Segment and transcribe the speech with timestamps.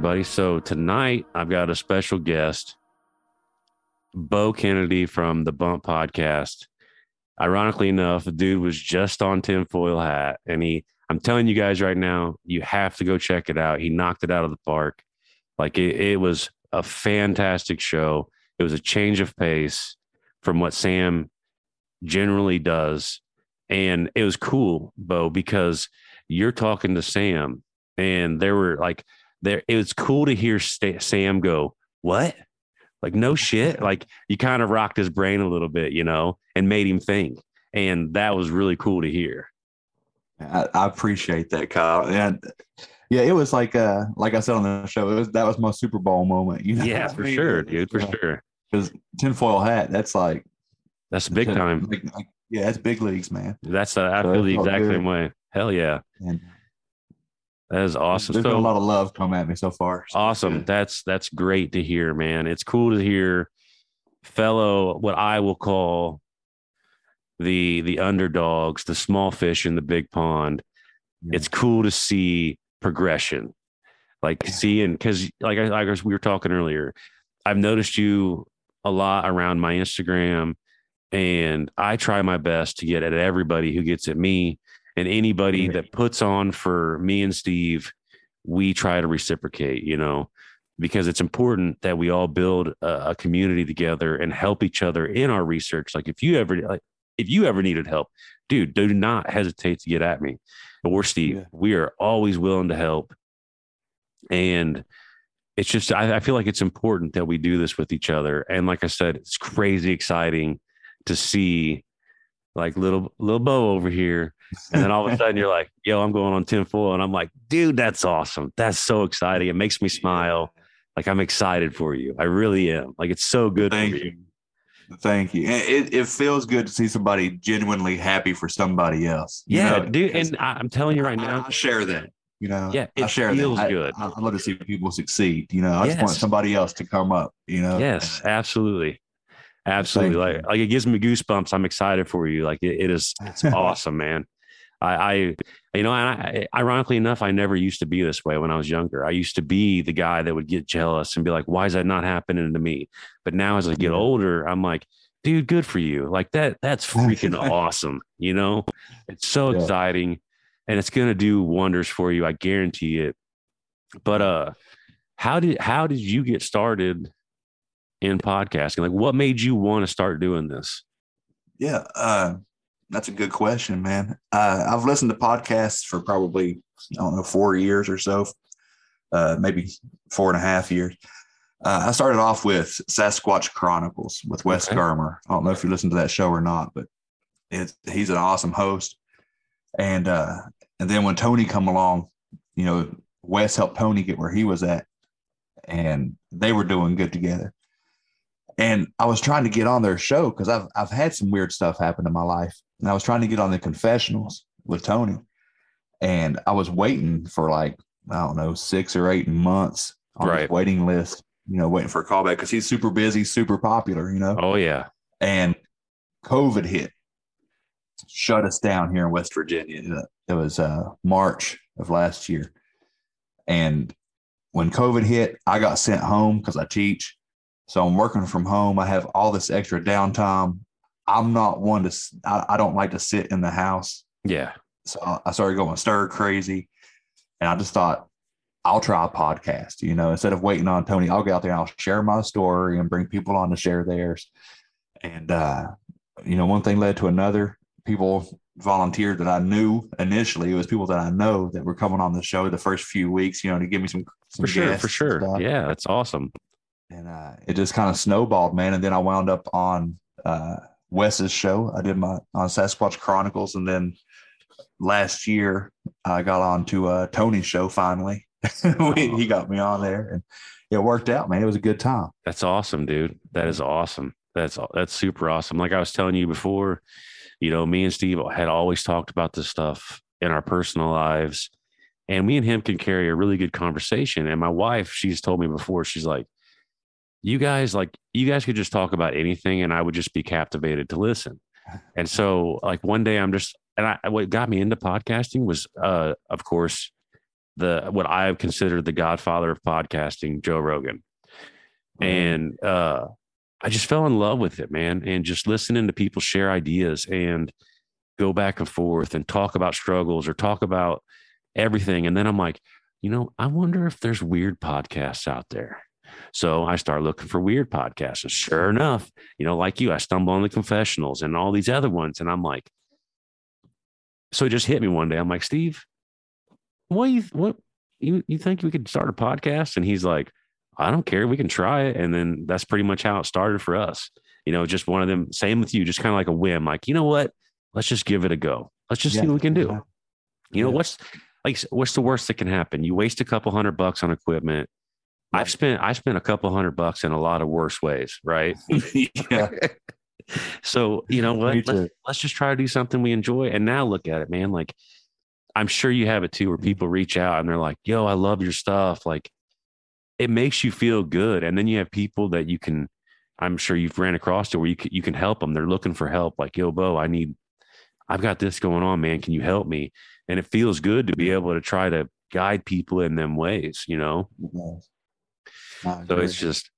[0.00, 0.24] everybody.
[0.24, 2.74] So tonight I've got a special guest,
[4.14, 6.68] Bo Kennedy from the Bump Podcast.
[7.38, 10.86] Ironically enough, the dude was just on tinfoil hat, and he.
[11.10, 13.80] I'm telling you guys right now, you have to go check it out.
[13.80, 15.02] He knocked it out of the park.
[15.58, 18.30] Like it, it was a fantastic show.
[18.58, 19.96] It was a change of pace
[20.40, 21.28] from what Sam
[22.02, 23.20] generally does.
[23.68, 25.90] And it was cool, Bo, because
[26.26, 27.64] you're talking to Sam
[27.98, 29.04] and there were like
[29.42, 32.36] there it was cool to hear St- Sam go, "What?"
[33.02, 33.80] Like no shit.
[33.90, 37.00] Like you kind of rocked his brain a little bit, you know, and made him
[37.00, 37.38] think.
[37.72, 39.46] And that was really cool to hear.
[40.40, 42.06] I, I appreciate that, Kyle.
[42.06, 42.42] And
[43.10, 45.58] yeah, it was like uh like I said on the show, it was that was
[45.58, 46.64] my Super Bowl moment.
[46.64, 48.42] You know, Yeah, for sure, dude, for sure.
[48.70, 50.44] Because tinfoil hat, that's like
[51.10, 51.86] That's big time.
[51.90, 53.56] Like, like, yeah, that's big leagues, man.
[53.62, 54.92] That's uh, I So feel the exact good.
[54.94, 55.32] same way.
[55.50, 56.40] Hell yeah, And
[57.70, 58.32] that is awesome.
[58.34, 60.04] there's been a lot of love come at me so far.
[60.08, 60.58] So awesome.
[60.58, 60.66] good.
[60.66, 62.46] That's that's great to hear, man.
[62.46, 63.48] It's cool to hear
[64.24, 66.20] fellow what I will call
[67.38, 70.62] the the underdogs, the small fish in the big pond.
[71.22, 71.36] Yeah.
[71.36, 73.54] It's cool to see progression.
[74.22, 74.50] Like Yeah.
[74.50, 76.94] seeing because like I like as we were talking earlier,
[77.46, 78.46] I've noticed you
[78.84, 80.54] a lot around my Instagram
[81.12, 84.58] and I try my best to get at everybody who gets at me
[84.96, 87.92] and anybody that puts on for me and Steve,
[88.44, 90.30] we try to reciprocate, you know,
[90.78, 95.06] because it's important that we all build a, a community together and help each other
[95.06, 95.94] in our research.
[95.94, 96.80] Like if you ever like
[97.18, 98.08] if you ever needed help,
[98.48, 100.38] dude, do not hesitate to get at me
[100.84, 101.36] or Steve.
[101.36, 101.44] Yeah.
[101.52, 103.14] We are always willing to help.
[104.30, 104.84] And
[105.56, 108.42] it's just I, I feel like it's important that we do this with each other.
[108.42, 110.60] And like I said, it's crazy exciting
[111.06, 111.84] to see
[112.60, 114.34] like little little Bo over here.
[114.72, 116.94] And then all of a sudden you're like, yo, I'm going on tinfoil.
[116.94, 118.52] And I'm like, dude, that's awesome.
[118.56, 119.48] That's so exciting.
[119.48, 120.52] It makes me smile.
[120.96, 122.14] Like I'm excited for you.
[122.18, 122.94] I really am.
[122.98, 124.00] Like it's so good Thank you.
[124.04, 124.14] you.
[125.00, 125.48] Thank you.
[125.48, 129.44] It, it feels good to see somebody genuinely happy for somebody else.
[129.46, 130.16] you Yeah, know, dude.
[130.16, 132.10] And I, I'm telling you right now, I share that.
[132.40, 133.68] You know, Yeah, I it share feels that.
[133.70, 133.92] Good.
[133.96, 135.52] I, I love to see people succeed.
[135.52, 137.32] You know, I just want somebody else to come up.
[137.46, 139.00] You know, yes, absolutely.
[139.66, 140.16] Absolutely.
[140.16, 141.52] Like, like it gives me goosebumps.
[141.52, 142.44] I'm excited for you.
[142.44, 144.26] Like it, it is it's awesome, man.
[144.82, 145.12] I, I,
[145.74, 148.56] you know, and I, ironically enough, I never used to be this way when I
[148.56, 149.04] was younger.
[149.04, 151.74] I used to be the guy that would get jealous and be like, why is
[151.74, 152.88] that not happening to me?
[153.24, 154.86] But now as I get older, I'm like,
[155.22, 156.08] dude, good for you.
[156.10, 158.00] Like that, that's freaking awesome.
[158.16, 158.64] You know,
[159.06, 159.58] it's so Yeah.
[159.60, 160.20] exciting
[160.66, 162.24] and it's going to do wonders for you.
[162.24, 163.14] I guarantee it.
[164.02, 164.50] But, uh,
[165.16, 167.10] how did, how did you get started
[168.00, 168.78] in podcasting?
[168.78, 170.84] Like what made you want to start doing this?
[171.58, 172.34] Yeah, uh,
[172.88, 174.18] that's a good question, man.
[174.32, 176.60] Uh, I've listened to podcasts for probably
[176.92, 178.26] I don't know four years or so,
[179.12, 179.68] uh, maybe
[180.10, 180.96] four and a half years.
[181.62, 184.76] Uh, I started off with Sasquatch Chronicles with Wes Okay.
[184.76, 185.18] Germer.
[185.28, 186.86] I don't know if you listened to that show or not, but
[187.50, 188.96] it's, he's an awesome host.
[189.78, 190.38] And uh,
[190.80, 192.08] and then when Tony come along,
[192.56, 194.86] you know, Wes helped Tony get where he was at,
[195.64, 197.52] and they were doing good together
[198.60, 201.50] and I was trying to get on their show because I've I've had some weird
[201.52, 204.82] stuff happen in my life, and I was trying to get on the confessionals with
[204.82, 205.18] Tony,
[206.00, 207.76] and I was waiting for like
[208.10, 210.40] I don't know six or eight months on Right.
[210.42, 214.12] this waiting list, you know, waiting for a callback because he's super busy, super popular,
[214.12, 214.88] you know, Oh yeah.
[215.20, 215.54] and
[216.26, 216.90] COVID hit,
[218.08, 219.82] shut us down here in West Virginia.
[220.28, 222.52] It was uh, March of last year,
[223.46, 223.94] and
[224.52, 227.16] when COVID hit, I got sent home because I teach.
[227.70, 228.80] So I'm working from home.
[228.80, 230.58] I have all this extra downtime.
[231.06, 231.96] I'm not one to.
[232.24, 234.02] I don't like to sit in the house.
[234.24, 234.54] Yeah.
[234.86, 236.68] So I- I started going stir crazy,
[237.40, 238.08] and I just thought
[238.64, 239.82] I'll try a podcast.
[239.82, 242.22] You know, instead of waiting on Tony, I'll get out there and I'll share my
[242.22, 244.28] story and bring people on to share theirs.
[245.02, 245.68] And uh,
[246.24, 247.56] you know, one thing led to another.
[247.84, 250.50] People volunteered that I knew initially.
[250.50, 253.12] It was people that I know that were coming on the show the first few
[253.12, 253.44] weeks.
[253.44, 254.76] You know, to give me some, some For sure.
[254.78, 255.40] For sure.
[255.40, 255.66] Yeah.
[255.68, 256.32] That's awesome.
[256.90, 258.74] And uh, it just kind of snowballed, man.
[258.74, 260.56] And then I wound up on uh,
[260.90, 261.72] Wes's show.
[261.74, 263.94] I did my on Sasquatch Chronicles, and then
[264.80, 265.72] last year
[266.04, 267.68] I got on to uh, Tony's show.
[267.68, 268.26] Finally,
[268.96, 270.22] he got me on there, and
[270.70, 271.42] it worked out, man.
[271.42, 272.10] It was a good time.
[272.24, 273.18] That's awesome, dude.
[273.32, 274.14] That is awesome.
[274.34, 275.58] That's that's super awesome.
[275.58, 276.82] Like I was telling you before,
[277.40, 281.50] you know, me and Steve had always talked about this stuff in our personal lives,
[282.08, 284.26] and me and him can carry a really good conversation.
[284.26, 286.26] And my wife, she's told me before, she's like,
[287.22, 290.22] "You guys, like, you guys could just talk about anything, and I would just be
[290.22, 291.40] captivated to listen."
[291.96, 295.66] And so, like one day, I'm just, and I what got me into podcasting was,
[295.80, 296.90] uh, of course,
[297.56, 301.02] the what I have considered the godfather of podcasting, Joe Rogan.
[302.00, 303.08] And uh
[303.62, 305.02] I just fell in love with it, man.
[305.06, 307.52] And just listening to people share ideas and
[308.18, 311.02] go back and forth and talk about struggles or talk about
[311.54, 312.06] everything.
[312.06, 312.58] And then I'm like,
[313.02, 315.82] you know, I wonder if there's weird podcasts out there.
[316.32, 318.22] So I start looking for weird podcasts.
[318.24, 321.68] And sure enough, you know, like you, I stumble on the confessionals and all these
[321.68, 322.20] other ones.
[322.20, 322.68] And I'm like,
[324.32, 325.16] so it just hit me one day.
[325.16, 325.84] I'm like, Steve,
[326.88, 327.56] what you what
[327.98, 329.76] you you think we could start a podcast?
[329.76, 330.30] And he's like,
[330.78, 331.26] I don't care.
[331.26, 331.96] We can try it.
[331.96, 334.10] And then that's pretty much how it started for us.
[334.46, 336.64] You know, just one of them, same with you, just kind of like a whim,
[336.64, 337.32] like, you know what?
[337.74, 338.70] Let's just give it a go.
[338.88, 339.22] Let's just Yeah.
[339.22, 339.82] see what we can do.
[340.52, 340.74] You know, Yeah.
[340.74, 340.96] what's
[341.44, 342.84] like what's the worst that can happen?
[342.84, 344.68] You waste a couple hundred bucks on equipment.
[345.32, 348.56] I've spent I spent a couple hundred bucks in a lot of worse ways, right?
[349.30, 349.50] yeah.
[350.62, 351.66] So you know what?
[351.66, 353.48] Let's, let's just try to do something we enjoy.
[353.48, 354.50] And now look at it, man.
[354.50, 354.74] Like
[355.54, 358.14] I'm sure you have it too, where people reach out and they're like, "Yo, I
[358.14, 359.30] love your stuff." Like
[360.18, 362.88] it makes you feel good, and then you have people that you can.
[363.38, 365.54] I'm sure you've ran across to where you can, you can help them.
[365.54, 366.34] They're looking for help.
[366.38, 367.34] Like, "Yo, Bo, I need.
[368.08, 369.20] I've got this going on, man.
[369.20, 369.92] Can you help me?"
[370.28, 373.84] And it feels good to be able to try to guide people in them ways.
[373.88, 374.28] You know.
[375.82, 376.70] So it's just,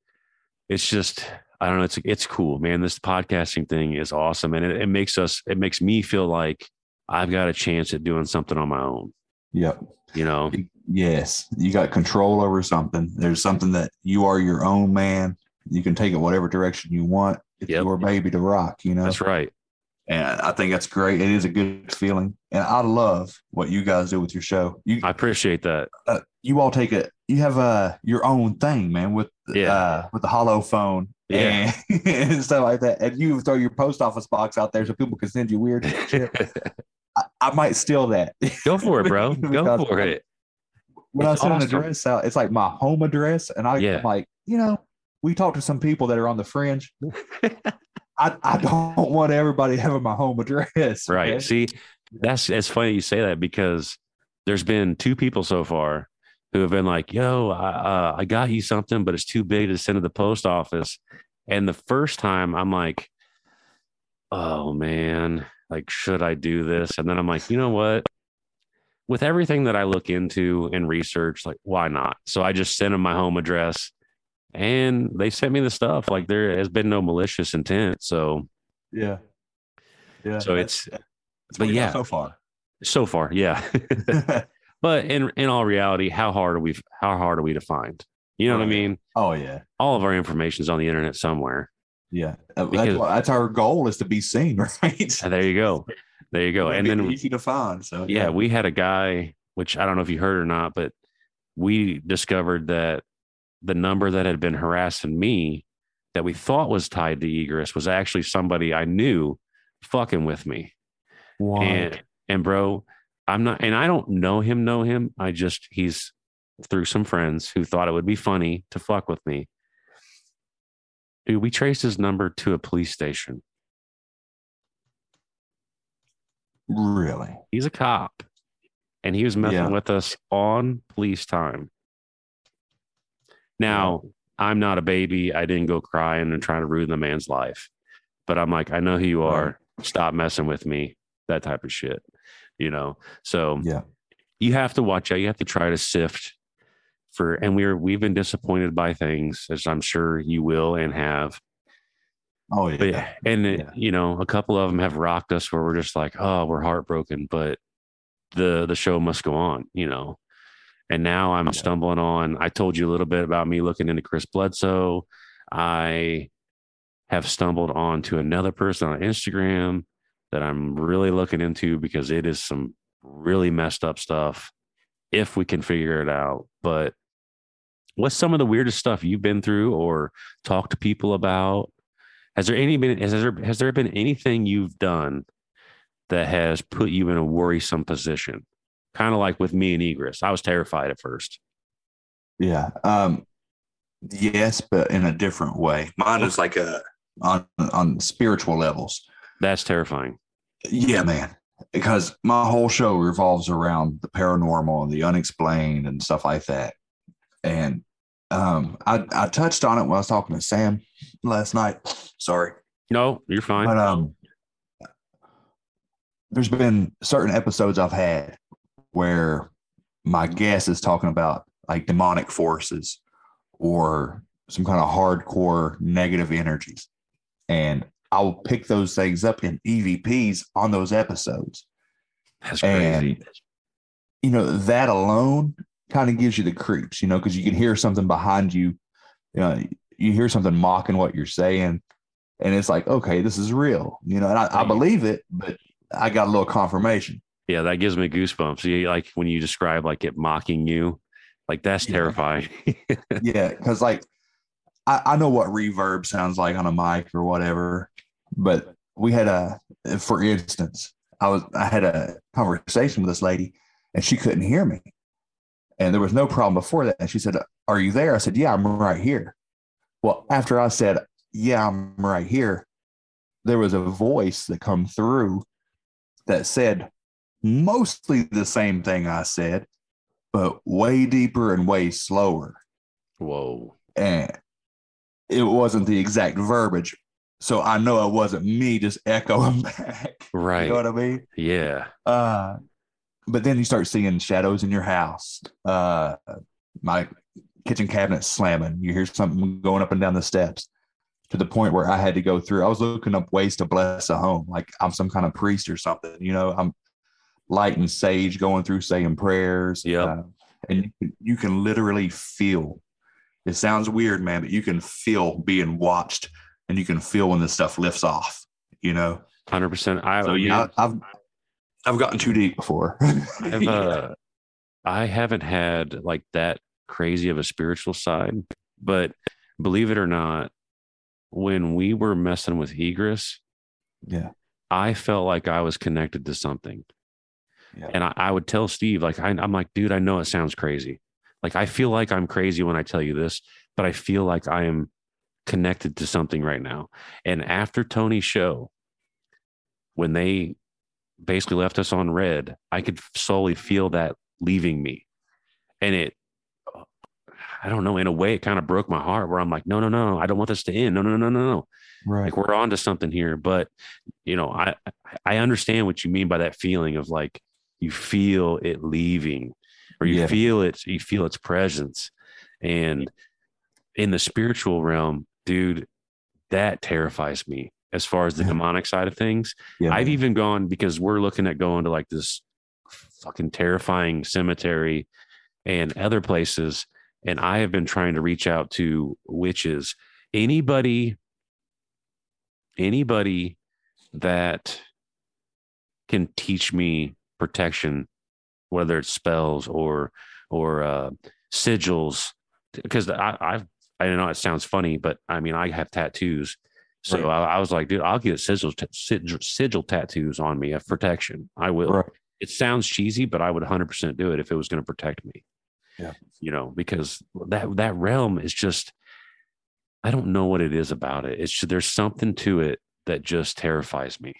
[0.69, 1.25] it's just,
[1.61, 1.85] I don't know.
[1.85, 2.81] It's it's cool, man.
[2.81, 6.67] This podcasting thing is awesome, and it, it makes us, it makes me feel like
[7.09, 9.13] I've got a chance at doing something on my own.
[9.53, 9.83] Yep.
[10.15, 10.51] You know,
[10.89, 11.47] Yes.
[11.57, 13.11] You got control over something.
[13.17, 15.37] There's something that you are your own man.
[15.71, 17.39] You can take it whatever direction you want.
[17.61, 17.85] It's Yep.
[17.85, 19.05] your baby to rock, you know?
[19.05, 19.51] that's right.
[20.09, 21.21] And I think that's great.
[21.21, 22.37] It is a good feeling.
[22.51, 24.83] And I love what you guys do with your show.
[24.85, 25.89] You I appreciate that.
[26.09, 27.11] uh, you all take it.
[27.29, 29.73] You have uh your own thing, man, with Yeah.
[29.73, 31.73] uh with the hollow phone Yeah.
[31.91, 33.01] and, and stuff like that.
[33.01, 35.85] And you throw your post office box out there so people can send you weird
[36.09, 36.31] shit.
[37.17, 38.35] I, I might steal that.
[38.65, 39.35] Go for it, bro.
[39.37, 40.25] Go for it.
[41.13, 41.69] When It's I send awesome.
[41.71, 43.99] an address out, it's like my home address, and I, Yeah.
[43.99, 44.79] am like, you know,
[45.23, 46.91] we talked to some people that are on the fringe.
[48.19, 51.09] I, I don't want everybody having my home address.
[51.09, 51.31] Right.
[51.33, 51.41] man.
[51.41, 51.69] See,
[52.13, 53.97] that's it's funny you say that because
[54.47, 56.09] there's been two people so far
[56.53, 59.69] who have been like, "Yo, I, uh, I got you something, but it's too big
[59.69, 60.99] to send to the post office."
[61.49, 63.09] And the first time, I'm like,
[64.31, 68.07] "Oh man, like, should I do this?" And then I'm like, "You know what?
[69.09, 72.93] With everything that I look into and research, like, why not?" So I just sent
[72.93, 73.91] them my home address,
[74.55, 76.11] and they sent me the stuff.
[76.11, 78.03] Like, there has been no malicious intent.
[78.03, 78.49] So,
[78.93, 79.19] Yeah.
[80.25, 80.39] Yeah.
[80.39, 81.93] so that's- it's but what you got yeah.
[81.93, 82.39] so far.
[82.85, 83.63] so far, yeah.
[84.83, 86.75] But in in all reality, how hard are we?
[87.01, 88.05] How hard are we to find?
[88.39, 88.99] You know what I mean?
[89.15, 89.61] oh yeah.
[89.79, 91.71] All of our information is on the internet somewhere.
[92.11, 95.19] Yeah, Uh, Because- that's, that's our goal is to be seen, right?
[95.23, 95.87] There you go,
[96.33, 96.69] there you go.
[96.69, 97.85] And Make it then easy to find.
[97.85, 100.75] So yeah, we had a guy, which I don't know if you heard or not,
[100.75, 100.93] but
[101.57, 103.05] we discovered that
[103.63, 105.65] the number that had been harassing me,
[106.15, 109.39] that we thought was tied to Egress, was actually somebody I knew
[109.83, 110.73] fucking with me.
[111.39, 111.63] What?
[111.63, 112.85] And and bro,
[113.33, 115.15] I'm not and I don't know him, know him.
[115.19, 116.13] I just he's
[116.69, 119.49] through some friends who thought it would be funny to fuck with me.
[121.27, 123.43] Dude, we traced his number to a police station.
[126.69, 127.37] really?
[127.51, 128.23] He's a cop.
[129.05, 129.69] And he was messing Yeah.
[129.69, 131.71] with us on police time.
[133.59, 134.03] Now,
[134.39, 135.35] I'm not a baby.
[135.35, 137.69] I didn't go crying and trying to ruin the man's life.
[138.27, 139.59] But I'm like, I know who you are.
[139.83, 140.97] Stop messing with me.
[141.29, 142.03] That type of shit.
[142.59, 142.97] You know?
[143.25, 143.83] So Yeah.
[144.41, 145.17] you have to watch out.
[145.21, 146.35] You have to try to sift
[147.13, 151.41] for, and we're we've been disappointed by things, as I'm sure you will and have.
[152.51, 152.77] Oh yeah.
[153.23, 153.71] But and Yeah.
[153.75, 156.63] you know, a couple of them have rocked us where we're just like, oh, we're
[156.63, 157.59] heartbroken, but
[158.35, 160.19] the the show must go on, you know.
[160.91, 161.53] And now I'm Yeah.
[161.53, 162.37] stumbling on.
[162.41, 165.07] I told you a little bit about me looking into Chris Bledsoe.
[165.51, 166.29] I
[167.11, 169.85] have stumbled on to another person on Instagram
[170.33, 174.51] that I'm really looking into because it is some really messed up stuff
[175.13, 176.47] if we can figure it out.
[176.63, 176.95] But
[177.97, 180.11] what's some of the weirdest stuff you've been through or
[180.43, 181.71] talked to people about?
[182.35, 185.27] Has there any been has there has there been anything you've done
[186.09, 188.47] that has put you in a worrisome position?
[188.95, 190.23] Kind of like with me and Egress.
[190.23, 191.41] I was terrified at first.
[192.39, 192.71] Yeah.
[192.85, 193.27] Um,
[194.11, 195.91] yes, but in a different way.
[195.99, 196.83] Mine is like a
[197.21, 199.07] on on spiritual levels.
[199.43, 200.19] That's terrifying.
[200.71, 201.35] Yeah, man.
[201.73, 206.75] Because my whole show revolves around the paranormal and the unexplained and stuff like that.
[207.43, 207.83] And
[208.31, 210.81] um, I I touched on it when I was talking to Sam
[211.25, 211.81] last night.
[212.19, 212.53] Sorry.
[212.89, 213.67] No, you're fine.
[213.67, 214.15] But um,
[216.31, 218.39] there's been certain episodes I've had
[218.93, 219.51] where
[220.05, 223.01] my guest is talking about like demonic forces
[223.59, 226.87] or some kind of hardcore negative energies.
[227.49, 231.67] And I'll pick those things up in EVPs on those episodes.
[232.43, 233.13] That's crazy.
[233.13, 233.25] And,
[234.23, 235.55] you know, that alone
[235.91, 238.77] kind of gives you the creeps, you know, because you can hear something behind you.
[239.35, 239.63] You know,
[239.99, 241.83] you hear something mocking what you're saying.
[242.41, 245.57] And it's like, okay, this is real, you know, and I, I believe it, but
[245.97, 247.23] I got a little confirmation.
[247.49, 248.65] yeah, that gives me goosebumps.
[248.65, 251.01] You, like when you describe like it mocking you,
[251.49, 251.93] like that's Yeah.
[251.95, 252.49] terrifying.
[253.23, 254.05] Yeah, because like
[254.87, 257.89] I, I know what reverb sounds like on a mic or whatever,
[258.37, 259.61] but we had a,
[259.99, 263.55] for instance, I was I had a conversation with this lady
[263.95, 264.81] and she couldn't hear me,
[265.79, 266.97] and there was no problem before that.
[266.99, 267.37] And she said,
[267.69, 269.37] "Are you there?" I said, "Yeah, I'm right here."
[270.03, 270.99] Well, after I said,
[271.33, 272.67] "Yeah, I'm right here,"
[273.45, 275.45] there was a voice that come through
[276.27, 276.91] that said
[277.43, 279.67] mostly the same thing I said,
[280.33, 282.55] but way deeper and way slower
[283.19, 283.77] Whoa.
[283.97, 284.39] and
[285.29, 286.97] it wasn't the exact verbiage.
[287.43, 290.15] So I know it wasn't me just echoing back.
[290.33, 290.65] Right.
[290.65, 291.27] You know what I mean?
[291.37, 291.89] Yeah.
[292.07, 292.59] Uh,
[293.27, 295.43] but then you start seeing shadows in your house.
[295.65, 296.17] Uh,
[296.83, 297.09] my
[297.67, 298.79] kitchen cabinet slamming.
[298.81, 300.69] You hear something going up and down the steps
[301.31, 302.65] to the point where I had to go through.
[302.65, 305.69] I was looking up ways to bless a home, like I'm some kind of priest
[305.69, 306.17] or something.
[306.21, 306.73] You know, I'm
[307.49, 309.85] lighting sage, going through saying prayers.
[309.85, 310.05] Yeah.
[310.05, 310.23] Uh,
[310.69, 312.81] and you can literally feel.
[313.47, 316.29] It sounds weird, man, but you can feel being watched,
[316.73, 318.47] and you can feel when this stuff lifts off.
[318.81, 319.21] You know.
[319.47, 320.01] Hundred percent.
[320.05, 320.99] I So yeah, I've
[321.85, 322.97] I've gotten too deep before.
[323.43, 324.15] I've, uh,
[324.83, 328.45] I haven't had like that crazy of a spiritual side,
[328.81, 329.13] but
[329.61, 330.51] believe it or not,
[331.29, 333.39] when we were messing with Egress,
[334.07, 334.31] yeah,
[334.71, 336.87] I felt like I was connected to something.
[337.77, 337.91] Yeah.
[337.93, 340.55] And I, I would tell Steve, like, I, I'm like, dude, I know it sounds
[340.55, 341.01] crazy.
[341.43, 343.41] Like, I feel like I'm crazy when I tell you this,
[343.77, 344.91] but I feel like I am
[345.47, 346.89] connected to something right now.
[347.25, 348.71] And after Tony's show,
[349.95, 350.57] when they
[351.23, 355.07] basically left us on read, I could slowly feel that leaving me.
[355.81, 356.15] And it,
[357.63, 359.67] I don't know, in a way, it kind of broke my heart where I'm like,
[359.67, 360.95] no, no, no, I don't want this to end.
[360.95, 361.67] No, no, no, no, no.
[362.07, 362.25] right.
[362.25, 363.37] Like we're on to something here.
[363.37, 363.69] But,
[364.25, 364.75] you know, I,
[365.25, 367.41] I understand what you mean by that feeling of like
[367.79, 369.53] you feel it leaving
[370.01, 370.27] or you Yeah.
[370.27, 372.11] feel it, you feel its presence.
[372.61, 373.11] And
[373.95, 375.87] in the spiritual realm, dude,
[376.51, 378.49] that terrifies me as far as the Yeah.
[378.49, 379.55] demonic side of things.
[379.81, 382.43] Yeah, I've even gone because we're looking at going to like this
[383.21, 385.07] fucking terrifying cemetery
[385.65, 386.87] and other places.
[387.25, 389.95] And I have been trying to reach out to witches.
[390.35, 391.17] Anybody,
[392.79, 393.57] anybody
[394.13, 394.81] that
[396.09, 398.09] can teach me protection,
[398.71, 400.11] whether it's spells or
[400.51, 401.11] or uh,
[401.53, 402.33] sigils,
[402.83, 403.67] because I've
[404.01, 406.57] I know it sounds funny, but I mean I have tattoos.
[407.05, 407.27] So Right.
[407.27, 411.51] I, I was like, dude, I'll get sigil, sigil, sigil tattoos on me of protection.
[411.57, 411.91] I will.
[411.91, 412.07] Right.
[412.41, 415.25] It sounds cheesy, but I would 100% do it if it was going to protect
[415.25, 415.45] me.
[415.99, 416.13] Yeah.
[416.41, 418.93] You know, because that that realm is just,
[420.05, 421.41] I don't know what it is about it.
[421.41, 424.35] It's there's something to it that just terrifies me.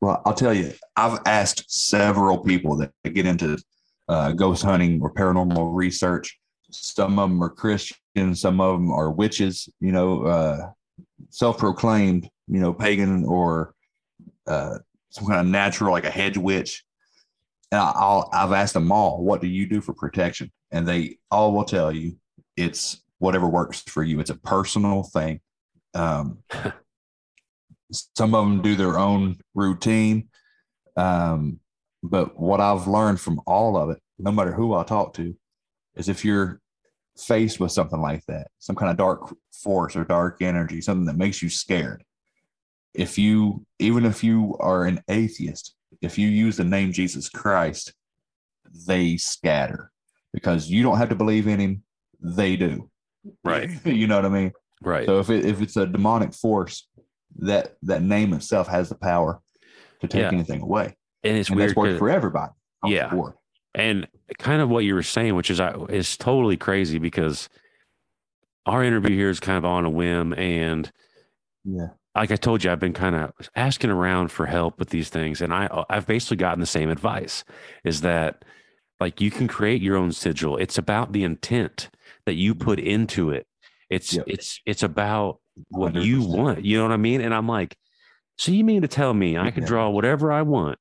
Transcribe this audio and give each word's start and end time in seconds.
Well, 0.00 0.22
I'll 0.24 0.34
tell 0.34 0.54
you, 0.54 0.72
I've 0.96 1.20
asked 1.26 1.70
several 1.70 2.38
people 2.38 2.76
that 2.76 2.92
get 3.04 3.26
into 3.26 3.58
uh, 4.08 4.32
ghost 4.32 4.62
hunting 4.62 5.00
or 5.02 5.12
paranormal 5.12 5.74
research. 5.74 6.38
Some 6.70 7.18
of 7.18 7.28
them 7.28 7.42
are 7.42 7.50
Christians, 8.14 8.40
some 8.40 8.60
of 8.60 8.74
them 8.78 8.90
are 8.90 9.10
witches, 9.10 9.68
you 9.80 9.92
know, 9.92 10.22
uh, 10.22 10.70
self 11.30 11.58
proclaimed, 11.58 12.28
you 12.48 12.60
know, 12.60 12.72
pagan 12.72 13.24
or 13.24 13.74
uh, 14.46 14.78
some 15.10 15.26
kind 15.26 15.40
of 15.40 15.46
natural, 15.46 15.92
like 15.92 16.04
a 16.04 16.10
hedge 16.10 16.36
witch. 16.36 16.84
And 17.72 17.80
I- 17.80 17.92
I'll, 17.94 18.28
I've 18.32 18.52
asked 18.52 18.74
them 18.74 18.90
all, 18.90 19.22
what 19.22 19.40
do 19.40 19.46
you 19.46 19.68
do 19.68 19.80
for 19.80 19.94
protection? 19.94 20.50
And 20.72 20.86
they 20.86 21.18
all 21.30 21.52
will 21.52 21.64
tell 21.64 21.92
you 21.92 22.16
it's 22.56 23.02
whatever 23.18 23.48
works 23.48 23.80
for 23.82 24.02
you. 24.02 24.20
It's 24.20 24.30
a 24.30 24.36
personal 24.36 25.02
thing. 25.02 25.40
Um, 25.94 26.38
some 27.92 28.34
of 28.34 28.44
them 28.44 28.62
do 28.62 28.76
their 28.76 28.98
own 28.98 29.36
routine. 29.54 30.28
Um, 30.96 31.60
but 32.02 32.38
what 32.38 32.60
I've 32.60 32.86
learned 32.86 33.20
from 33.20 33.40
all 33.46 33.76
of 33.76 33.90
it, 33.90 33.98
no 34.18 34.32
matter 34.32 34.52
who 34.52 34.74
I 34.74 34.84
talk 34.84 35.14
to, 35.14 35.36
is 35.96 36.08
if 36.08 36.24
you're 36.24 36.60
faced 37.26 37.60
with 37.60 37.72
something 37.72 38.00
like 38.00 38.24
that, 38.26 38.48
some 38.58 38.76
kind 38.76 38.90
of 38.90 38.96
dark 38.96 39.34
force 39.52 39.96
or 39.96 40.04
dark 40.04 40.42
energy, 40.42 40.80
something 40.80 41.06
that 41.06 41.16
makes 41.16 41.42
you 41.42 41.48
scared, 41.48 42.04
if 42.94 43.18
you, 43.18 43.64
even 43.78 44.04
if 44.04 44.24
you 44.24 44.56
are 44.60 44.84
an 44.84 45.00
atheist, 45.08 45.74
if 46.02 46.18
you 46.18 46.28
use 46.28 46.56
the 46.56 46.64
name 46.64 46.92
Jesus 46.92 47.28
Christ, 47.28 47.92
they 48.86 49.16
scatter 49.16 49.90
because 50.32 50.68
you 50.70 50.82
don't 50.82 50.98
have 50.98 51.08
to 51.08 51.14
believe 51.14 51.46
in 51.46 51.58
him, 51.60 51.82
they 52.20 52.56
do. 52.56 52.90
Right. 53.44 53.70
you 53.84 54.06
know 54.06 54.16
what 54.16 54.24
I 54.26 54.28
mean? 54.30 54.52
Right. 54.82 55.06
So 55.06 55.18
if 55.20 55.30
it, 55.30 55.44
if 55.44 55.60
it's 55.60 55.76
a 55.76 55.86
demonic 55.86 56.32
force, 56.34 56.88
that 57.38 57.76
that 57.82 58.02
name 58.02 58.32
itself 58.32 58.66
has 58.68 58.88
the 58.88 58.96
power 58.96 59.40
to 60.00 60.08
take 60.08 60.22
Yeah. 60.22 60.30
anything 60.32 60.60
away, 60.62 60.96
and 61.22 61.36
it's 61.36 61.48
and 61.48 61.56
weird. 61.56 61.70
that's 61.70 61.76
worked 61.76 61.98
for 61.98 62.10
everybody. 62.10 62.52
the 62.82 62.88
Yeah. 62.90 63.10
board. 63.10 63.34
And 63.74 64.08
kind 64.38 64.62
of 64.62 64.68
what 64.68 64.84
you 64.84 64.94
were 64.94 65.02
saying, 65.02 65.34
which 65.34 65.50
is 65.50 65.60
I 65.60 65.74
is 65.88 66.16
totally 66.16 66.56
crazy 66.56 66.98
because 66.98 67.48
our 68.66 68.84
interview 68.84 69.16
here 69.16 69.30
is 69.30 69.40
kind 69.40 69.58
of 69.58 69.64
on 69.64 69.84
a 69.84 69.90
whim, 69.90 70.32
and 70.34 70.90
yeah, 71.64 71.88
like 72.14 72.30
I 72.30 72.36
told 72.36 72.64
you, 72.64 72.70
I've 72.70 72.80
been 72.80 72.92
kind 72.92 73.14
of 73.16 73.32
asking 73.56 73.90
around 73.90 74.30
for 74.32 74.46
help 74.46 74.78
with 74.78 74.90
these 74.90 75.08
things, 75.08 75.40
and 75.40 75.52
I 75.52 75.84
I've 75.88 76.06
basically 76.06 76.36
gotten 76.38 76.60
the 76.60 76.66
same 76.66 76.90
advice: 76.90 77.44
is 77.84 78.00
that 78.02 78.44
like 78.98 79.20
you 79.20 79.30
can 79.30 79.48
create 79.48 79.82
your 79.82 79.96
own 79.96 80.12
sigil. 80.12 80.56
It's 80.56 80.78
about 80.78 81.12
the 81.12 81.24
intent 81.24 81.90
that 82.26 82.34
you 82.34 82.54
put 82.54 82.78
into 82.78 83.30
it. 83.30 83.46
It's 83.88 84.14
Yep. 84.14 84.24
it's 84.26 84.60
it's 84.66 84.82
about 84.82 85.40
what 85.70 85.94
you 85.94 86.22
100%. 86.22 86.28
want. 86.28 86.64
You 86.64 86.76
know 86.78 86.84
what 86.84 86.92
I 86.92 86.96
mean? 86.98 87.20
And 87.20 87.34
I'm 87.34 87.48
like, 87.48 87.76
so 88.38 88.52
you 88.52 88.64
mean 88.64 88.82
to 88.82 88.88
tell 88.88 89.14
me 89.14 89.38
I 89.38 89.50
can 89.50 89.62
Yeah. 89.62 89.68
draw 89.68 89.88
whatever 89.90 90.32
I 90.32 90.42
want, 90.42 90.78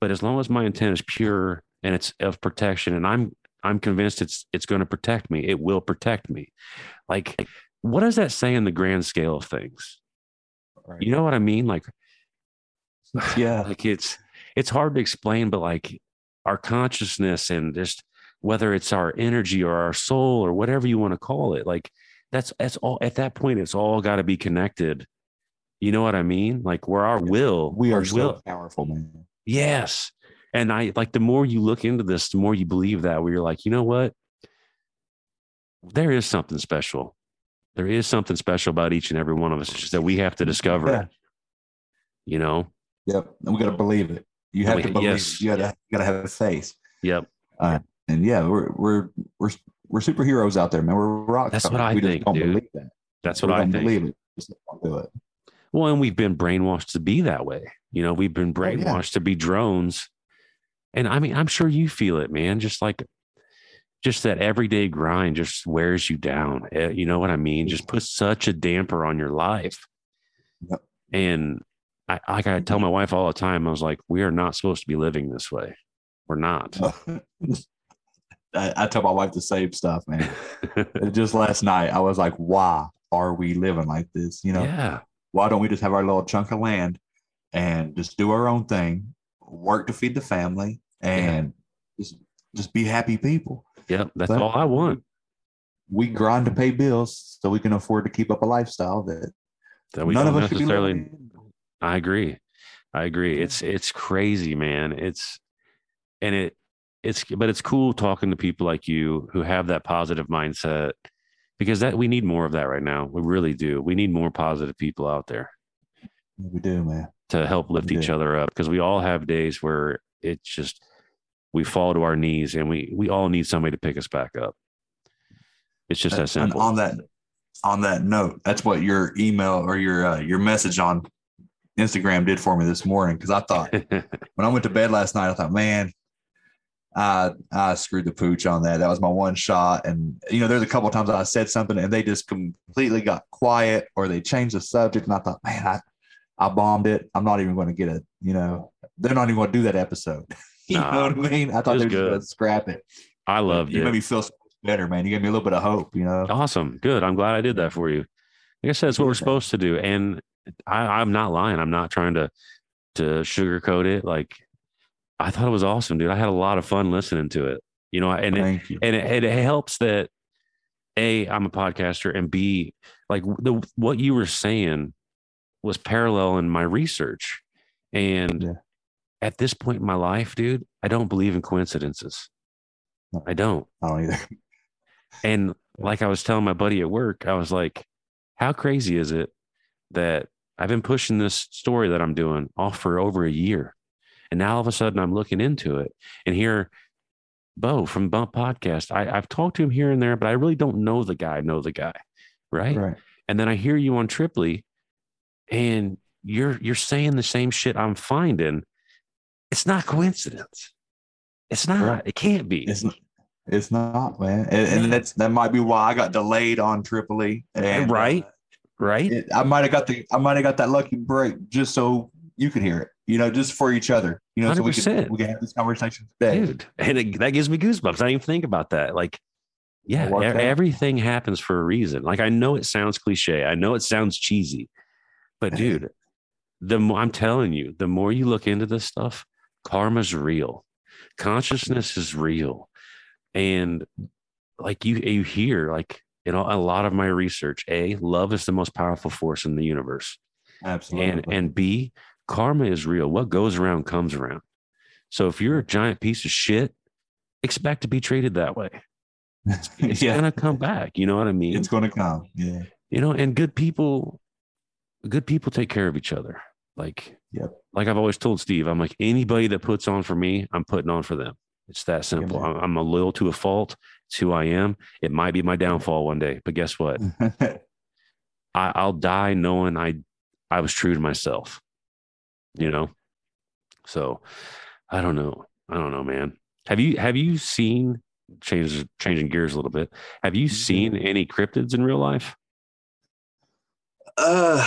but 0.00 0.10
as 0.10 0.22
long 0.22 0.40
as 0.40 0.50
my 0.50 0.64
intent 0.64 0.94
is 0.94 1.02
pure 1.06 1.62
and 1.82 1.94
it's 1.94 2.12
of 2.20 2.40
protection. 2.40 2.94
And 2.94 3.06
I'm 3.06 3.34
I'm 3.62 3.78
convinced 3.78 4.22
it's 4.22 4.46
it's 4.52 4.66
going 4.66 4.80
to 4.80 4.86
protect 4.86 5.30
me. 5.30 5.46
It 5.46 5.60
will 5.60 5.80
protect 5.80 6.28
me. 6.28 6.52
Like, 7.08 7.48
what 7.80 8.00
does 8.00 8.16
that 8.16 8.32
say 8.32 8.54
in 8.54 8.64
the 8.64 8.70
grand 8.72 9.06
scale 9.06 9.36
of 9.36 9.44
things? 9.44 10.00
Right. 10.86 11.02
You 11.02 11.12
know 11.12 11.22
what 11.22 11.34
I 11.34 11.38
mean? 11.38 11.66
Like, 11.66 11.84
yeah, 13.36 13.62
like 13.62 13.84
it's 13.84 14.18
it's 14.56 14.70
hard 14.70 14.94
to 14.94 15.00
explain, 15.00 15.50
but 15.50 15.60
like 15.60 16.00
our 16.44 16.58
consciousness 16.58 17.50
and 17.50 17.74
just 17.74 18.02
whether 18.40 18.74
it's 18.74 18.92
our 18.92 19.14
energy 19.16 19.62
or 19.62 19.74
our 19.74 19.92
soul 19.92 20.44
or 20.44 20.52
whatever 20.52 20.86
you 20.86 20.98
want 20.98 21.12
to 21.12 21.18
call 21.18 21.54
it, 21.54 21.66
like 21.66 21.90
that's 22.32 22.52
that's 22.58 22.76
all 22.78 22.98
at 23.00 23.16
that 23.16 23.34
point, 23.34 23.60
it's 23.60 23.74
all 23.74 24.00
got 24.00 24.16
to 24.16 24.24
be 24.24 24.36
connected. 24.36 25.06
You 25.80 25.92
know 25.92 26.02
what 26.02 26.14
I 26.14 26.22
mean? 26.22 26.62
Like 26.62 26.86
where 26.86 27.04
our 27.04 27.20
will, 27.20 27.72
we 27.76 27.92
are 27.92 28.04
so 28.04 28.16
will, 28.16 28.42
powerful, 28.46 28.86
man. 28.86 29.26
Yes. 29.44 30.12
And 30.52 30.72
I 30.72 30.92
like 30.96 31.12
the 31.12 31.20
more 31.20 31.46
you 31.46 31.60
look 31.60 31.84
into 31.84 32.04
this, 32.04 32.28
the 32.28 32.38
more 32.38 32.54
you 32.54 32.66
believe 32.66 33.02
that, 33.02 33.22
where 33.22 33.32
you're 33.32 33.42
like, 33.42 33.64
you 33.64 33.70
know 33.70 33.82
what? 33.84 34.12
There 35.82 36.10
is 36.10 36.26
something 36.26 36.58
special. 36.58 37.16
There 37.74 37.86
is 37.86 38.06
something 38.06 38.36
special 38.36 38.70
about 38.70 38.92
each 38.92 39.10
and 39.10 39.18
every 39.18 39.34
one 39.34 39.52
of 39.52 39.60
us. 39.60 39.70
It's 39.70 39.80
just 39.80 39.92
that 39.92 40.02
we 40.02 40.18
have 40.18 40.36
to 40.36 40.44
discover 40.44 40.88
Yeah. 40.90 41.02
it. 41.02 41.08
You 42.26 42.38
know? 42.38 42.66
Yep, 43.06 43.34
and 43.46 43.54
we 43.54 43.60
got 43.60 43.70
to 43.70 43.76
believe 43.76 44.10
it. 44.10 44.26
You 44.52 44.66
have 44.66 44.76
we- 44.76 44.82
to 44.82 44.92
believe. 44.92 45.08
yes. 45.10 45.34
it. 45.34 45.40
You 45.42 45.56
got 45.56 45.76
to 45.98 46.04
have 46.04 46.30
faith. 46.32 46.74
Yep. 47.02 47.26
Uh, 47.58 47.78
and 48.08 48.24
yeah, 48.24 48.46
we're 48.46 48.70
we're 48.72 49.08
we're 49.38 49.50
we're 49.88 50.00
superheroes 50.00 50.56
out 50.56 50.70
there, 50.70 50.82
man. 50.82 50.94
We're 50.94 51.06
rock. 51.08 51.50
That's 51.50 51.64
stars. 51.64 51.72
what 51.72 51.80
I 51.80 51.94
we 51.94 52.00
think, 52.00 52.14
just 52.20 52.24
don't 52.26 52.34
dude. 52.34 52.46
believe 52.46 52.68
that. 52.74 52.88
That's 53.24 53.42
We 53.42 53.48
what 53.48 53.56
I 53.56 53.60
don't 53.62 53.72
think. 53.72 53.84
believe 53.84 54.04
it. 54.04 54.16
Just 54.38 54.52
don't 54.70 54.82
do 54.84 54.98
it. 54.98 55.10
Well, 55.72 55.90
and 55.90 56.00
we've 56.00 56.14
been 56.16 56.36
brainwashed 56.36 56.92
to 56.92 57.00
be 57.00 57.22
that 57.22 57.46
way. 57.46 57.72
You 57.92 58.02
know, 58.02 58.12
we've 58.12 58.32
been 58.32 58.52
Oh, 58.56 58.62
yeah. 58.62 58.76
brainwashed 58.76 59.12
to 59.14 59.20
be 59.20 59.34
drones. 59.34 60.08
And 60.94 61.08
I 61.08 61.18
mean, 61.18 61.34
I'm 61.34 61.46
sure 61.46 61.68
you 61.68 61.88
feel 61.88 62.18
it, 62.18 62.30
man. 62.30 62.60
Just 62.60 62.82
like, 62.82 63.02
just 64.02 64.24
that 64.24 64.38
everyday 64.38 64.88
grind 64.88 65.36
just 65.36 65.66
wears 65.66 66.10
you 66.10 66.16
down. 66.16 66.68
Eh, 66.72 66.90
You 66.90 67.06
know 67.06 67.18
what 67.18 67.30
I 67.30 67.36
mean? 67.36 67.68
Just 67.68 67.86
puts 67.86 68.10
such 68.10 68.48
a 68.48 68.52
damper 68.52 69.04
on 69.04 69.18
your 69.18 69.30
life. 69.30 69.86
Yep. 70.68 70.80
And 71.12 71.62
I, 72.08 72.20
like 72.28 72.46
I 72.46 72.60
tell 72.60 72.78
my 72.78 72.88
wife 72.88 73.12
all 73.12 73.28
the 73.28 73.32
time, 73.32 73.66
I 73.66 73.70
was 73.70 73.82
like, 73.82 74.00
we 74.08 74.22
are 74.22 74.30
not 74.30 74.54
supposed 74.54 74.82
to 74.82 74.88
be 74.88 74.96
living 74.96 75.30
this 75.30 75.50
way. 75.52 75.76
We're 76.26 76.36
not. 76.36 76.78
I, 78.54 78.72
I 78.76 78.86
tell 78.86 79.02
my 79.02 79.10
wife 79.10 79.32
the 79.32 79.40
same 79.40 79.72
stuff, 79.72 80.04
man. 80.06 80.30
Just 81.12 81.34
last 81.34 81.62
night, 81.62 81.90
I 81.90 82.00
was 82.00 82.18
like, 82.18 82.34
"Why 82.36 82.86
are 83.10 83.34
we 83.34 83.54
living 83.54 83.86
like 83.86 84.08
this? 84.14 84.44
You 84.44 84.52
know, 84.52 84.62
yeah. 84.62 85.00
why 85.32 85.48
don't 85.48 85.60
we 85.60 85.68
just 85.68 85.82
have 85.82 85.92
our 85.92 86.04
little 86.04 86.24
chunk 86.24 86.50
of 86.52 86.60
land 86.60 86.98
and 87.52 87.96
just 87.96 88.16
do 88.16 88.30
our 88.30 88.48
own 88.48 88.64
thing, 88.66 89.14
work 89.56 89.86
to 89.86 89.92
feed 89.92 90.14
the 90.14 90.20
family, 90.20 90.80
and 91.00 91.52
just 91.98 92.16
just 92.54 92.72
be 92.72 92.84
happy 92.84 93.16
people? 93.16 93.64
Yep. 93.88 94.12
That's 94.16 94.28
But- 94.28 94.42
all 94.42 94.52
I 94.54 94.64
want. 94.64 95.02
We 95.90 96.06
grind 96.08 96.46
to 96.46 96.50
pay 96.52 96.70
bills 96.70 97.38
so 97.42 97.50
we 97.50 97.58
can 97.58 97.72
afford 97.74 98.04
to 98.04 98.10
keep 98.10 98.30
up 98.30 98.40
a 98.42 98.46
lifestyle 98.46 99.02
that 99.02 99.32
That 99.94 100.06
we 100.06 100.14
none 100.14 100.24
don't 100.26 100.36
of 100.36 100.44
us 100.44 100.50
necessarily. 100.50 101.10
I 101.82 101.96
agree. 101.96 102.38
I 102.94 103.04
agree. 103.04 103.38
Yeah. 103.38 103.44
It's 103.44 103.62
it's 103.62 103.92
crazy, 103.92 104.54
man. 104.54 104.92
It's 104.92 105.38
and 106.22 106.34
it 106.34 106.56
it's 107.02 107.24
but 107.24 107.48
it's 107.50 107.60
cool 107.60 107.92
talking 107.92 108.30
to 108.30 108.36
people 108.36 108.66
like 108.66 108.88
you 108.88 109.28
who 109.32 109.42
have 109.42 109.66
that 109.66 109.84
positive 109.84 110.28
mindset 110.28 110.92
because 111.58 111.80
that 111.80 111.98
we 111.98 112.08
need 112.08 112.24
more 112.24 112.46
of 112.46 112.52
that 112.52 112.68
right 112.68 112.82
now. 112.82 113.04
We 113.04 113.20
really 113.20 113.52
do. 113.54 113.82
We 113.82 113.94
need 113.94 114.12
more 114.12 114.30
positive 114.30 114.78
people 114.78 115.06
out 115.08 115.26
there 115.26 115.50
We 116.38 116.60
do, 116.60 116.84
man. 116.84 117.08
To 117.32 117.46
help 117.46 117.70
lift 117.70 117.90
each 117.90 118.10
other 118.10 118.38
up 118.38 118.50
because 118.50 118.68
we 118.68 118.78
all 118.78 119.00
have 119.00 119.26
days 119.26 119.62
where 119.62 120.00
it's 120.22 120.48
just 120.48 120.82
we 121.52 121.64
fall 121.64 121.94
to 121.94 122.02
our 122.02 122.16
knees 122.16 122.54
and 122.54 122.68
we 122.68 122.92
we 122.94 123.08
all 123.08 123.28
need 123.28 123.46
somebody 123.46 123.72
to 123.72 123.78
pick 123.80 123.96
us 123.96 124.08
back 124.08 124.30
up. 124.40 124.54
It's 125.88 126.00
just 126.00 126.16
that 126.16 126.22
And 126.22 126.30
simple. 126.30 126.60
on 126.60 126.76
that 126.76 126.94
on 127.64 127.80
that 127.82 128.02
note, 128.02 128.40
that's 128.44 128.64
what 128.64 128.82
your 128.82 129.12
email 129.18 129.62
or 129.66 129.76
your 129.76 130.06
uh, 130.06 130.20
your 130.20 130.38
message 130.38 130.78
on 130.78 131.02
Instagram 131.78 132.26
did 132.26 132.38
for 132.38 132.56
me 132.56 132.64
this 132.64 132.84
morning 132.84 133.16
because 133.16 133.30
I 133.30 133.40
thought 133.40 133.72
when 133.88 134.46
I 134.46 134.48
went 134.48 134.62
to 134.64 134.70
bed 134.70 134.90
last 134.90 135.14
night, 135.14 135.30
I 135.30 135.34
thought, 135.34 135.52
man, 135.52 135.92
I 136.94 137.30
I 137.50 137.74
screwed 137.74 138.04
the 138.04 138.12
pooch 138.12 138.44
on 138.46 138.62
that. 138.64 138.78
That 138.78 138.88
was 138.88 139.00
my 139.00 139.08
one 139.08 139.34
shot, 139.34 139.86
and 139.86 140.22
you 140.30 140.40
know, 140.40 140.48
there's 140.48 140.62
a 140.62 140.66
couple 140.66 140.88
of 140.88 140.92
times 140.94 141.08
I 141.08 141.22
said 141.22 141.48
something 141.48 141.78
and 141.78 141.92
they 141.92 142.02
just 142.02 142.28
completely 142.28 143.00
got 143.00 143.22
quiet 143.30 143.88
or 143.96 144.08
they 144.08 144.20
changed 144.20 144.54
the 144.54 144.60
subject, 144.60 145.06
and 145.06 145.14
I 145.14 145.18
thought, 145.18 145.40
man, 145.44 145.66
I 145.66 145.80
I 146.38 146.48
bombed 146.48 146.86
it. 146.86 147.10
I'm 147.14 147.24
not 147.24 147.40
even 147.40 147.54
going 147.54 147.68
to 147.68 147.74
get 147.74 147.88
it. 147.88 148.04
You 148.20 148.34
know, 148.34 148.72
they're 148.98 149.14
not 149.14 149.24
even 149.24 149.36
going 149.36 149.52
to 149.52 149.58
do 149.58 149.62
that 149.64 149.76
episode. 149.76 150.24
you 150.68 150.78
Nah, 150.78 150.90
know 151.08 151.16
what 151.16 151.26
I 151.26 151.30
mean? 151.30 151.50
I 151.50 151.60
thought 151.60 151.78
they 151.78 151.84
were 151.84 151.90
just 151.90 151.94
going 152.02 152.20
to 152.20 152.26
scrap 152.26 152.68
it. 152.68 152.84
I 153.26 153.40
loved 153.40 153.72
you 153.72 153.82
it. 153.82 153.84
made 153.84 153.92
me 153.94 154.00
feel 154.00 154.22
so 154.22 154.30
better, 154.64 154.88
man. 154.88 155.04
You 155.04 155.10
gave 155.10 155.22
me 155.22 155.28
a 155.28 155.30
little 155.32 155.44
bit 155.44 155.52
of 155.52 155.62
hope. 155.62 155.94
You 155.94 156.04
know, 156.04 156.26
Awesome. 156.28 156.78
Good. 156.80 157.02
I'm 157.02 157.14
glad 157.14 157.34
I 157.34 157.40
did 157.40 157.56
that 157.56 157.72
for 157.72 157.88
you. 157.88 158.04
Like 158.62 158.70
I 158.70 158.72
said, 158.72 158.88
it's 158.88 158.98
what 158.98 159.06
we're 159.06 159.14
supposed 159.14 159.50
to 159.50 159.58
do. 159.58 159.76
And 159.78 160.20
I, 160.66 161.00
I'm 161.00 161.12
not 161.12 161.32
lying. 161.32 161.58
I'm 161.58 161.70
not 161.70 161.90
trying 161.90 162.14
to 162.14 162.30
to 162.96 163.02
sugarcoat 163.22 163.86
it. 163.86 164.04
Like 164.04 164.36
I 165.18 165.30
thought 165.30 165.46
it 165.46 165.50
was 165.52 165.64
awesome, 165.64 165.98
dude. 165.98 166.10
I 166.10 166.16
had 166.16 166.28
a 166.28 166.32
lot 166.32 166.58
of 166.58 166.64
fun 166.64 166.90
listening 166.90 167.28
to 167.30 167.46
it. 167.46 167.60
You 167.90 168.00
know, 168.00 168.10
and 168.10 168.36
it, 168.38 168.70
you. 168.70 168.78
and 168.82 168.96
it, 168.96 169.24
it 169.24 169.42
helps 169.42 169.78
that 169.78 170.08
a 170.96 171.26
I'm 171.26 171.46
a 171.46 171.50
podcaster 171.50 172.16
and 172.16 172.30
b 172.30 172.74
like 173.08 173.22
the 173.24 173.62
what 173.76 173.98
you 173.98 174.14
were 174.14 174.26
saying 174.26 174.92
was 175.62 175.76
parallel 175.76 176.38
in 176.38 176.48
my 176.48 176.62
research. 176.62 177.42
And 177.92 178.42
Yeah. 178.42 178.52
at 179.20 179.38
this 179.38 179.54
point 179.54 179.80
in 179.80 179.86
my 179.86 179.94
life, 179.94 180.34
dude, 180.34 180.66
I 180.82 180.88
don't 180.88 181.08
believe 181.08 181.34
in 181.34 181.42
coincidences. 181.42 182.28
No. 183.12 183.22
I 183.26 183.34
don't. 183.34 183.66
I 183.82 183.88
don't 183.88 184.04
either. 184.04 184.18
And 185.24 185.54
like 185.78 186.00
I 186.00 186.06
was 186.06 186.22
telling 186.24 186.44
my 186.44 186.54
buddy 186.54 186.80
at 186.80 186.90
work, 186.90 187.26
I 187.26 187.34
was 187.34 187.52
like, 187.52 187.84
how 188.36 188.52
crazy 188.54 188.96
is 188.96 189.12
it 189.12 189.30
that 189.90 190.28
I've 190.58 190.70
been 190.70 190.80
pushing 190.82 191.18
this 191.18 191.34
story 191.34 191.90
that 191.90 192.00
I'm 192.00 192.14
doing 192.14 192.48
off 192.56 192.78
for 192.78 192.98
over 192.98 193.24
a 193.24 193.30
year? 193.30 193.76
And 194.30 194.38
now 194.38 194.54
all 194.54 194.60
of 194.62 194.66
a 194.66 194.72
sudden 194.72 194.98
I'm 194.98 195.12
looking 195.12 195.40
into 195.40 195.76
it 195.78 195.92
and 196.24 196.34
here, 196.34 196.70
Bo 197.58 197.84
from 197.84 198.08
Bump 198.08 198.32
Podcast, 198.32 198.90
I, 198.90 199.14
I've 199.14 199.28
talked 199.28 199.56
to 199.58 199.62
him 199.62 199.70
here 199.70 199.90
and 199.90 200.00
there, 200.00 200.16
but 200.16 200.26
I 200.28 200.32
really 200.32 200.54
don't 200.54 200.78
know 200.78 201.04
the 201.04 201.14
guy, 201.14 201.42
know 201.42 201.60
the 201.60 201.72
guy. 201.72 201.92
Right. 202.50 202.74
Right. 202.74 202.96
And 203.28 203.38
then 203.38 203.50
I 203.50 203.54
hear 203.56 203.76
you 203.76 203.98
on 203.98 204.08
Tripoli 204.08 204.64
and 205.50 205.98
you're 206.24 206.58
you're 206.60 206.74
saying 206.74 207.16
the 207.16 207.22
same 207.22 207.50
shit 207.50 207.76
I'm 207.76 207.94
finding. 207.94 208.64
It's 209.50 209.66
not 209.66 209.86
coincidence. 209.86 210.72
It's 211.50 211.68
not. 211.68 211.80
Right. 211.86 212.02
It 212.06 212.14
can't 212.14 212.48
be. 212.48 212.62
It's 212.68 212.82
not, 212.84 212.94
it's 213.46 213.70
not, 213.70 214.18
man. 214.20 214.46
And, 214.50 214.84
and 214.84 214.92
that's 214.92 215.12
that 215.14 215.30
might 215.30 215.52
be 215.52 215.60
why 215.60 215.82
I 215.90 215.94
got 215.94 216.12
delayed 216.12 216.58
on 216.58 216.82
Tripoli. 216.82 217.44
And 217.54 217.90
uh, 217.90 217.92
Right. 217.92 218.26
right? 218.78 219.12
it, 219.12 219.26
I 219.34 219.42
might 219.42 219.62
have 219.62 219.70
got 219.72 219.86
the 219.86 220.06
I 220.12 220.18
might 220.18 220.36
have 220.36 220.44
got 220.44 220.56
that 220.58 220.70
lucky 220.70 220.96
break 220.96 221.48
just 221.48 221.74
so 221.74 222.10
you 222.36 222.50
could 222.50 222.62
hear 222.62 222.78
it. 222.78 222.88
You 223.06 223.18
know, 223.18 223.30
just 223.30 223.52
for 223.52 223.72
each 223.72 223.90
other. 223.90 224.22
You 224.36 224.44
know, 224.44 224.54
so 224.54 224.62
we 224.62 224.72
can 224.72 225.08
we 225.10 225.18
can 225.18 225.28
have 225.28 225.40
this 225.40 225.52
conversation 225.52 226.08
today. 226.18 226.46
dude 226.46 226.64
and 226.78 226.96
it, 226.98 227.18
that 227.18 227.30
gives 227.30 227.50
me 227.50 227.58
goosebumps 227.58 227.96
i 227.96 228.06
didn't 228.06 228.08
even 228.12 228.20
think 228.20 228.44
about 228.44 228.70
that 228.70 228.94
like 228.94 229.18
yeah 229.84 230.06
It 230.06 230.10
worked 230.10 230.24
out. 230.24 230.36
everything 230.36 230.96
happens 230.96 231.38
for 231.38 231.60
a 231.60 231.62
reason 231.62 232.02
like 232.02 232.18
i 232.18 232.30
know 232.30 232.56
it 232.56 232.64
sounds 232.64 232.96
cliche 232.96 233.44
i 233.44 233.54
know 233.54 233.74
it 233.74 233.80
sounds 233.82 234.16
cheesy 234.16 234.70
but 235.42 235.54
dude 235.56 235.90
the 236.62 236.78
more 236.78 236.98
i'm 236.98 237.10
telling 237.10 237.52
you 237.52 237.74
the 237.78 237.86
more 237.88 238.10
you 238.10 238.24
look 238.24 238.46
into 238.46 238.64
this 238.64 238.86
stuff 238.86 239.26
karma's 239.64 240.14
real. 240.14 240.64
Consciousness 241.18 241.96
is 241.96 242.14
real. 242.14 242.68
And 243.34 243.84
like 244.58 244.84
you 244.84 244.96
you 244.96 245.22
hear 245.22 245.70
like 245.72 246.00
in 246.24 246.34
a 246.34 246.40
a 246.40 246.58
lot 246.58 246.84
of 246.84 246.92
my 246.92 247.06
research 247.06 247.64
a 247.68 247.96
love 247.96 248.32
is 248.32 248.44
the 248.44 248.52
most 248.52 248.74
powerful 248.74 249.10
force 249.10 249.44
in 249.44 249.56
the 249.56 249.64
universe. 249.64 250.18
Absolutely. 250.64 251.10
and 251.10 251.24
and 251.30 251.54
b 251.54 251.92
karma 252.28 252.64
is 252.66 252.86
real. 252.86 253.08
What 253.08 253.28
goes 253.28 253.56
around 253.56 253.84
comes 253.84 254.14
around. 254.14 254.42
So 255.10 255.28
if 255.28 255.40
you're 255.40 255.58
a 255.58 255.64
giant 255.64 256.00
piece 256.00 256.24
of 256.24 256.30
shit 256.30 256.74
expect 257.42 257.82
to 257.82 257.88
be 257.88 258.00
treated 258.00 258.34
that 258.34 258.56
way. 258.56 258.70
It's 259.78 260.00
yeah, 260.00 260.14
gonna 260.14 260.30
come 260.30 260.56
back 260.56 260.92
you 260.94 261.04
know 261.04 261.16
what 261.16 261.26
i 261.26 261.32
mean? 261.32 261.56
It's 261.56 261.66
going 261.66 261.82
to 261.82 261.90
come. 261.90 262.28
Yeah. 262.36 262.60
you 262.90 263.00
know 263.00 263.10
and 263.10 263.34
good 263.34 263.56
people 263.56 264.20
good 265.08 265.26
people 265.26 265.50
take 265.50 265.68
care 265.68 265.88
of 265.88 265.96
each 265.96 266.12
other 266.12 266.40
like 266.76 267.16
Yep. 267.32 267.50
like 267.72 267.88
i've 267.88 267.96
always 267.96 268.18
told 268.18 268.40
steve 268.40 268.66
i'm 268.66 268.78
like 268.78 268.94
anybody 269.00 269.46
that 269.48 269.60
puts 269.60 269.88
on 269.88 270.02
for 270.02 270.14
me 270.14 270.46
i'm 270.52 270.64
putting 270.64 270.90
on 270.90 271.02
for 271.02 271.16
them 271.16 271.34
it's 271.68 271.84
that 271.84 272.04
simple. 272.04 272.42
I'm, 272.44 272.76
a 272.76 272.82
loyal 272.82 273.12
to 273.12 273.28
a 273.28 273.32
fault 273.32 273.76
it's 274.08 274.18
who 274.18 274.32
i 274.32 274.44
am 274.44 274.76
it 275.00 275.10
might 275.12 275.32
be 275.32 275.42
my 275.42 275.56
downfall 275.56 276.04
one 276.04 276.18
day 276.18 276.40
but 276.44 276.54
guess 276.54 276.78
what 276.78 277.00
I, 278.54 278.72
I'll 278.74 278.92
die 278.92 279.34
knowing 279.34 279.76
I 279.76 279.94
I 280.50 280.60
was 280.60 280.72
true 280.72 280.94
to 280.94 281.00
myself. 281.00 281.60
You 282.58 282.70
know? 282.70 282.90
So 283.86 284.20
I 284.90 285.00
don't 285.00 285.16
know. 285.16 285.46
I 285.70 285.76
don't 285.76 285.90
know, 285.90 286.04
man. 286.04 286.36
Have 286.66 286.78
you 286.78 286.98
have 286.98 287.16
you 287.16 287.38
seen 287.38 288.02
change 288.40 288.84
changing 289.00 289.28
gears 289.28 289.54
a 289.54 289.56
little 289.56 289.70
bit? 289.70 289.90
Have 290.22 290.36
you 290.36 290.48
seen 290.48 290.96
any 290.96 291.24
cryptids 291.24 291.74
in 291.74 291.82
real 291.82 291.98
life? 291.98 292.36
Uh, 294.18 294.66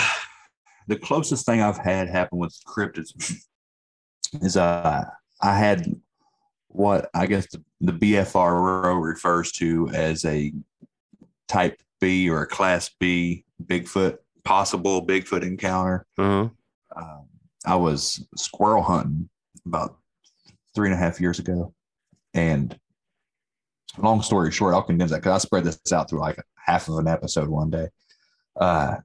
the 0.88 0.98
closest 0.98 1.46
thing 1.46 1.62
I've 1.62 1.78
had 1.78 2.10
happen 2.10 2.38
with 2.38 2.58
cryptids 2.66 3.14
is 4.42 4.58
uh, 4.58 5.06
I 5.42 5.58
had 5.58 6.00
what 6.70 7.10
I 7.14 7.26
guess 7.26 7.48
the, 7.52 7.64
the 7.82 7.94
BFRO 7.94 9.02
refers 9.02 9.52
to 9.54 9.90
as 9.90 10.26
a 10.26 10.52
type 11.48 11.82
B 12.02 12.30
or 12.30 12.42
a 12.42 12.48
class 12.48 12.90
B 13.00 13.46
Bigfoot, 13.64 14.18
possible 14.44 15.06
Bigfoot 15.06 15.44
encounter. 15.44 16.06
Uh-huh. 16.18 16.50
Um, 16.96 17.28
I 17.66 17.76
was 17.76 18.26
squirrel 18.36 18.84
hunting 18.84 19.30
about 19.66 19.98
three 20.76 20.90
and 20.90 20.94
a 20.94 20.98
half 20.98 21.20
years 21.20 21.40
ago. 21.40 21.74
And 22.34 22.78
long 23.98 24.22
story 24.22 24.52
short, 24.52 24.74
I'll 24.74 24.84
condense 24.84 25.12
that 25.12 25.18
because 25.18 25.32
I 25.32 25.38
spread 25.46 25.64
this 25.64 25.80
out 25.92 26.10
through 26.10 26.20
like 26.20 26.38
half 26.58 26.88
of 26.90 26.98
an 26.98 27.08
episode 27.08 27.48
one 27.48 27.70
day. 27.70 27.88
Uh, 28.60 28.98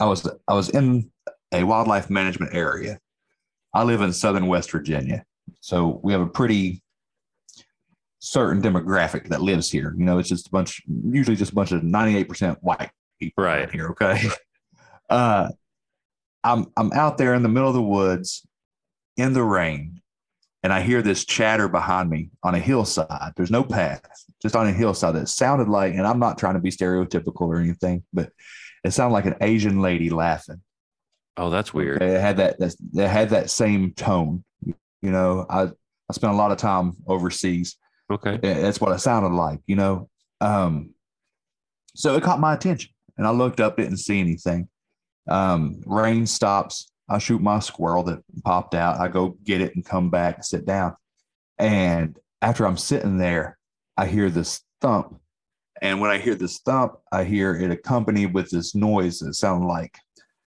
I 0.00 0.06
was 0.06 0.28
I 0.48 0.54
was 0.54 0.70
in 0.70 1.10
a 1.52 1.64
wildlife 1.64 2.10
management 2.10 2.54
area. 2.54 2.98
I 3.74 3.84
live 3.84 4.00
in 4.00 4.12
southern 4.12 4.46
West 4.46 4.70
Virginia, 4.70 5.24
so 5.60 6.00
we 6.02 6.12
have 6.12 6.20
a 6.20 6.26
pretty 6.26 6.82
certain 8.18 8.62
demographic 8.62 9.28
that 9.28 9.42
lives 9.42 9.70
here. 9.70 9.94
You 9.98 10.04
know, 10.04 10.18
it's 10.18 10.28
just 10.28 10.48
a 10.48 10.50
bunch, 10.50 10.82
usually 10.86 11.36
just 11.36 11.52
a 11.52 11.54
bunch 11.54 11.72
of 11.72 11.82
ninety 11.82 12.16
eight 12.16 12.28
percent 12.28 12.58
white 12.62 12.90
people 13.20 13.44
Right. 13.44 13.70
here. 13.70 13.88
Okay, 13.90 14.22
uh, 15.10 15.48
I'm 16.44 16.66
I'm 16.76 16.92
out 16.92 17.18
there 17.18 17.34
in 17.34 17.42
the 17.42 17.48
middle 17.48 17.68
of 17.68 17.74
the 17.74 17.82
woods 17.82 18.46
in 19.16 19.32
the 19.32 19.42
rain, 19.42 20.00
and 20.62 20.72
I 20.72 20.80
hear 20.82 21.02
this 21.02 21.24
chatter 21.24 21.68
behind 21.68 22.10
me 22.10 22.30
on 22.42 22.54
a 22.54 22.58
hillside. 22.58 23.32
There's 23.36 23.50
no 23.50 23.62
path, 23.64 24.02
just 24.40 24.56
on 24.56 24.66
a 24.66 24.72
hillside 24.72 25.14
that 25.16 25.28
sounded 25.28 25.68
like, 25.68 25.94
and 25.94 26.06
I'm 26.06 26.18
not 26.18 26.38
trying 26.38 26.54
to 26.54 26.60
be 26.60 26.70
stereotypical 26.70 27.42
or 27.42 27.58
anything, 27.58 28.02
but 28.12 28.30
it 28.84 28.92
sounded 28.92 29.14
like 29.14 29.26
an 29.26 29.36
Asian 29.40 29.80
lady 29.80 30.10
laughing. 30.10 30.60
Oh, 31.36 31.50
that's 31.50 31.72
weird. 31.72 32.02
It 32.02 32.20
had 32.20 32.36
that, 32.38 32.58
that 32.58 32.74
it 32.94 33.08
had 33.08 33.30
that 33.30 33.50
same 33.50 33.92
tone. 33.92 34.44
You 34.64 35.10
know, 35.10 35.46
I 35.48 35.62
I 35.62 36.12
spent 36.12 36.32
a 36.32 36.36
lot 36.36 36.52
of 36.52 36.58
time 36.58 36.92
overseas. 37.06 37.76
Okay. 38.10 38.38
That's 38.42 38.80
what 38.80 38.92
it 38.92 38.98
sounded 38.98 39.34
like, 39.34 39.60
you 39.66 39.76
know. 39.76 40.10
Um, 40.40 40.90
so 41.94 42.16
it 42.16 42.22
caught 42.22 42.40
my 42.40 42.54
attention, 42.54 42.90
and 43.16 43.26
I 43.26 43.30
looked 43.30 43.60
up, 43.60 43.76
didn't 43.76 43.96
see 43.98 44.20
anything. 44.20 44.68
Um, 45.28 45.80
rain 45.86 46.26
stops. 46.26 46.90
I 47.08 47.18
shoot 47.18 47.40
my 47.40 47.60
squirrel 47.60 48.02
that 48.04 48.22
popped 48.44 48.74
out. 48.74 49.00
I 49.00 49.08
go 49.08 49.36
get 49.44 49.60
it 49.60 49.74
and 49.74 49.84
come 49.84 50.10
back, 50.10 50.36
and 50.36 50.44
sit 50.44 50.66
down. 50.66 50.96
And 51.58 52.18
after 52.42 52.66
I'm 52.66 52.76
sitting 52.76 53.18
there, 53.18 53.56
I 53.96 54.06
hear 54.06 54.28
this 54.28 54.60
thump. 54.80 55.20
And 55.82 56.00
when 56.00 56.10
I 56.10 56.18
hear 56.18 56.36
this 56.36 56.60
thump, 56.60 56.94
I 57.10 57.24
hear 57.24 57.56
it 57.56 57.72
accompanied 57.72 58.32
with 58.32 58.50
this 58.50 58.74
noise 58.74 59.18
that 59.18 59.34
sounds 59.34 59.64
like 59.64 59.98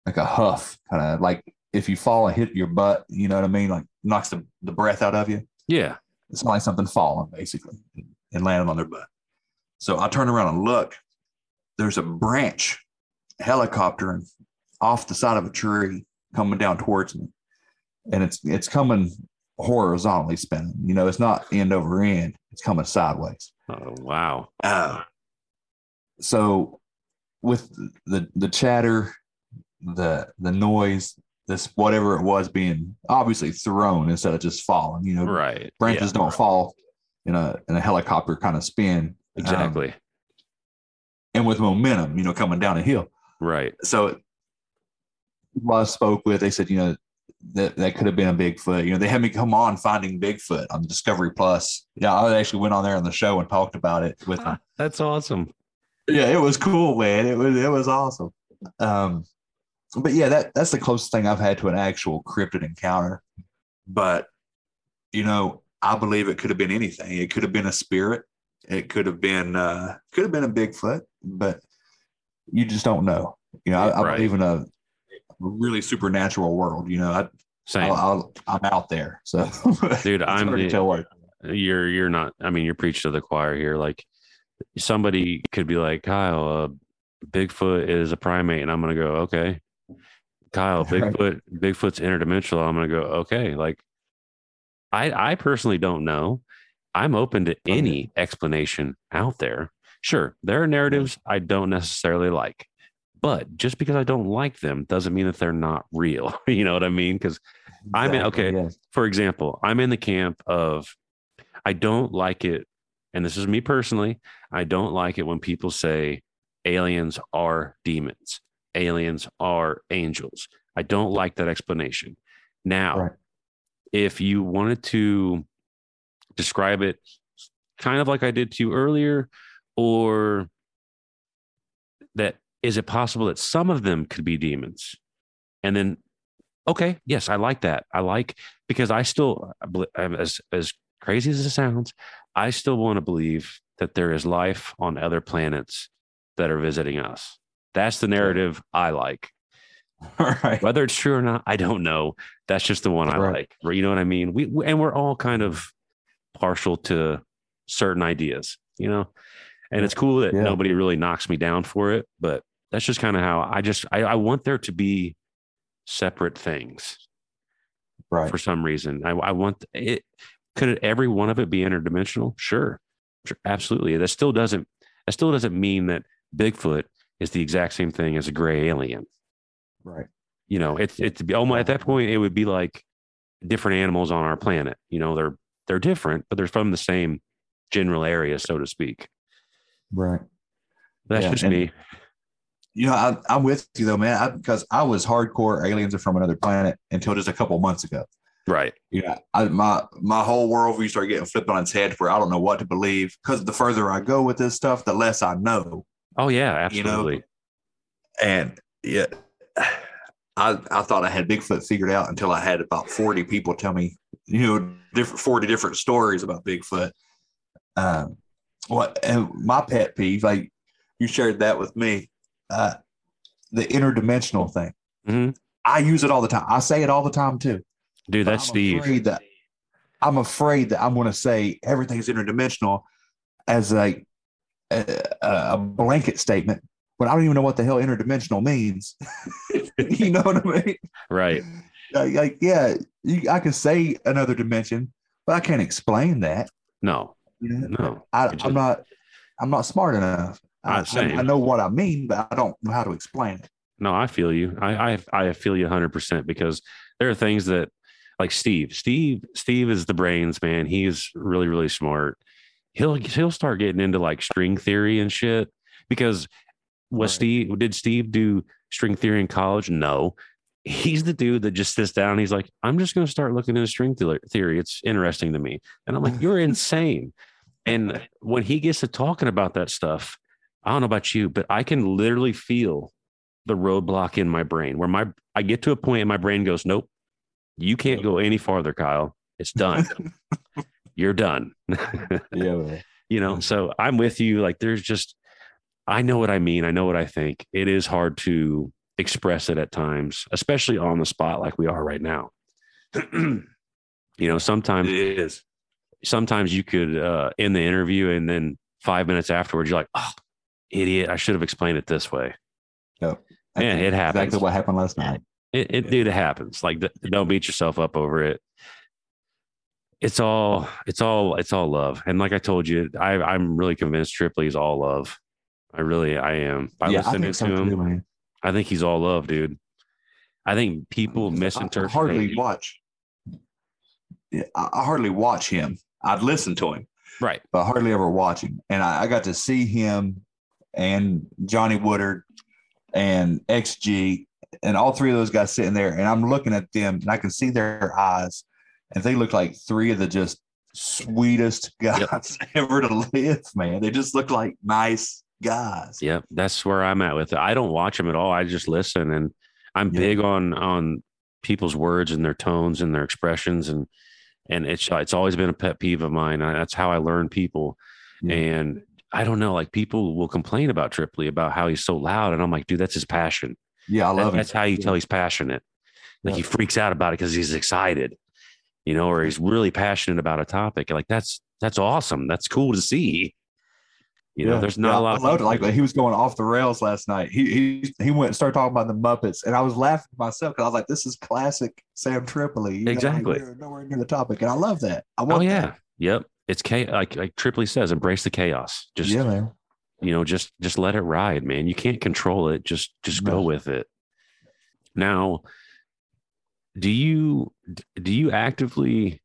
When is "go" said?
88.94-89.16, 92.88-93.02, 204.00-204.22, 288.02-288.18, 403.24-403.42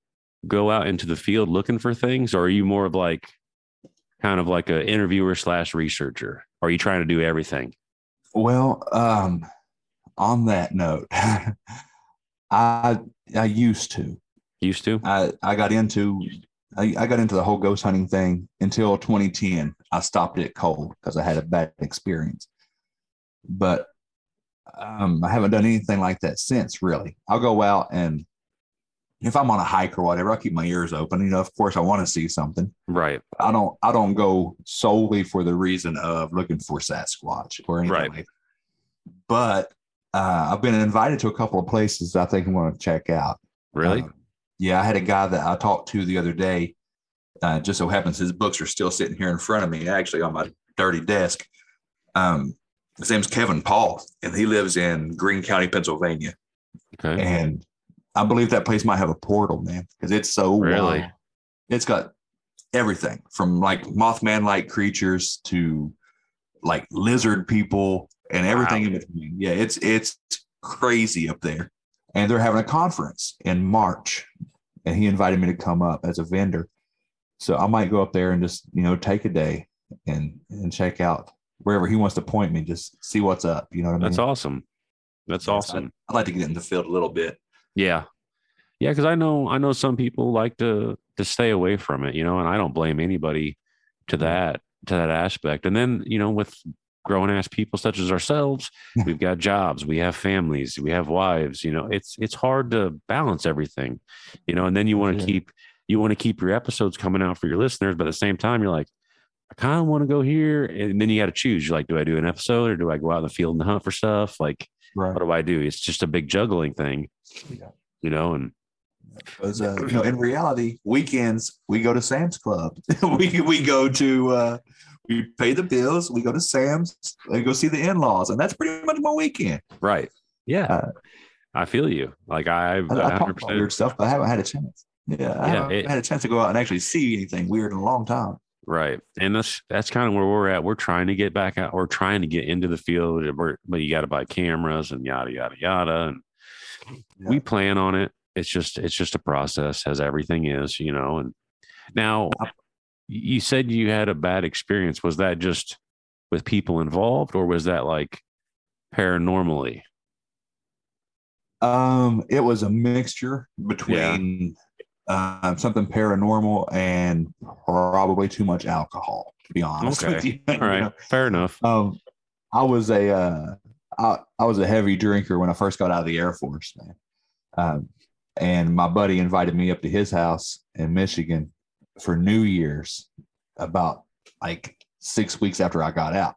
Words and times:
go 0.48 0.72
out 0.72 0.88
into 0.88 1.06
the 1.06 1.16
field 1.16 1.50
looking 1.50 1.80
for 1.80 1.94
things, 1.94 2.34
or 2.34 2.44
are 2.44 2.50
you 2.50 2.66
more 2.66 2.86
of 2.86 2.96
like 2.96 3.28
kind 4.22 4.40
of 4.40 4.48
like 4.48 4.70
a 4.70 4.86
interviewer 4.86 5.36
slash 5.36 5.74
researcher? 5.74 6.44
Are 6.62 6.70
you 6.70 6.78
trying 6.78 7.02
to 7.02 7.06
do 7.06 7.22
everything? 7.22 7.76
Well, 8.34 8.88
um, 8.92 9.46
on 10.18 10.46
that 10.46 10.74
note, 10.74 11.08
I 12.52 13.00
I 13.36 13.46
used 13.46 13.92
to. 13.94 14.18
Used 14.62 14.86
to? 14.86 15.02
I 15.04 15.34
I 15.44 15.56
got 15.56 15.72
into 15.72 16.22
I, 16.78 16.96
I 16.98 17.08
got 17.08 17.20
into 17.20 17.36
the 17.36 17.44
whole 17.44 17.58
ghost 17.58 17.84
hunting 17.84 18.08
thing 18.08 18.48
until 18.62 18.98
2010. 18.98 19.76
I 19.92 20.00
stopped 20.00 20.40
it 20.40 20.56
cold 20.56 20.94
because 21.00 21.18
I 21.18 21.24
had 21.24 21.38
a 21.38 21.42
bad 21.42 21.72
experience. 21.80 22.48
But 23.48 23.88
um, 24.78 25.24
I 25.24 25.30
haven't 25.30 25.52
done 25.52 25.66
anything 25.66 26.00
like 26.00 26.20
that 26.22 26.40
since. 26.40 26.82
Really, 26.82 27.18
I'll 27.28 27.40
go 27.40 27.62
out 27.62 27.88
and 27.92 28.26
if 29.22 29.38
I'm 29.38 29.50
on 29.50 29.60
a 29.60 29.64
hike 29.64 29.98
or 29.98 30.04
whatever, 30.04 30.32
I'll 30.32 30.38
keep 30.38 30.54
my 30.54 30.66
ears 30.66 30.92
open. 30.92 31.22
You 31.22 31.30
know, 31.30 31.40
of 31.40 31.54
course, 31.56 31.78
I 31.78 31.80
want 31.80 32.02
to 32.06 32.12
see 32.12 32.28
something. 32.28 32.74
Right. 32.88 33.22
I 33.40 33.52
don't. 33.52 33.76
I 33.82 33.92
don't 33.92 34.14
go 34.14 34.56
solely 34.66 35.24
for 35.24 35.44
the 35.44 35.56
reason 35.56 35.98
of 35.98 36.34
looking 36.34 36.60
for 36.60 36.80
Sasquatch 36.80 37.62
or 37.68 37.80
anything 37.80 37.94
Right. 37.94 38.12
like. 38.12 38.26
But 39.28 39.72
uh, 40.14 40.50
I've 40.52 40.62
been 40.62 40.76
invited 40.76 41.20
to 41.20 41.28
a 41.30 41.34
couple 41.36 41.60
of 41.60 41.68
places 41.68 42.16
I 42.16 42.26
think 42.26 42.48
I'm 42.48 42.54
going 42.54 42.74
to 42.74 42.78
check 42.80 43.10
out. 43.10 43.40
Really? 43.74 44.02
Um, 44.02 44.14
yeah, 44.64 44.80
I 44.80 44.84
had 44.86 44.96
a 44.96 45.02
guy 45.02 45.28
that 45.28 45.46
I 45.46 45.58
talked 45.58 45.90
to 45.90 46.06
the 46.06 46.18
other 46.18 46.32
day. 46.34 46.76
Uh, 47.42 47.60
just 47.60 47.78
so 47.78 47.90
happens 47.90 48.18
his 48.18 48.32
books 48.32 48.62
are 48.62 48.66
still 48.66 48.90
sitting 48.90 49.18
here 49.18 49.30
in 49.30 49.38
front 49.38 49.66
of 49.66 49.70
me, 49.70 49.90
actually 49.90 50.22
on 50.22 50.32
my 50.32 50.50
dirty 50.78 51.02
desk. 51.02 51.46
Um, 52.16 52.56
his 52.98 53.10
name's 53.12 53.28
Kevin 53.28 53.62
Paul, 53.62 54.02
and 54.22 54.34
he 54.34 54.46
lives 54.46 54.78
in 54.78 55.16
Greene 55.18 55.44
County, 55.44 55.68
Pennsylvania. 55.68 56.34
okay. 57.04 57.22
And 57.22 57.66
I 58.16 58.24
believe 58.24 58.52
that 58.52 58.64
place 58.66 58.86
might 58.86 58.98
have 58.98 59.10
a 59.10 59.16
portal, 59.16 59.62
man, 59.62 59.86
because 60.00 60.12
it's 60.12 60.30
so 60.34 60.60
Really? 60.60 61.00
wild. 61.00 61.12
It's 61.70 61.86
got 61.86 62.12
everything 62.72 63.22
from 63.32 63.60
like 63.60 63.84
Mothman 63.84 64.44
like 64.46 64.70
creatures 64.70 65.42
to 65.46 65.92
like 66.62 66.88
lizard 66.92 67.48
people 67.48 68.10
and 68.32 68.46
everything 68.48 68.84
Wow. 68.84 68.88
in 68.88 68.94
between. 69.00 69.36
Yeah, 69.38 69.50
it's 69.52 69.78
it's 69.78 70.18
crazy 70.62 71.28
up 71.28 71.42
there. 71.42 71.72
And 72.16 72.30
they're 72.32 72.40
having 72.40 72.62
a 72.62 72.64
conference 72.64 73.36
in 73.44 73.66
March, 73.66 74.26
and 74.86 74.96
he 74.96 75.08
invited 75.08 75.40
me 75.40 75.48
to 75.48 75.56
come 75.56 75.82
up 75.82 76.02
as 76.04 76.20
a 76.20 76.24
vendor. 76.24 76.68
So 77.40 77.58
I 77.58 77.68
might 77.68 77.92
go 77.92 78.02
up 78.02 78.14
there 78.14 78.32
and 78.32 78.42
just 78.42 78.66
you 78.74 78.84
know 78.84 78.96
take 78.96 79.26
a 79.26 79.30
day 79.30 79.68
and 80.08 80.40
and 80.50 80.72
check 80.72 81.02
out 81.02 81.32
wherever 81.60 81.88
he 81.88 81.96
wants 81.96 82.16
to 82.16 82.22
point 82.22 82.52
me, 82.52 82.62
just 82.62 83.04
see 83.04 83.22
what's 83.22 83.46
up. 83.46 83.68
You 83.72 83.84
know 83.84 83.90
what 83.90 83.96
I 83.96 84.00
mean? 84.00 84.04
That's 84.04 84.20
awesome. 84.20 84.64
That's 85.28 85.48
awesome. 85.48 85.86
I'd, 86.10 86.12
I'd 86.12 86.16
like 86.16 86.26
to 86.26 86.32
get 86.32 86.44
in 86.44 86.54
the 86.54 86.62
field 86.62 86.86
a 86.86 86.92
little 86.92 87.10
bit. 87.10 87.38
Yeah. 87.76 88.04
Yeah, 88.80 88.92
because 88.92 89.06
I 89.06 89.16
know 89.16 89.48
I 89.48 89.60
know 89.60 89.72
some 89.72 89.96
people 89.96 90.34
like 90.34 90.58
to 90.58 90.98
to 91.18 91.26
stay 91.26 91.52
away 91.52 91.78
from 91.78 92.04
it, 92.04 92.16
you 92.16 92.24
know, 92.24 92.40
and 92.40 92.48
I 92.48 92.58
don't 92.58 92.74
blame 92.74 93.00
anybody 93.00 93.58
to 94.10 94.18
mm-hmm. 94.18 94.26
that 94.26 94.62
to 94.88 94.96
that 94.96 95.10
aspect. 95.10 95.66
And 95.66 95.76
then, 95.76 96.04
you 96.06 96.20
know, 96.20 96.32
with 96.32 96.54
grown 97.04 97.30
ass 97.30 97.48
people 97.48 97.78
such 97.78 98.00
as 98.00 98.12
ourselves. 98.12 98.72
We've 99.06 99.20
got 99.20 99.38
jobs, 99.38 99.86
we 99.86 99.98
have 99.98 100.16
families, 100.16 100.80
we 100.80 100.92
have 100.92 101.08
wives. 101.08 101.64
You 101.64 101.72
know, 101.72 101.88
it's 101.92 102.16
it's 102.20 102.34
hard 102.36 102.72
to 102.72 103.00
balance 103.08 103.46
everything. 103.46 104.00
You 104.48 104.56
know, 104.56 104.66
and 104.66 104.76
then 104.76 104.88
you 104.88 104.98
want 104.98 105.18
to 105.20 105.22
Yeah. 105.22 105.28
keep 105.34 105.52
you 105.88 106.00
want 106.00 106.12
to 106.12 106.16
keep 106.16 106.42
your 106.42 106.52
episodes 106.52 106.96
coming 106.98 107.22
out 107.22 107.38
for 107.38 107.48
your 107.48 107.58
listeners, 107.58 107.96
but 107.96 108.08
at 108.08 108.12
the 108.12 108.18
same 108.18 108.38
time, 108.38 108.62
you're 108.62 108.72
like, 108.72 108.88
I 109.52 109.56
kind 109.56 109.80
of 109.82 109.86
want 109.86 110.02
to 110.04 110.08
go 110.08 110.22
here, 110.22 110.64
and 110.66 111.00
then 111.00 111.10
you 111.10 111.20
got 111.22 111.26
to 111.28 111.32
choose. 111.34 111.68
You're 111.68 111.78
like, 111.78 111.88
do 111.88 111.98
I 112.00 112.06
do 112.06 112.18
an 112.18 112.26
episode 112.26 112.72
or 112.72 112.78
do 112.78 112.90
I 112.90 112.98
go 112.98 113.12
out 113.12 113.18
in 113.18 113.24
the 113.24 113.30
field 113.30 113.56
and 113.58 113.64
hunt 113.70 113.84
for 113.84 113.92
stuff? 113.92 114.40
Like, 114.40 114.68
Right. 114.96 115.14
what 115.14 115.20
do 115.22 115.32
I 115.32 115.42
do? 115.42 115.60
It's 115.60 115.80
just 115.80 116.02
a 116.04 116.08
big 116.08 116.28
juggling 116.30 116.74
thing, 116.74 117.10
Yeah. 117.50 117.68
you 118.02 118.10
know. 118.10 118.34
And 118.34 118.52
Because 119.16 119.62
uh, 119.62 119.76
you 119.82 119.88
know, 119.92 120.04
in 120.04 120.18
reality, 120.18 120.78
weekends 120.86 121.60
we 121.68 121.82
go 121.82 121.94
to 121.94 122.02
Sam's 122.02 122.38
Club. 122.38 122.78
we 123.20 123.42
we 123.42 123.62
go 123.62 123.90
to 123.90 124.30
uh, 124.32 124.58
we 125.10 125.24
pay 125.38 125.54
the 125.54 125.64
bills. 125.64 126.10
We 126.12 126.22
go 126.22 126.32
to 126.32 126.40
Sam's. 126.40 126.96
We 127.30 127.42
go 127.44 127.54
see 127.54 127.68
the 127.68 127.80
in 127.90 127.98
laws, 127.98 128.30
and 128.30 128.40
that's 128.40 128.54
pretty 128.54 128.86
much 128.86 128.98
my 129.00 129.12
weekend. 129.12 129.62
right, 129.82 130.10
yeah, 130.46 130.66
Uh, 130.66 130.92
I 131.54 131.66
feel 131.66 131.88
you. 131.90 132.14
Like 132.28 132.48
I, 132.48 132.78
I, 132.78 132.80
I 132.80 133.18
talk 133.18 133.42
about 133.42 133.48
weird 133.56 133.72
stuff, 133.74 133.96
but 133.98 134.06
I 134.06 134.10
haven't 134.10 134.28
had 134.28 134.40
a 134.40 134.44
chance. 134.44 134.86
Yeah, 135.08 135.32
I 135.34 135.48
Yeah, 135.48 135.54
haven't 135.54 135.72
it- 135.72 135.88
had 135.90 135.98
a 135.98 136.02
chance 136.02 136.22
to 136.24 136.28
go 136.28 136.40
out 136.40 136.50
and 136.50 136.58
actually 136.58 136.80
see 136.80 137.14
anything 137.16 137.48
weird 137.50 137.72
in 137.74 137.78
a 137.78 137.84
long 137.84 138.06
time. 138.06 138.38
right, 138.66 139.00
and 139.20 139.36
that's 139.36 139.62
that's 139.70 139.90
kind 139.90 140.08
of 140.08 140.14
where 140.14 140.26
we're 140.26 140.48
at. 140.50 140.64
We're 140.64 140.76
trying 140.76 141.08
to 141.08 141.16
get 141.16 141.34
back 141.34 141.58
out. 141.58 141.74
We're 141.74 141.86
trying 141.88 142.22
to 142.22 142.28
get 142.28 142.46
into 142.46 142.68
the 142.70 142.78
field, 142.78 143.24
but 143.68 143.82
you 143.82 143.90
got 143.90 144.02
to 144.02 144.08
buy 144.08 144.24
cameras 144.26 144.92
and 144.92 145.06
yada 145.06 145.32
yada 145.32 145.56
yada. 145.60 146.14
And 146.88 147.04
we 147.20 147.40
plan 147.40 147.78
on 147.78 147.96
it. 147.96 148.12
It's 148.36 148.50
just 148.50 148.78
it's 148.80 148.96
just 148.96 149.14
a 149.16 149.20
process, 149.20 149.86
as 149.86 150.00
everything 150.02 150.46
is, 150.48 150.80
you 150.80 150.92
know. 150.94 151.18
And 151.20 151.36
now, 151.94 152.30
you 153.08 153.40
said 153.40 153.72
you 153.72 153.90
had 153.90 154.10
a 154.10 154.16
bad 154.16 154.44
experience. 154.44 155.04
Was 155.04 155.18
that 155.18 155.40
just 155.40 155.78
with 156.32 156.46
people 156.46 156.80
involved, 156.80 157.36
or 157.36 157.46
was 157.46 157.66
that 157.66 157.86
like 157.86 158.22
paranormally? 158.96 159.82
Um, 161.62 162.24
it 162.30 162.42
was 162.42 162.64
a 162.64 162.70
mixture 162.70 163.48
between 163.68 164.56
um, 165.08 165.58
something 165.58 165.86
paranormal 165.86 166.68
and 166.74 167.34
probably 167.66 168.28
too 168.28 168.44
much 168.44 168.66
alcohol. 168.66 169.34
To 169.48 169.54
be 169.54 169.62
honest 169.62 170.04
Okay. 170.04 170.16
with 170.16 170.26
you, 170.26 170.40
All 170.48 170.56
You 170.56 170.82
know? 170.82 170.94
fair 171.10 171.28
enough. 171.28 171.64
Um, 171.64 172.00
I 172.54 172.64
was 172.64 172.90
a 172.90 173.10
uh, 173.10 173.56
I, 173.98 174.18
I 174.40 174.46
was 174.46 174.60
a 174.60 174.68
heavy 174.68 174.96
drinker 174.96 175.38
when 175.40 175.50
I 175.50 175.54
first 175.54 175.80
got 175.80 175.92
out 175.92 176.02
of 176.02 176.06
the 176.06 176.18
Air 176.18 176.34
Force, 176.34 176.74
man. 176.78 176.96
Um, 177.58 177.90
and 178.38 178.74
my 178.76 178.88
buddy 178.88 179.20
invited 179.20 179.56
me 179.56 179.70
up 179.72 179.82
to 179.82 179.90
his 179.90 180.10
house 180.12 180.60
in 180.76 180.94
Michigan 180.94 181.52
for 182.02 182.16
New 182.16 182.42
Year's, 182.42 183.10
about 183.58 184.04
like 184.42 184.78
six 185.00 185.40
weeks 185.40 185.60
after 185.60 185.84
I 185.84 185.92
got 185.92 186.16
out. 186.16 186.36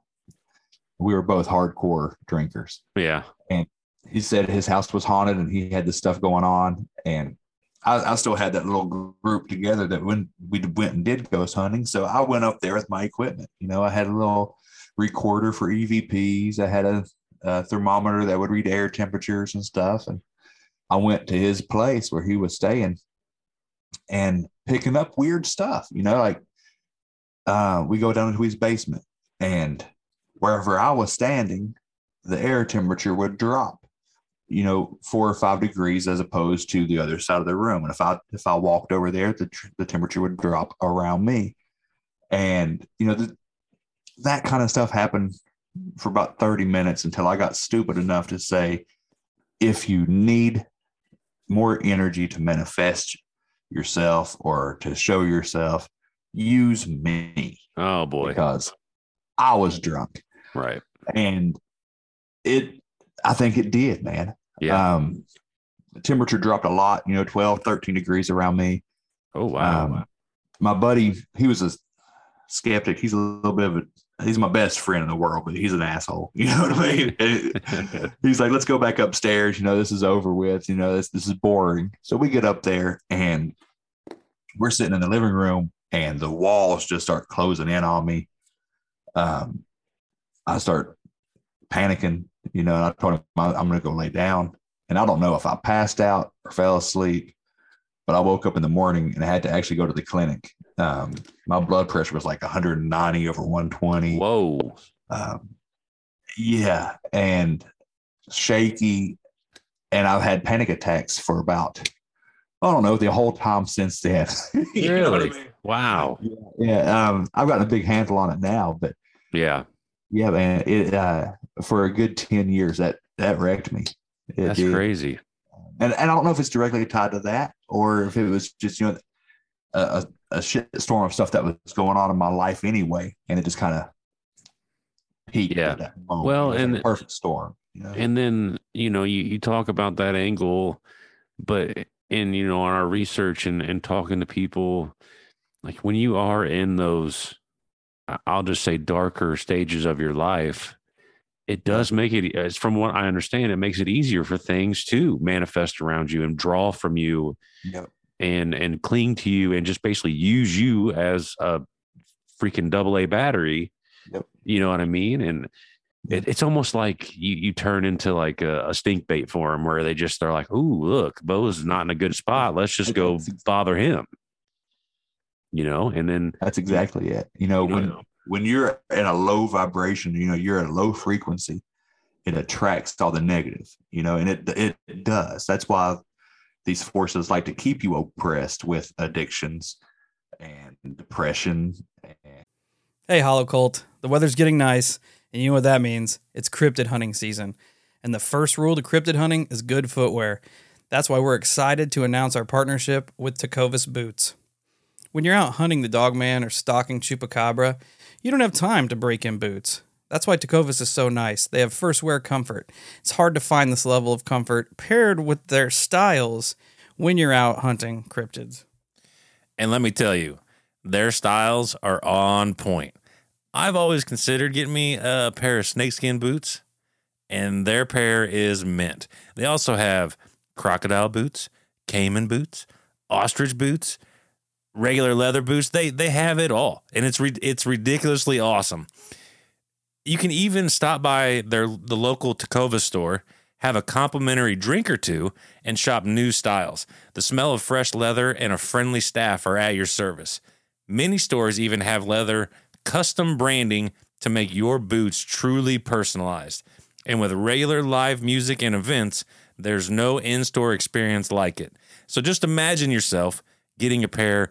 We 0.98 1.14
were 1.14 1.22
both 1.22 1.48
hardcore 1.48 2.14
drinkers. 2.26 2.82
Yeah, 2.96 3.24
And 3.50 3.66
He 4.10 4.20
said 4.20 4.48
his 4.48 4.66
house 4.66 4.92
was 4.92 5.04
haunted 5.04 5.36
and 5.36 5.50
he 5.50 5.70
had 5.70 5.86
this 5.86 5.98
stuff 5.98 6.20
going 6.20 6.44
on, 6.44 6.88
and 7.04 7.36
I, 7.84 8.12
I 8.12 8.14
still 8.16 8.34
had 8.34 8.52
that 8.54 8.66
little 8.66 9.14
group 9.22 9.48
together 9.48 9.86
that 9.86 10.04
when 10.04 10.28
we 10.48 10.60
went 10.60 10.94
and 10.94 11.04
did 11.04 11.30
ghost 11.30 11.54
hunting. 11.54 11.86
So 11.86 12.04
I 12.04 12.20
went 12.20 12.44
up 12.44 12.60
there 12.60 12.74
with 12.74 12.90
my 12.90 13.04
equipment. 13.04 13.48
You 13.60 13.68
know, 13.68 13.82
I 13.82 13.90
had 13.90 14.08
a 14.08 14.12
little 14.12 14.56
recorder 14.96 15.52
for 15.52 15.68
EVPs. 15.68 16.58
I 16.58 16.66
had 16.66 16.84
a, 16.84 17.04
a 17.42 17.62
thermometer 17.62 18.24
that 18.24 18.38
would 18.38 18.50
read 18.50 18.66
air 18.66 18.88
temperatures 18.88 19.54
and 19.54 19.64
stuff. 19.64 20.08
And 20.08 20.20
I 20.90 20.96
went 20.96 21.28
to 21.28 21.38
his 21.38 21.62
place 21.62 22.10
where 22.10 22.24
he 22.24 22.36
was 22.36 22.56
staying 22.56 22.98
and 24.10 24.46
picking 24.66 24.96
up 24.96 25.16
weird 25.16 25.46
stuff. 25.46 25.88
You 25.90 26.02
know, 26.02 26.18
like 26.18 26.40
uh, 27.46 27.84
we 27.88 27.98
go 27.98 28.12
down 28.12 28.28
into 28.28 28.42
his 28.42 28.56
basement, 28.56 29.02
and 29.40 29.84
wherever 30.34 30.78
I 30.78 30.92
was 30.92 31.12
standing, 31.12 31.74
the 32.24 32.40
air 32.40 32.64
temperature 32.64 33.14
would 33.14 33.38
drop 33.38 33.86
you 34.48 34.62
know, 34.62 34.98
four 35.02 35.28
or 35.28 35.34
five 35.34 35.60
degrees 35.60 36.06
as 36.06 36.20
opposed 36.20 36.70
to 36.70 36.86
the 36.86 36.98
other 36.98 37.18
side 37.18 37.40
of 37.40 37.46
the 37.46 37.56
room. 37.56 37.84
And 37.84 37.92
if 37.92 38.00
I 38.00 38.18
if 38.32 38.46
I 38.46 38.54
walked 38.54 38.92
over 38.92 39.10
there, 39.10 39.32
the 39.32 39.50
the 39.78 39.84
temperature 39.84 40.20
would 40.20 40.36
drop 40.36 40.74
around 40.82 41.24
me, 41.24 41.56
and 42.30 42.86
you 42.98 43.06
know 43.06 43.14
th- 43.14 43.30
that 44.18 44.44
kind 44.44 44.62
of 44.62 44.70
stuff 44.70 44.90
happened 44.90 45.34
for 45.98 46.08
about 46.08 46.38
thirty 46.38 46.64
minutes 46.64 47.04
until 47.04 47.26
I 47.26 47.36
got 47.36 47.56
stupid 47.56 47.98
enough 47.98 48.28
to 48.28 48.38
say, 48.38 48.86
if 49.58 49.88
you 49.88 50.06
need 50.06 50.64
more 51.48 51.80
energy 51.82 52.28
to 52.28 52.40
manifest 52.40 53.18
yourself 53.70 54.36
or 54.40 54.76
to 54.80 54.94
show 54.94 55.22
yourself, 55.22 55.88
use 56.32 56.86
me 56.86 57.58
Oh 57.76 58.06
boy. 58.06 58.28
because 58.28 58.72
I 59.38 59.54
was 59.54 59.78
drunk 59.78 60.22
Right. 60.54 60.80
and 61.14 61.56
it 62.44 62.80
i 63.24 63.32
think 63.34 63.58
it 63.58 63.70
did 63.70 64.02
man 64.04 64.34
Yeah. 64.60 64.94
um 64.96 65.24
the 65.92 66.00
temperature 66.00 66.38
dropped 66.38 66.64
a 66.64 66.70
lot 66.70 67.02
you 67.06 67.14
know 67.14 67.24
12 67.24 67.62
13 67.64 67.94
degrees 67.94 68.30
around 68.30 68.56
me 68.56 68.82
oh 69.34 69.46
wow. 69.46 69.84
um 69.86 70.04
my 70.60 70.72
buddy 70.74 71.14
he 71.36 71.46
was 71.46 71.60
a 71.62 71.70
skeptic 72.48 72.98
he's 72.98 73.12
a 73.12 73.16
little 73.16 73.52
bit 73.52 73.66
of 73.66 73.76
a 73.78 73.82
he's 74.22 74.38
my 74.38 74.48
best 74.48 74.80
friend 74.80 75.02
in 75.02 75.08
the 75.08 75.14
world 75.16 75.44
but 75.44 75.54
he's 75.54 75.72
an 75.72 75.82
asshole. 75.82 76.30
You 76.34 76.46
know 76.46 76.62
what 76.62 76.72
i 76.72 76.92
mean? 76.96 78.12
He's 78.22 78.40
like 78.40 78.50
let's 78.50 78.64
go 78.64 78.78
back 78.78 78.98
upstairs. 78.98 79.58
You 79.58 79.64
know 79.64 79.76
this 79.76 79.92
is 79.92 80.02
over 80.02 80.32
with. 80.32 80.68
You 80.68 80.76
know 80.76 80.96
this 80.96 81.10
this 81.10 81.26
is 81.26 81.34
boring. 81.34 81.92
So 82.02 82.16
we 82.16 82.28
get 82.30 82.44
up 82.44 82.62
there 82.62 83.00
and 83.10 83.54
we're 84.58 84.70
sitting 84.70 84.94
in 84.94 85.00
the 85.00 85.08
living 85.08 85.30
room 85.30 85.70
and 85.92 86.18
the 86.18 86.30
walls 86.30 86.86
just 86.86 87.04
start 87.04 87.28
closing 87.28 87.68
in 87.68 87.84
on 87.84 88.04
me. 88.06 88.28
Um 89.14 89.64
i 90.46 90.58
start 90.58 90.96
panicking 91.70 92.24
you 92.52 92.62
know 92.62 92.74
and 92.74 92.84
i 92.84 92.92
told 92.92 93.14
him 93.14 93.20
"I- 93.36 93.54
i'm 93.54 93.68
gonna 93.68 93.80
go 93.80 93.92
lay 93.92 94.08
down. 94.08 94.56
And 94.88 94.98
i 94.98 95.04
don't 95.04 95.20
know 95.20 95.34
if 95.34 95.44
i 95.46 95.56
passed 95.56 96.00
out 96.00 96.32
or 96.44 96.52
fell 96.52 96.76
asleep 96.78 97.34
but 98.06 98.14
i 98.16 98.20
woke 98.20 98.46
up 98.46 98.56
in 98.56 98.62
the 98.62 98.68
morning 98.68 99.12
and 99.14 99.24
i 99.24 99.26
had 99.26 99.42
to 99.42 99.50
actually 99.50 99.76
go 99.76 99.86
to 99.86 99.92
the 99.92 100.02
clinic 100.02 100.50
um 100.78 101.14
my 101.46 101.58
blood 101.60 101.88
pressure 101.88 102.14
was 102.14 102.24
like 102.24 102.42
190 102.42 103.28
over 103.28 103.42
120 103.42 104.18
Whoa. 104.18 104.76
um, 105.10 105.48
yeah, 106.38 106.96
and 107.14 107.64
shaky, 108.30 109.16
and 109.90 110.06
I've 110.06 110.20
had 110.22 110.44
panic 110.44 110.68
attacks 110.68 111.18
for 111.18 111.38
about 111.40 111.78
I 112.60 112.70
don't 112.72 112.82
know 112.82 112.96
the 112.96 113.10
whole 113.10 113.32
time 113.32 113.64
since 113.66 114.00
then. 114.00 114.26
You 114.74 114.88
know 114.90 115.14
I 115.14 115.16
Really? 115.18 115.30
mean? 115.30 115.46
Wow. 115.62 116.18
Yeah, 116.58 117.08
um, 117.08 117.26
I've 117.34 117.48
gotten 117.48 117.62
a 117.62 117.70
big 117.70 117.84
handle 117.84 118.18
on 118.18 118.30
it 118.30 118.40
now, 118.40 118.76
but 118.78 118.92
Yeah. 119.32 119.64
yeah, 120.10 120.30
man, 120.30 120.62
it 120.66 120.92
uh, 120.92 121.32
for 121.62 121.84
a 121.84 121.92
good 121.92 122.16
ten 122.18 122.50
years 122.50 122.76
that 122.78 122.98
that 123.16 123.38
wrecked 123.38 123.72
me. 123.72 123.84
It 124.28 124.46
That's 124.48 124.60
crazy. 124.60 125.18
and 125.80 125.92
and 125.94 126.10
I 126.10 126.14
don't 126.14 126.24
know 126.24 126.30
if 126.32 126.40
it's 126.40 126.50
directly 126.50 126.84
tied 126.84 127.12
to 127.12 127.20
that 127.20 127.54
or 127.68 128.04
if 128.04 128.16
it 128.16 128.28
was 128.28 128.52
just 128.52 128.80
you 128.80 128.86
know 128.88 128.98
a, 129.72 130.06
a, 130.30 130.42
shit 130.42 130.68
storm 130.78 131.04
of 131.04 131.12
stuff 131.12 131.32
that 131.32 131.44
was 131.44 131.72
going 131.74 131.96
on 131.96 132.10
in 132.10 132.16
my 132.16 132.28
life 132.28 132.64
anyway, 132.64 133.14
and 133.28 133.38
it 133.38 133.44
just 133.44 133.58
kind 133.58 133.74
of 133.74 133.88
peaked. 135.30 135.56
Yeah. 135.56 135.72
at 135.72 135.78
that 135.78 135.92
moment. 135.98 136.26
Well, 136.26 136.48
like 136.48 136.60
and- 136.60 136.76
a 136.76 136.80
perfect 136.80 137.10
storm. 137.10 137.56
You 137.74 137.82
know? 137.82 137.92
And 137.94 138.16
then, 138.16 138.58
you 138.72 138.88
know, 138.88 139.04
you, 139.04 139.22
you 139.22 139.38
talk 139.38 139.68
about 139.68 139.96
that 139.96 140.14
angle, 140.14 140.80
but 141.38 141.76
in, 142.08 142.32
you 142.32 142.46
know, 142.46 142.62
on 142.62 142.72
our 142.72 142.86
research 142.86 143.44
and, 143.44 143.60
and 143.60 143.84
talking 143.84 144.20
to 144.20 144.26
people, 144.26 144.96
like 145.62 145.80
when 145.80 145.94
you 145.94 146.16
are 146.16 146.42
in 146.42 146.76
those, 146.76 147.34
I'll 148.26 148.44
just 148.44 148.62
say 148.62 148.78
darker 148.78 149.36
stages 149.36 149.84
of 149.84 150.00
your 150.00 150.14
life, 150.14 150.75
it 151.46 151.64
does 151.64 151.92
make 151.92 152.12
it, 152.12 152.24
it's 152.24 152.56
from 152.56 152.74
what 152.74 152.94
I 152.94 153.06
understand, 153.06 153.52
it 153.52 153.56
makes 153.56 153.80
it 153.80 153.88
easier 153.88 154.24
for 154.24 154.36
things 154.36 154.84
to 154.86 155.18
manifest 155.20 155.80
around 155.80 156.10
you 156.10 156.24
and 156.24 156.36
draw 156.36 156.72
from 156.72 156.96
you 156.96 157.36
Yep. 157.64 157.88
and, 158.20 158.54
and 158.54 158.82
cling 158.82 159.14
to 159.16 159.30
you 159.30 159.52
and 159.52 159.64
just 159.66 159.82
basically 159.82 160.12
use 160.12 160.58
you 160.58 160.92
as 160.92 161.34
a 161.38 161.62
freaking 162.40 162.70
double 162.70 162.98
A 162.98 163.06
battery. 163.06 163.72
Yep. 164.12 164.26
You 164.44 164.60
know 164.60 164.70
what 164.70 164.80
I 164.80 164.86
mean? 164.86 165.20
And, 165.20 165.48
it, 166.08 166.28
it's 166.28 166.42
almost 166.44 166.72
like 166.72 167.16
you, 167.16 167.34
you 167.34 167.52
turn 167.52 167.84
into 167.84 168.14
like 168.14 168.40
a, 168.40 168.68
a 168.68 168.74
stink 168.74 169.08
bait 169.08 169.28
for 169.28 169.50
them 169.50 169.64
where 169.64 169.82
they 169.82 169.92
just 169.92 170.20
they're 170.20 170.32
like, 170.32 170.48
"Ooh, 170.52 170.84
look, 170.84 171.20
Bo's 171.20 171.64
not 171.64 171.82
in 171.82 171.90
a 171.90 171.96
good 171.96 172.14
spot. 172.14 172.54
Let's 172.54 172.76
just 172.76 172.94
go 172.94 173.18
bother 173.44 173.76
him." 173.76 174.06
You 175.50 175.64
know, 175.64 175.88
and 175.90 176.08
then 176.08 176.32
That's 176.40 176.58
exactly 176.58 177.08
it. 177.08 177.28
You 177.36 177.48
know, 177.48 177.66
you 177.66 177.74
when 177.74 177.88
know, 177.88 178.02
when 178.26 178.44
you're 178.44 178.80
in 178.90 179.06
a 179.06 179.14
low 179.14 179.46
vibration, 179.46 180.14
you 180.14 180.26
know, 180.26 180.34
you're 180.34 180.60
at 180.60 180.66
a 180.66 180.72
low 180.72 180.92
frequency, 180.92 181.62
it 182.24 182.36
attracts 182.36 183.00
all 183.00 183.12
the 183.12 183.20
negative, 183.20 183.68
you 183.90 184.02
know, 184.02 184.16
and 184.16 184.28
it 184.28 184.76
it, 184.88 185.04
does. 185.04 185.46
That's 185.46 185.68
why 185.68 185.96
these 186.64 186.82
forces 186.82 187.30
like 187.30 187.44
to 187.44 187.52
keep 187.52 187.84
you 187.84 187.96
oppressed 187.96 188.64
with 188.64 188.92
addictions 188.98 189.76
and 190.40 190.76
depression 190.96 191.74
and 192.02 192.44
Hey, 193.08 193.20
Hollow 193.20 193.44
Cult. 193.44 193.84
The 194.00 194.08
weather's 194.08 194.34
getting 194.34 194.58
nice, 194.58 194.98
and 195.32 195.40
you 195.40 195.50
know 195.50 195.54
what 195.54 195.62
that 195.62 195.80
means. 195.80 196.18
It's 196.34 196.48
cryptid 196.48 196.88
hunting 196.88 197.14
season. 197.14 197.54
And 198.02 198.12
the 198.12 198.18
first 198.18 198.58
rule 198.58 198.74
to 198.74 198.82
cryptid 198.82 199.14
hunting 199.14 199.46
is 199.48 199.62
good 199.62 199.92
footwear. 199.92 200.40
That's 200.88 201.08
why 201.08 201.20
we're 201.20 201.36
excited 201.36 201.92
to 201.92 202.02
announce 202.02 202.34
our 202.34 202.44
partnership 202.44 203.12
with 203.16 203.38
Tecovas 203.38 203.86
Boots. 203.86 204.34
When 205.12 205.22
you're 205.22 205.34
out 205.34 205.52
hunting 205.54 205.82
the 205.82 205.88
dogman 205.88 206.42
or 206.42 206.50
stalking 206.50 206.98
chupacabra, 206.98 207.76
you 208.22 208.30
don't 208.30 208.40
have 208.40 208.52
time 208.52 208.88
to 208.88 208.96
break 208.96 209.24
in 209.24 209.38
boots. 209.38 209.82
That's 210.08 210.26
why 210.26 210.36
Tecovas 210.36 210.80
is 210.80 210.90
so 210.90 211.08
nice. 211.08 211.46
They 211.46 211.60
have 211.60 211.72
first 211.72 212.02
wear 212.02 212.20
comfort. 212.20 212.70
It's 213.00 213.12
hard 213.12 213.34
to 213.34 213.40
find 213.40 213.72
this 213.72 213.84
level 213.84 214.12
of 214.12 214.24
comfort 214.24 214.76
paired 214.76 215.20
with 215.20 215.46
their 215.48 215.70
styles 215.70 216.54
when 216.96 217.18
you're 217.18 217.32
out 217.32 217.60
hunting 217.60 218.04
cryptids. 218.04 218.64
And 219.58 219.70
let 219.70 219.80
me 219.80 219.90
tell 219.90 220.14
you, 220.14 220.38
their 220.84 221.10
styles 221.10 221.74
are 221.82 222.02
on 222.04 222.54
point. 222.54 222.94
I've 223.52 223.74
always 223.74 224.04
considered 224.04 224.52
getting 224.52 224.74
me 224.74 224.94
a 224.94 225.32
pair 225.34 225.58
of 225.58 225.66
snakeskin 225.66 226.18
boots, 226.18 226.62
and 227.28 227.66
their 227.66 227.86
pair 227.86 228.24
is 228.24 228.64
mint. 228.64 229.08
They 229.34 229.46
also 229.46 229.76
have 229.76 230.16
crocodile 230.56 231.08
boots, 231.08 231.48
caiman 231.88 232.28
boots, 232.28 232.66
ostrich 233.10 233.56
boots, 233.56 233.98
regular 234.76 235.14
leather 235.14 235.42
boots. 235.42 235.70
They 235.70 235.90
they 235.90 236.10
have 236.10 236.38
it 236.38 236.50
all, 236.50 236.84
and 236.92 237.04
it's 237.04 237.18
re- 237.18 237.38
it's 237.42 237.66
ridiculously 237.66 238.38
awesome. 238.38 238.86
You 240.04 240.18
can 240.18 240.30
even 240.30 240.68
stop 240.68 241.02
by 241.02 241.42
their 241.44 241.66
the 241.66 241.96
local 241.96 242.34
Tecovas 242.34 242.82
store, 242.82 243.24
have 243.58 243.74
a 243.74 243.82
complimentary 243.82 244.54
drink 244.54 244.88
or 244.88 244.96
two, 244.96 245.32
and 245.64 245.78
shop 245.78 246.04
new 246.04 246.30
styles. 246.30 246.86
The 247.14 247.22
smell 247.22 247.52
of 247.52 247.62
fresh 247.62 247.94
leather 247.94 248.30
and 248.30 248.52
a 248.52 248.58
friendly 248.58 249.00
staff 249.00 249.46
are 249.46 249.56
at 249.56 249.74
your 249.74 249.86
service. 249.86 250.40
Many 250.86 251.18
stores 251.18 251.58
even 251.58 251.80
have 251.80 252.06
leather 252.06 252.50
custom 252.84 253.36
branding 253.36 253.92
to 254.20 254.30
make 254.30 254.54
your 254.54 254.78
boots 254.78 255.20
truly 255.20 255.78
personalized. 255.78 256.62
And 257.04 257.20
with 257.20 257.32
regular 257.32 257.82
live 257.82 258.22
music 258.22 258.62
and 258.62 258.74
events, 258.74 259.24
there's 259.58 259.90
no 259.90 260.18
in 260.18 260.44
store 260.44 260.72
experience 260.72 261.32
like 261.32 261.60
it. 261.60 261.72
So 262.06 262.20
just 262.20 262.44
imagine 262.44 262.90
yourself 262.90 263.42
getting 263.78 264.04
a 264.04 264.08
pair 264.08 264.50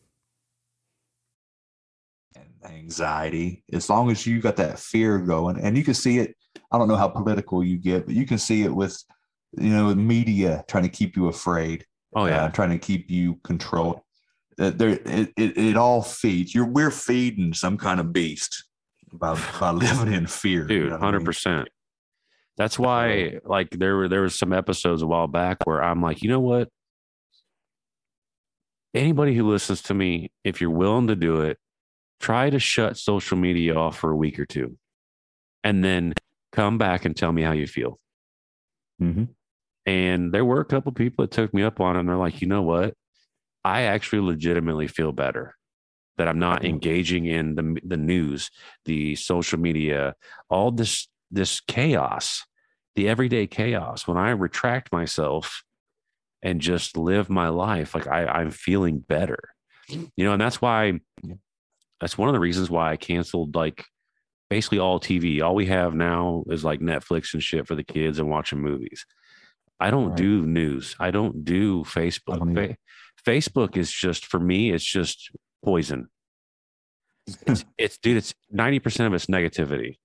Anxiety, 2.91 3.63
as 3.71 3.89
long 3.89 4.11
as 4.11 4.27
you 4.27 4.41
got 4.41 4.57
that 4.57 4.77
fear 4.77 5.17
going, 5.19 5.57
and 5.59 5.77
you 5.77 5.83
can 5.83 5.93
see 5.93 6.19
it. 6.19 6.35
I 6.71 6.77
don't 6.77 6.89
know 6.89 6.97
how 6.97 7.07
political 7.07 7.63
you 7.63 7.77
get, 7.77 8.05
but 8.05 8.15
you 8.15 8.25
can 8.25 8.37
see 8.37 8.63
it 8.63 8.73
with, 8.73 9.01
you 9.57 9.69
know, 9.69 9.95
media 9.95 10.65
trying 10.67 10.83
to 10.83 10.89
keep 10.89 11.15
you 11.15 11.27
afraid. 11.27 11.85
Oh 12.13 12.25
yeah, 12.25 12.43
uh, 12.45 12.49
trying 12.49 12.71
to 12.71 12.77
keep 12.77 13.09
you 13.09 13.39
controlled. 13.43 14.01
That 14.57 14.77
there, 14.77 14.89
it, 14.89 15.31
it, 15.37 15.57
it 15.57 15.77
all 15.77 16.01
feeds. 16.01 16.53
You're 16.53 16.67
we're 16.67 16.91
feeding 16.91 17.53
some 17.53 17.77
kind 17.77 18.01
of 18.01 18.11
beast 18.11 18.65
by 19.13 19.39
by 19.57 19.71
living 19.71 20.11
in 20.13 20.27
fear, 20.27 20.65
dude, 20.65 20.83
you 20.83 20.89
know 20.89 20.95
what 20.95 21.01
I 21.01 21.05
hundred 21.05 21.19
mean? 21.19 21.25
percent. 21.25 21.69
That's 22.57 22.77
why, 22.77 23.39
like, 23.45 23.69
there 23.71 23.95
were 23.95 24.09
there 24.09 24.21
was 24.21 24.37
some 24.37 24.51
episodes 24.51 25.01
a 25.01 25.07
while 25.07 25.27
back 25.27 25.65
where 25.65 25.81
I'm 25.81 26.01
like, 26.01 26.21
you 26.21 26.29
know 26.29 26.41
what? 26.41 26.67
Anybody 28.93 29.33
who 29.33 29.49
listens 29.49 29.81
to 29.83 29.93
me, 29.93 30.31
if 30.43 30.59
you're 30.59 30.69
willing 30.69 31.07
to 31.07 31.15
do 31.15 31.39
it, 31.39 31.57
try 32.21 32.49
to 32.49 32.59
shut 32.59 32.97
social 32.97 33.37
media 33.37 33.75
off 33.75 33.97
for 33.99 34.11
a 34.11 34.15
week 34.15 34.39
or 34.39 34.45
two, 34.45 34.77
and 35.63 35.83
then 35.83 36.13
come 36.51 36.77
back 36.77 37.05
and 37.05 37.15
tell 37.15 37.31
me 37.31 37.41
how 37.41 37.51
you 37.51 37.67
feel. 37.67 37.99
Mhm. 39.01 39.29
And 39.85 40.31
there 40.31 40.45
were 40.45 40.59
a 40.61 40.65
couple 40.65 40.91
people 40.91 41.23
that 41.23 41.31
took 41.31 41.53
me 41.53 41.63
up 41.63 41.79
on 41.79 41.95
it, 41.95 42.01
and 42.01 42.09
they're 42.09 42.15
like, 42.15 42.41
you 42.41 42.47
know 42.47 42.61
what? 42.61 42.95
I 43.63 43.83
actually 43.83 44.21
legitimately 44.21 44.87
feel 44.87 45.11
better 45.11 45.55
that 46.17 46.27
I'm 46.27 46.39
not 46.39 46.61
Mhm. 46.61 46.69
engaging 46.69 47.25
in 47.25 47.55
the 47.55 47.79
the 47.83 47.97
news, 47.97 48.51
the 48.85 49.15
social 49.15 49.59
media, 49.59 50.15
all 50.49 50.71
this 50.71 51.07
this 51.31 51.61
chaos, 51.61 52.45
the 52.95 53.07
everyday 53.07 53.47
chaos. 53.47 54.07
When 54.07 54.17
I 54.17 54.31
retract 54.31 54.91
myself 54.91 55.63
and 56.43 56.59
just 56.59 56.97
live 56.97 57.29
my 57.29 57.47
life, 57.47 57.95
like 57.95 58.07
I, 58.07 58.25
I'm 58.25 58.51
feeling 58.51 58.99
better, 58.99 59.39
you 59.87 60.25
know, 60.25 60.33
and 60.33 60.41
that's 60.41 60.61
why. 60.61 60.99
That's 62.01 62.17
one 62.17 62.27
of 62.27 62.33
the 62.33 62.39
reasons 62.39 62.69
why 62.69 62.91
I 62.91 62.97
canceled 62.97 63.55
like 63.55 63.85
basically 64.49 64.79
all 64.79 64.99
TV. 64.99 65.41
All 65.41 65.55
we 65.55 65.67
have 65.67 65.93
now 65.93 66.43
is 66.49 66.65
like 66.65 66.81
Netflix 66.81 67.33
and 67.33 67.41
shit 67.41 67.67
for 67.67 67.75
the 67.75 67.83
kids 67.85 68.19
and 68.19 68.29
watching 68.29 68.59
movies. 68.59 69.05
I 69.79 69.89
don't 69.91 70.09
Right. 70.09 70.17
do 70.17 70.45
news. 70.45 70.95
I 70.99 71.11
don't 71.11 71.45
do 71.45 71.83
Facebook. 71.85 72.39
don't. 72.39 72.55
Fa- 72.55 72.75
Facebook 73.25 73.77
is 73.77 73.91
just 73.91 74.25
for 74.25 74.39
me. 74.39 74.71
It's 74.73 74.83
just 74.83 75.31
poison. 75.63 76.07
It's, 77.47 77.63
it's 77.77 77.97
dude. 77.99 78.17
It's 78.17 78.33
ninety 78.49 78.79
percent 78.79 79.07
of 79.07 79.13
it's 79.13 79.27
negativity. 79.27 79.97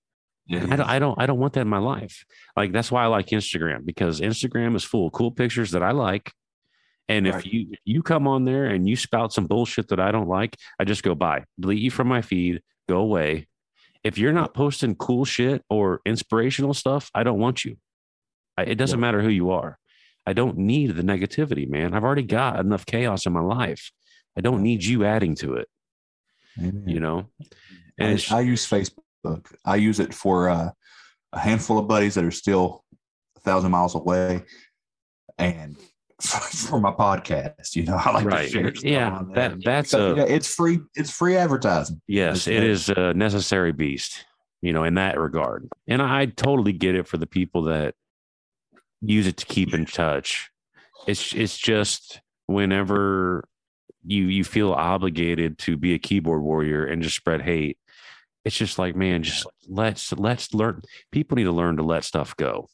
Yeah, 0.45 0.63
I 0.69 0.75
don't, 0.77 0.89
I 0.89 0.99
don't 0.99 1.21
I 1.21 1.25
don't 1.25 1.39
want 1.39 1.53
that 1.53 1.61
in 1.61 1.67
my 1.67 1.79
life. 1.79 2.23
Like 2.55 2.71
that's 2.71 2.89
why 2.91 3.03
I 3.03 3.07
like 3.07 3.27
Instagram 3.27 3.85
because 3.85 4.21
Instagram 4.21 4.75
is 4.75 4.83
full 4.83 5.07
of 5.07 5.13
cool 5.13 5.31
pictures 5.31 5.71
that 5.71 5.83
I 5.83 5.91
like. 5.91 6.31
And 7.09 7.25
if 7.27 7.35
Right. 7.35 7.45
you 7.45 7.67
if 7.71 7.79
you 7.85 8.03
come 8.03 8.27
on 8.27 8.45
there 8.45 8.65
and 8.65 8.87
you 8.87 8.95
spout 8.95 9.31
some 9.33 9.47
bullshit 9.47 9.87
that 9.89 9.99
I 9.99 10.11
don't 10.11 10.27
like, 10.27 10.55
I 10.79 10.83
just 10.83 11.03
go 11.03 11.15
by, 11.15 11.45
delete 11.59 11.79
you 11.81 11.91
from 11.91 12.07
my 12.07 12.21
feed, 12.21 12.61
go 12.89 12.97
away. 12.97 13.47
If 14.03 14.17
you're 14.17 14.33
not 14.33 14.53
posting 14.53 14.95
cool 14.95 15.25
shit 15.25 15.63
or 15.69 16.01
inspirational 16.05 16.73
stuff, 16.73 17.09
I 17.15 17.23
don't 17.23 17.39
want 17.39 17.63
you. 17.65 17.77
I, 18.57 18.63
it 18.63 18.75
doesn't 18.75 18.99
Yeah. 18.99 19.01
matter 19.01 19.21
who 19.21 19.29
you 19.29 19.51
are. 19.51 19.77
I 20.25 20.33
don't 20.33 20.57
need 20.57 20.95
the 20.95 21.01
negativity, 21.03 21.69
man. 21.69 21.93
I've 21.93 22.03
already 22.03 22.23
got 22.23 22.59
enough 22.59 22.85
chaos 22.85 23.25
in 23.25 23.31
my 23.33 23.39
life. 23.41 23.91
I 24.37 24.41
don't 24.41 24.61
need 24.61 24.83
you 24.83 25.05
adding 25.05 25.35
to 25.35 25.55
it, 25.55 25.67
Amen. 26.59 26.83
you 26.85 26.99
know. 26.99 27.27
And 27.97 28.23
I, 28.29 28.37
I 28.37 28.41
use 28.41 28.67
Facebook. 28.69 29.45
I 29.65 29.77
use 29.77 29.99
it 30.01 30.13
for 30.13 30.49
uh, 30.49 30.71
a 31.33 31.39
handful 31.39 31.77
of 31.79 31.87
buddies 31.87 32.15
that 32.15 32.25
are 32.25 32.31
still 32.31 32.83
a 33.37 33.39
thousand 33.39 33.71
miles 33.71 33.95
away, 33.95 34.43
and 35.37 35.75
for 36.21 36.79
my 36.79 36.91
podcast. 36.91 37.75
You 37.75 37.83
know, 37.83 37.95
I 38.03 38.11
like 38.11 38.25
Right. 38.25 38.51
to 38.51 38.73
share. 38.73 38.73
Yeah, 38.83 39.21
that- 39.33 39.63
that's 39.63 39.91
Because, 39.91 40.13
a- 40.13 40.21
yeah, 40.21 40.25
it's 40.35 40.53
free. 40.53 40.79
It's 40.95 41.11
free 41.11 41.35
advertising. 41.35 42.01
Yes, 42.07 42.47
it 42.47 42.63
is 42.63 42.89
a 42.89 43.13
necessary 43.13 43.71
beast, 43.71 44.25
you 44.61 44.73
know, 44.73 44.83
in 44.83 44.95
that 44.95 45.19
regard. 45.19 45.67
And 45.87 46.01
I 46.01 46.25
totally 46.25 46.73
get 46.73 46.95
it 46.95 47.07
for 47.07 47.17
the 47.17 47.27
people 47.27 47.63
that 47.63 47.95
use 49.01 49.27
it 49.27 49.37
to 49.37 49.45
keep 49.45 49.73
in 49.73 49.85
touch. 49.85 50.49
It's 51.05 51.33
it's 51.33 51.57
just 51.57 52.19
whenever 52.47 53.47
you 54.05 54.23
you 54.25 54.43
feel 54.43 54.71
obligated 54.73 55.57
to 55.59 55.77
be 55.77 55.93
a 55.93 55.99
keyboard 55.99 56.41
warrior 56.41 56.85
and 56.85 57.01
just 57.01 57.15
spread 57.15 57.41
hate, 57.41 57.77
it's 58.43 58.57
just 58.57 58.79
like, 58.79 58.95
man, 58.95 59.21
just 59.21 59.45
let's 59.69 60.11
let's 60.13 60.53
learn 60.53 60.81
people 61.11 61.35
need 61.35 61.43
to 61.43 61.51
learn 61.51 61.77
to 61.77 61.83
let 61.83 62.03
stuff 62.03 62.35
go. 62.37 62.67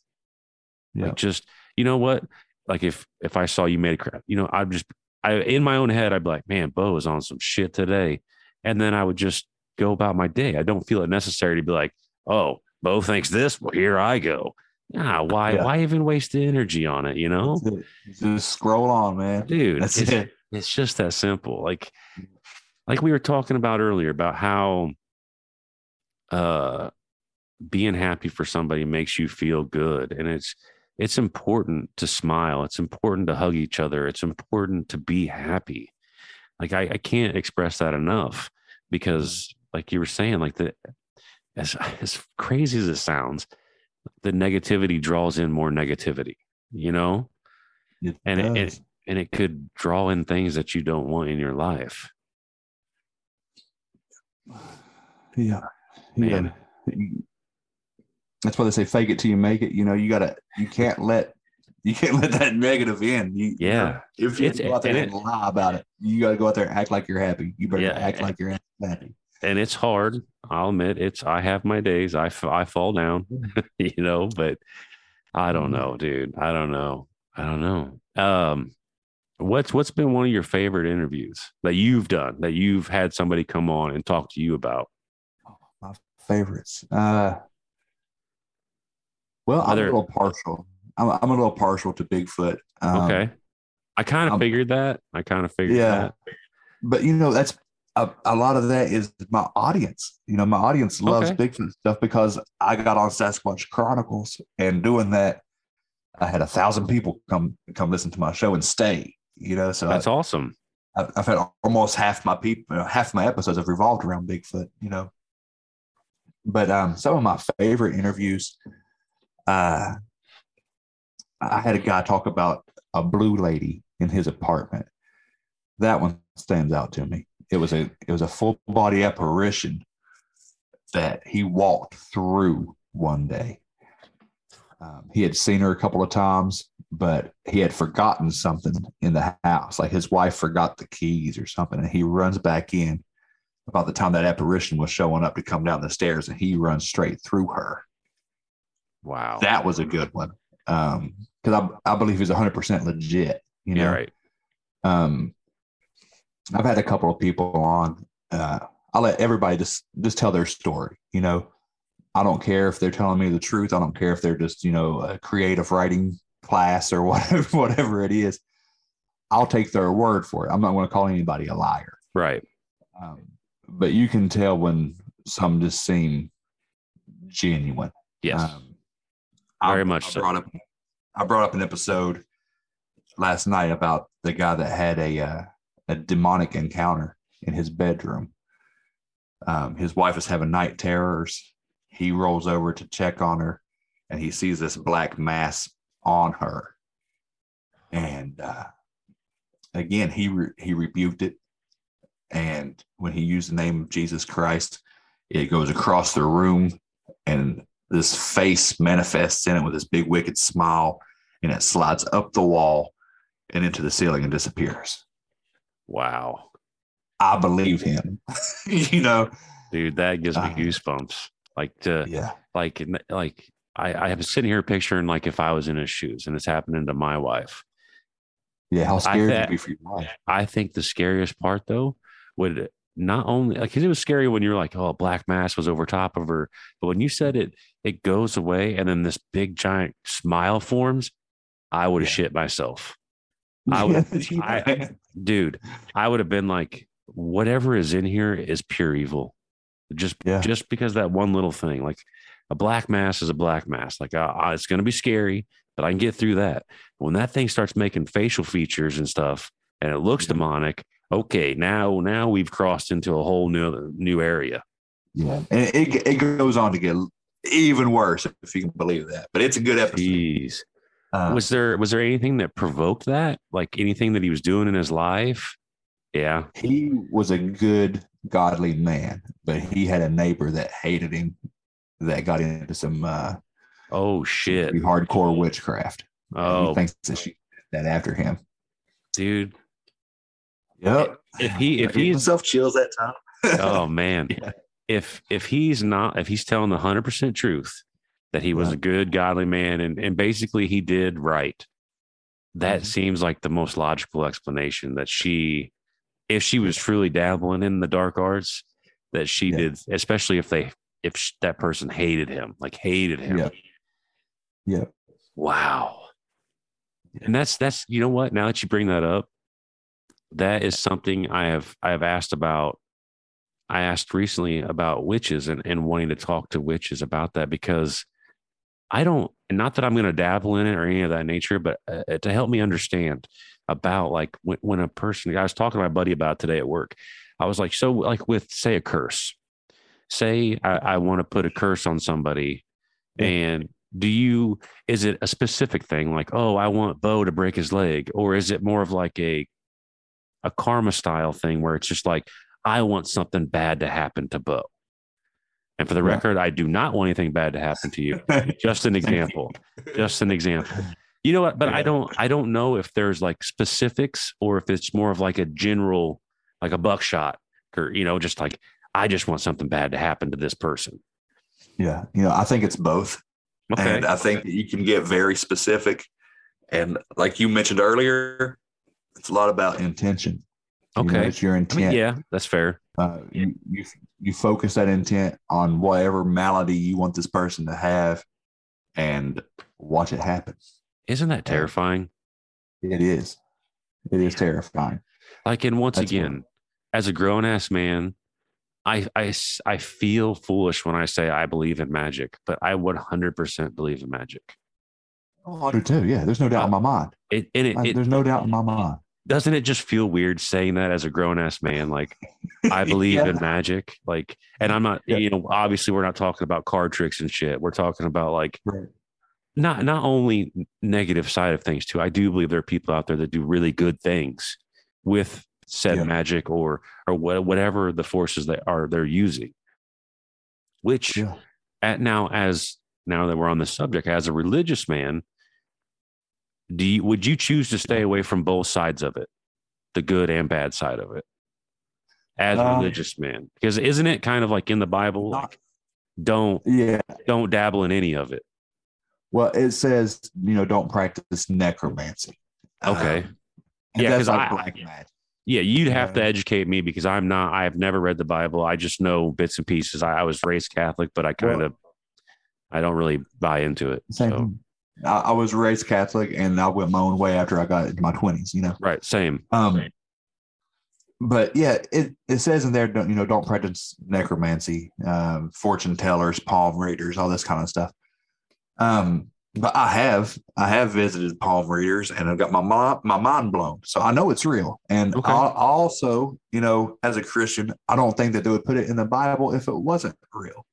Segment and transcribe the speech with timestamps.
[0.93, 1.07] Yeah.
[1.07, 2.23] Like just you know what?
[2.67, 4.85] Like if if I saw you made a crap, you know, I'd just
[5.23, 8.21] I in my own head, I'd be like, man, Bo is on some shit today.
[8.63, 9.47] And then I would just
[9.77, 10.55] go about my day.
[10.57, 11.91] I don't feel it necessary to be like,
[12.25, 13.59] oh, Bo thinks this.
[13.59, 14.55] Well, here I go.
[14.91, 15.63] Nah, why Yeah.
[15.65, 17.17] why even waste the energy on it?
[17.17, 17.59] You know?
[17.65, 17.85] It.
[18.19, 19.45] Just scroll on, man.
[19.45, 20.31] Dude, That's it's, it.
[20.51, 21.63] it's just that simple.
[21.63, 21.91] Like
[22.87, 24.91] like we were talking about earlier about how
[26.31, 26.89] uh
[27.69, 30.11] being happy for somebody makes you feel good.
[30.11, 30.55] And it's
[30.97, 32.63] it's important to smile.
[32.63, 34.07] It's important to hug each other.
[34.07, 35.91] It's important to be happy.
[36.59, 38.51] Like I, I can't express that enough
[38.91, 39.55] because mm.
[39.73, 40.73] like you were saying, like the
[41.55, 43.47] as as crazy as it sounds,
[44.21, 46.37] the negativity draws in more negativity,
[46.71, 47.29] you know?
[48.01, 51.39] It And it, it and it could draw in things that you don't want in
[51.39, 52.09] your life.
[55.35, 55.61] yeah,
[56.15, 56.53] Man.
[56.87, 56.95] yeah.
[58.43, 59.71] That's why they say fake it till you make it.
[59.71, 60.35] You know, you gotta.
[60.57, 61.33] You can't let.
[61.85, 63.35] You can't let that negative in.
[63.35, 63.99] You, Yeah.
[64.17, 66.47] If you It's- go out there and and lie about it, you got to go
[66.47, 67.55] out there and act like you're happy.
[67.57, 67.99] You better Yeah.
[67.99, 69.13] act like you're happy.
[69.41, 70.21] and it's hard.
[70.49, 71.25] I'll admit it's.
[71.25, 72.15] I have my days.
[72.15, 73.25] I f- I fall down,
[73.79, 74.29] you know.
[74.33, 74.59] But
[75.33, 76.33] I don't know, dude.
[76.37, 77.09] I don't know.
[77.35, 77.99] I don't know.
[78.15, 78.71] Um,
[79.39, 83.43] what's what's been one of your favorite interviews that you've done that you've had somebody
[83.43, 84.89] come on and talk to you about?
[85.81, 85.91] My
[86.29, 86.85] favorites.
[86.89, 87.39] Uh,
[89.45, 90.65] well, I'm Other- a little partial.
[90.97, 92.57] I'm, I'm a little partial to Bigfoot.
[92.81, 93.29] Um, Okay,
[93.97, 94.99] I kind of um, figured that.
[95.13, 95.95] I kind of figured Yeah.
[96.01, 96.13] that.
[96.83, 97.57] but you know that's
[97.95, 101.47] a, a lot of that is my audience you know my audience loves Okay.
[101.47, 105.41] bigfoot stuff because i got on sasquatch chronicles and doing that
[106.19, 109.71] i had a thousand people come come listen to my show and stay you know
[109.71, 110.55] so That's I, awesome.
[110.97, 114.89] I've, I've had almost half my people half my episodes have revolved around bigfoot you
[114.89, 115.11] know
[116.45, 118.57] but um some of my favorite interviews
[119.47, 119.93] uh
[121.41, 122.63] i had a guy talk about
[122.93, 124.85] a blue lady in his apartment.
[125.79, 127.27] That one stands out to me.
[127.51, 129.83] It was a it was a full body apparition
[130.93, 133.59] that he walked through one day.
[134.79, 139.13] Um, he had seen her a couple of times but he had forgotten something in
[139.13, 139.79] the house.
[139.79, 143.03] Like his wife forgot the keys or something and he runs back in
[143.67, 146.55] about the time that apparition was showing up to come down the stairs and he
[146.55, 147.83] runs straight through her
[149.03, 149.39] Wow.
[149.41, 150.31] that was a good one
[150.67, 154.11] um because I, I believe he's 100% legit you know yeah, right.
[154.83, 155.33] um
[156.53, 158.59] i've had a couple of people on uh
[158.93, 161.47] i'll let everybody just just tell their story you know
[162.15, 164.63] i don't care if they're telling me the truth i don't care if they're just
[164.63, 168.39] you know a creative writing class or whatever whatever it is
[169.31, 172.43] i'll take their word for it i'm not going to call anybody a liar Right.
[173.01, 173.19] um,
[173.67, 174.95] but you can tell when
[175.25, 176.29] some just seem
[177.27, 177.91] genuine
[178.21, 178.41] Yes.
[178.41, 178.72] um,
[179.65, 180.19] Very I, much I so.
[180.19, 180.49] brought up
[181.15, 182.23] I brought up an episode
[183.17, 185.41] last night about the guy that had a uh,
[185.87, 188.33] a demonic encounter in his bedroom.
[189.45, 191.53] Um, his wife is having night terrors.
[191.89, 193.61] He rolls over to check on her,
[194.09, 195.69] and he sees this black mass
[196.03, 196.75] on her.
[197.91, 198.65] And uh,
[199.73, 201.35] again, he re- he rebuked it,
[202.31, 204.81] and when he used the name of Jesus Christ,
[205.29, 206.79] it goes across the room,
[207.25, 210.99] and this face manifests in it with this big wicked smile
[211.43, 212.93] and it slides up the wall
[213.51, 215.05] and into the ceiling and disappears.
[215.87, 216.49] wow.
[217.19, 218.19] I believe him.
[218.67, 219.29] you know?
[219.71, 221.29] Dude, that gives me Uh, goosebumps.
[221.55, 222.31] Like to Yeah.
[222.53, 226.27] like like I, I have sitting here picturing like if I was in his shoes
[226.27, 227.63] and it's happening to my wife.
[228.71, 228.85] Yeah.
[228.85, 230.09] How scared bet- would be for your wife?
[230.27, 231.95] I think the scariest part though
[232.35, 235.57] would not only like cause it was scary when you're like, oh, a black mass
[235.57, 239.03] was over top of her, but when you said it, it goes away and then
[239.03, 241.11] this big giant smile forms.
[241.71, 242.13] I would have Yeah.
[242.25, 242.95] shit myself,
[243.71, 244.05] I would-
[244.41, 244.89] I-
[245.21, 245.59] dude.
[245.95, 249.33] I would have been like, whatever is in here is pure evil,
[249.95, 250.41] just Yeah.
[250.41, 251.83] just because that one little thing.
[251.83, 251.97] Like
[252.51, 253.99] a black mass is a black mass.
[253.99, 256.65] Like uh, it's gonna be scary, but I can get through that.
[256.99, 259.49] When that thing starts making facial features and stuff,
[259.81, 260.83] and it looks demonic,
[261.19, 264.63] okay, now now we've crossed into a whole new new area.
[265.13, 265.41] yeah.
[265.51, 266.95] And it, it goes on to get
[267.51, 269.27] even worse if you can believe that.
[269.33, 269.99] But it's a good episode.
[270.03, 270.57] Jeez.
[271.11, 273.39] Um, was there was there anything that provoked that?
[273.51, 275.55] Like anything that he was doing in his life?
[276.13, 276.45] Yeah.
[276.55, 281.35] he was a good, godly man, but he had a neighbor that hated him
[281.99, 283.35] that got into some uh,
[283.91, 284.73] Oh shit.
[284.75, 286.03] hardcore witchcraft.
[286.35, 287.35] Oh He thinks that she
[287.71, 288.37] that after him.
[289.15, 289.53] dude.
[290.83, 291.17] Yep.
[291.39, 293.13] If he if he himself chills that time.
[293.59, 294.27] oh man.
[294.29, 294.51] Yeah.
[294.87, 297.83] If if he's not if he's telling the hundred percent truth
[298.33, 298.73] that he was Yeah.
[298.73, 301.65] a good godly man and, and basically he did right,
[302.55, 302.85] that Mhm.
[302.85, 305.71] seems like the most logical explanation that she
[306.29, 308.63] if she was truly dabbling in the dark arts,
[309.11, 309.57] that she Yeah.
[309.57, 310.71] did, especially if they
[311.03, 313.37] if sh- that person hated him, like hated him.
[313.37, 313.49] Yeah.
[314.65, 314.85] Yeah.
[315.35, 315.99] Wow.
[317.13, 317.25] Yeah.
[317.25, 318.33] And that's that's you know what?
[318.33, 319.27] Now that you bring that up,
[320.35, 322.79] that is something I have I have asked about.
[323.69, 328.05] I asked recently about witches and, and wanting to talk to witches about that because
[328.91, 331.59] I don't not that I'm going to dabble in it or any of that nature,
[331.59, 333.27] but uh, to help me understand
[333.67, 336.67] about like when, when a person I was talking to my buddy about today at
[336.67, 336.95] work.
[337.39, 339.35] I was like, so like with say a curse,
[340.09, 342.63] say I, I want to put a curse on somebody,
[343.17, 343.25] Yeah.
[343.25, 347.55] and do you is it a specific thing like oh I want Bo to break
[347.55, 349.47] his leg, or is it more of like a
[350.43, 352.27] a karma style thing where it's just like
[352.65, 354.63] I want something bad to happen to Bo.
[355.79, 356.09] And for the Yeah.
[356.13, 358.21] record, I do not want anything bad to happen to you.
[358.61, 359.51] Just an example.
[359.95, 360.77] Just an example.
[361.23, 361.57] You know what?
[361.57, 365.19] But I don't I don't know if there's like specifics or if it's more of
[365.19, 366.21] like a general,
[366.61, 367.37] like a buckshot
[367.75, 368.59] or you know, just like
[368.93, 371.01] I just want something bad to happen to this person.
[371.79, 372.03] Yeah.
[372.13, 373.21] You know, I think it's both.
[373.71, 373.95] Okay.
[373.97, 376.05] And I think that you can get very specific.
[376.69, 378.59] And like you mentioned earlier,
[379.17, 380.43] it's a lot about intention.
[380.95, 381.27] You know, Okay.
[381.27, 381.81] it's your I intent.
[381.87, 382.79] mean, yeah, that's fair.
[382.97, 383.83] uh, you, you
[384.21, 388.23] you focus that intent on whatever malady you want this person to have
[388.95, 389.41] and
[389.79, 390.53] watch it happen.
[391.07, 392.09] Isn't that terrifying?
[392.81, 393.37] It is.
[394.11, 394.99] It is terrifying.
[395.45, 396.43] Like, and once That's what- again,
[396.93, 398.15] as a grown ass man,
[398.85, 399.33] I, I,
[399.65, 404.09] I feel foolish when I say I believe in magic, but I 100% believe in
[404.09, 404.41] magic.
[405.45, 406.05] Oh, I do too.
[406.05, 407.15] Yeah, there's no doubt in my mind.
[407.31, 408.97] It, and it, I- it there's no doubt in my mind.
[409.25, 411.89] Doesn't it just feel weird saying that as a grown ass man?
[411.89, 412.17] Like,
[412.69, 413.27] I believe Yeah.
[413.27, 413.95] in magic.
[414.05, 415.17] Like, and I'm not, Yeah.
[415.17, 417.61] you know, obviously we're not talking about card tricks and shit.
[417.61, 418.87] We're talking about like Right.
[419.55, 420.51] not not only
[420.81, 422.01] negative side of things too.
[422.01, 424.57] I do believe there are people out there that do really good things
[425.05, 426.03] with said Yeah.
[426.03, 429.53] magic or or wha- whatever the forces that are they're using.
[430.81, 431.17] Which
[431.81, 435.23] at now as now that we're on the subject, as a religious man,
[436.73, 439.27] do you would you choose to stay away from both sides of it,
[439.93, 441.25] the good and bad side of it,
[442.37, 443.49] as a Um, religious man?
[443.55, 445.59] Because isn't it kind of like in the Bible, like,
[446.21, 447.01] don't Yeah.
[447.27, 448.43] don't dabble in any of it?
[449.31, 452.37] Well, it says, you know, don't practice necromancy.
[452.85, 453.23] Okay.
[453.23, 453.37] Um,
[453.95, 455.07] Yeah, because like I- black magic.
[455.45, 457.51] Yeah, you'd have to educate me because I'm not.
[457.53, 458.63] I have never read the Bible.
[458.63, 460.01] I just know bits and pieces.
[460.01, 461.75] I, I was raised Catholic, but I kind Well- of,
[462.71, 464.03] I don't really buy into it.
[464.09, 464.53] Same So.
[465.03, 468.01] I, I was raised Catholic and I went my own way after I got into
[468.01, 468.75] my 20s, you know.
[468.79, 469.43] right, same.
[469.51, 469.81] Um,
[471.19, 475.95] but yeah, it, it says in there, don't you know, don't practice necromancy, um, fortune
[475.95, 477.91] tellers, palm readers, all this kind of stuff.
[478.77, 483.19] Um, but I have I have visited palm readers and I've got my mind my
[483.19, 484.79] mind blown, so I know it's real.
[484.89, 485.31] And Okay.
[485.31, 488.77] I, I also, you know, as a Christian, I don't think that they would put
[488.77, 490.65] it in the Bible if it wasn't real.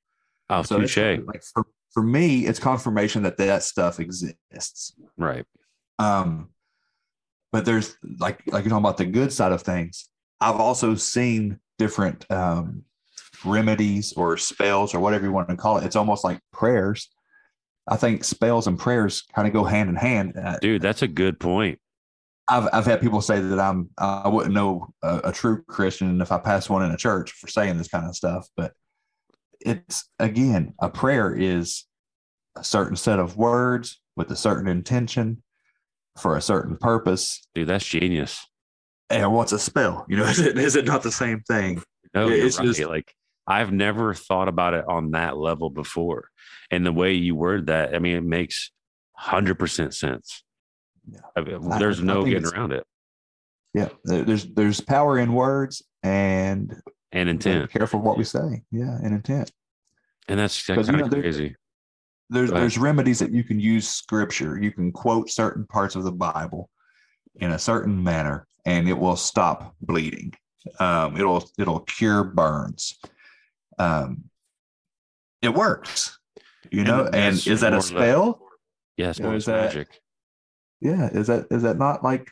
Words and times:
Oh, 0.49 0.63
So 0.63 0.81
it's 0.81 0.95
touche. 0.95 1.21
like 1.27 1.43
for 1.43 1.65
for 1.93 2.03
me, 2.03 2.47
it's 2.47 2.59
confirmation 2.59 3.23
that 3.25 3.37
that 3.39 3.63
stuff 3.63 4.01
exists. 4.01 4.95
Right. 5.17 5.45
Um, 5.99 6.51
but 7.53 7.65
there's 7.65 7.97
like 8.19 8.43
like 8.47 8.65
you're 8.65 8.71
talking 8.71 8.85
about 8.85 8.97
the 8.97 9.07
good 9.07 9.33
side 9.33 9.53
of 9.53 9.63
things. 9.63 10.09
I've 10.41 10.57
also 10.57 10.95
seen 10.95 11.59
different 11.79 12.31
um, 12.31 12.85
remedies 13.45 14.13
or 14.13 14.37
spells 14.37 14.95
or 14.95 15.01
whatever 15.01 15.25
you 15.25 15.33
want 15.33 15.49
to 15.49 15.57
call 15.57 15.79
it. 15.79 15.85
It's 15.85 15.97
almost 15.97 16.25
like 16.25 16.41
prayers. 16.53 17.11
I 17.89 17.97
think 17.97 18.23
spells 18.25 18.67
and 18.67 18.79
prayers 18.79 19.23
kind 19.35 19.49
of 19.49 19.53
go 19.55 19.65
hand 19.65 19.89
in 19.89 19.97
hand. 19.97 20.35
Uh, 20.37 20.59
Dude, 20.61 20.83
that's 20.83 21.03
a 21.03 21.09
good 21.09 21.41
point. 21.41 21.79
I've 22.49 22.69
I've 22.73 22.87
had 22.87 23.01
people 23.01 23.21
say 23.21 23.41
that 23.41 23.59
I'm 23.59 23.91
I 23.99 24.29
wouldn't 24.29 24.55
know 24.55 24.93
a, 25.03 25.21
a 25.25 25.33
true 25.33 25.63
Christian 25.65 26.21
if 26.21 26.31
I 26.31 26.39
passed 26.39 26.71
one 26.71 26.85
in 26.85 26.93
a 26.93 26.97
church 26.97 27.33
for 27.33 27.49
saying 27.49 27.79
this 27.79 27.89
kind 27.89 28.07
of 28.07 28.15
stuff, 28.15 28.49
but 28.57 28.73
it's 29.61 30.09
again 30.19 30.75
a 30.81 30.89
prayer 30.89 31.35
is 31.35 31.87
a 32.57 32.65
certain 32.65 32.97
set 32.97 33.19
of 33.19 33.37
words 33.37 34.01
with 34.17 34.31
a 34.31 34.37
certain 34.37 34.69
intention 34.69 35.43
for 36.19 36.37
a 36.37 36.41
certain 36.43 36.77
purpose. 36.77 37.47
Dude, 37.55 37.69
that's 37.69 37.85
genius. 37.85 38.47
And 39.09 39.33
what's 39.33 39.53
a 39.53 39.59
spell? 39.59 40.07
You 40.09 40.19
know, 40.19 40.25
is 40.27 40.39
it 40.39 40.59
is 40.59 40.77
it 40.77 40.85
not 40.87 41.03
the 41.03 41.13
same 41.13 41.41
thing? 41.41 41.83
No, 42.15 42.29
it's 42.29 42.59
right. 42.59 42.67
just- 42.67 42.81
like 42.81 43.15
I've 43.47 43.73
never 43.73 44.15
thought 44.15 44.49
about 44.49 44.75
it 44.75 44.85
on 44.87 45.13
that 45.13 45.37
level 45.37 45.71
before. 45.71 46.29
And 46.71 46.87
the 46.87 46.93
way 46.93 47.15
you 47.15 47.35
word 47.35 47.67
that, 47.67 47.97
I 47.97 47.99
mean, 47.99 48.17
it 48.17 48.25
makes 48.25 48.71
hundred 49.13 49.59
percent 49.59 49.95
sense. 49.95 50.45
Yeah. 51.11 51.21
I 51.37 51.41
mean, 51.41 51.69
there's 51.79 52.01
I 52.01 52.05
no 52.05 52.23
think 52.23 52.35
getting 52.35 52.49
around 52.49 52.73
it. 52.73 52.85
Yeah, 53.75 53.89
there's 54.05 54.47
there's 54.47 54.81
power 54.81 55.19
in 55.19 55.33
words 55.33 55.83
and 56.03 56.75
And 57.13 57.29
intent. 57.29 57.71
careful 57.73 58.01
what 58.01 58.17
we 58.17 58.25
say. 58.25 58.63
Yeah, 58.71 58.97
and 59.03 59.13
intent. 59.15 59.51
And 60.29 60.39
that's 60.39 60.65
Because, 60.65 60.87
kind 60.87 60.99
you 60.99 61.05
of 61.05 61.11
know, 61.11 61.15
there- 61.17 61.23
crazy. 61.23 61.57
there's 62.29 62.51
there's 62.51 62.79
remedies 62.79 63.19
that 63.19 63.33
you 63.33 63.43
can 63.43 63.59
use 63.59 63.89
scripture 63.89 64.57
you 64.63 64.71
can 64.71 64.93
quote 64.93 65.29
certain 65.29 65.67
parts 65.67 65.97
of 65.97 66.05
the 66.05 66.13
bible 66.13 66.71
in 67.41 67.51
a 67.51 67.59
certain 67.59 68.01
manner 68.01 68.47
and 68.65 68.89
it 68.89 68.93
will 68.97 69.17
stop 69.17 69.75
bleeding 69.81 70.33
um, 70.79 71.17
it'll 71.17 71.51
it'll 71.59 71.81
cure 71.81 72.23
burns 72.23 72.97
um, 73.81 74.23
it 75.43 75.53
works 75.53 76.21
you 76.71 76.85
know 76.85 77.07
and, 77.07 77.15
that's 77.35 77.47
is 77.49 77.61
that 77.63 77.75
a 77.75 77.83
spell 77.83 78.41
Yes, 78.97 79.19
yeah, 79.19 79.33
is 79.33 79.47
that- 79.47 79.65
magic. 79.75 80.01
yeah 80.81 81.09
is 81.13 81.27
that 81.27 81.47
is 81.51 81.63
that 81.63 81.79
not 81.79 82.05
like 82.05 82.31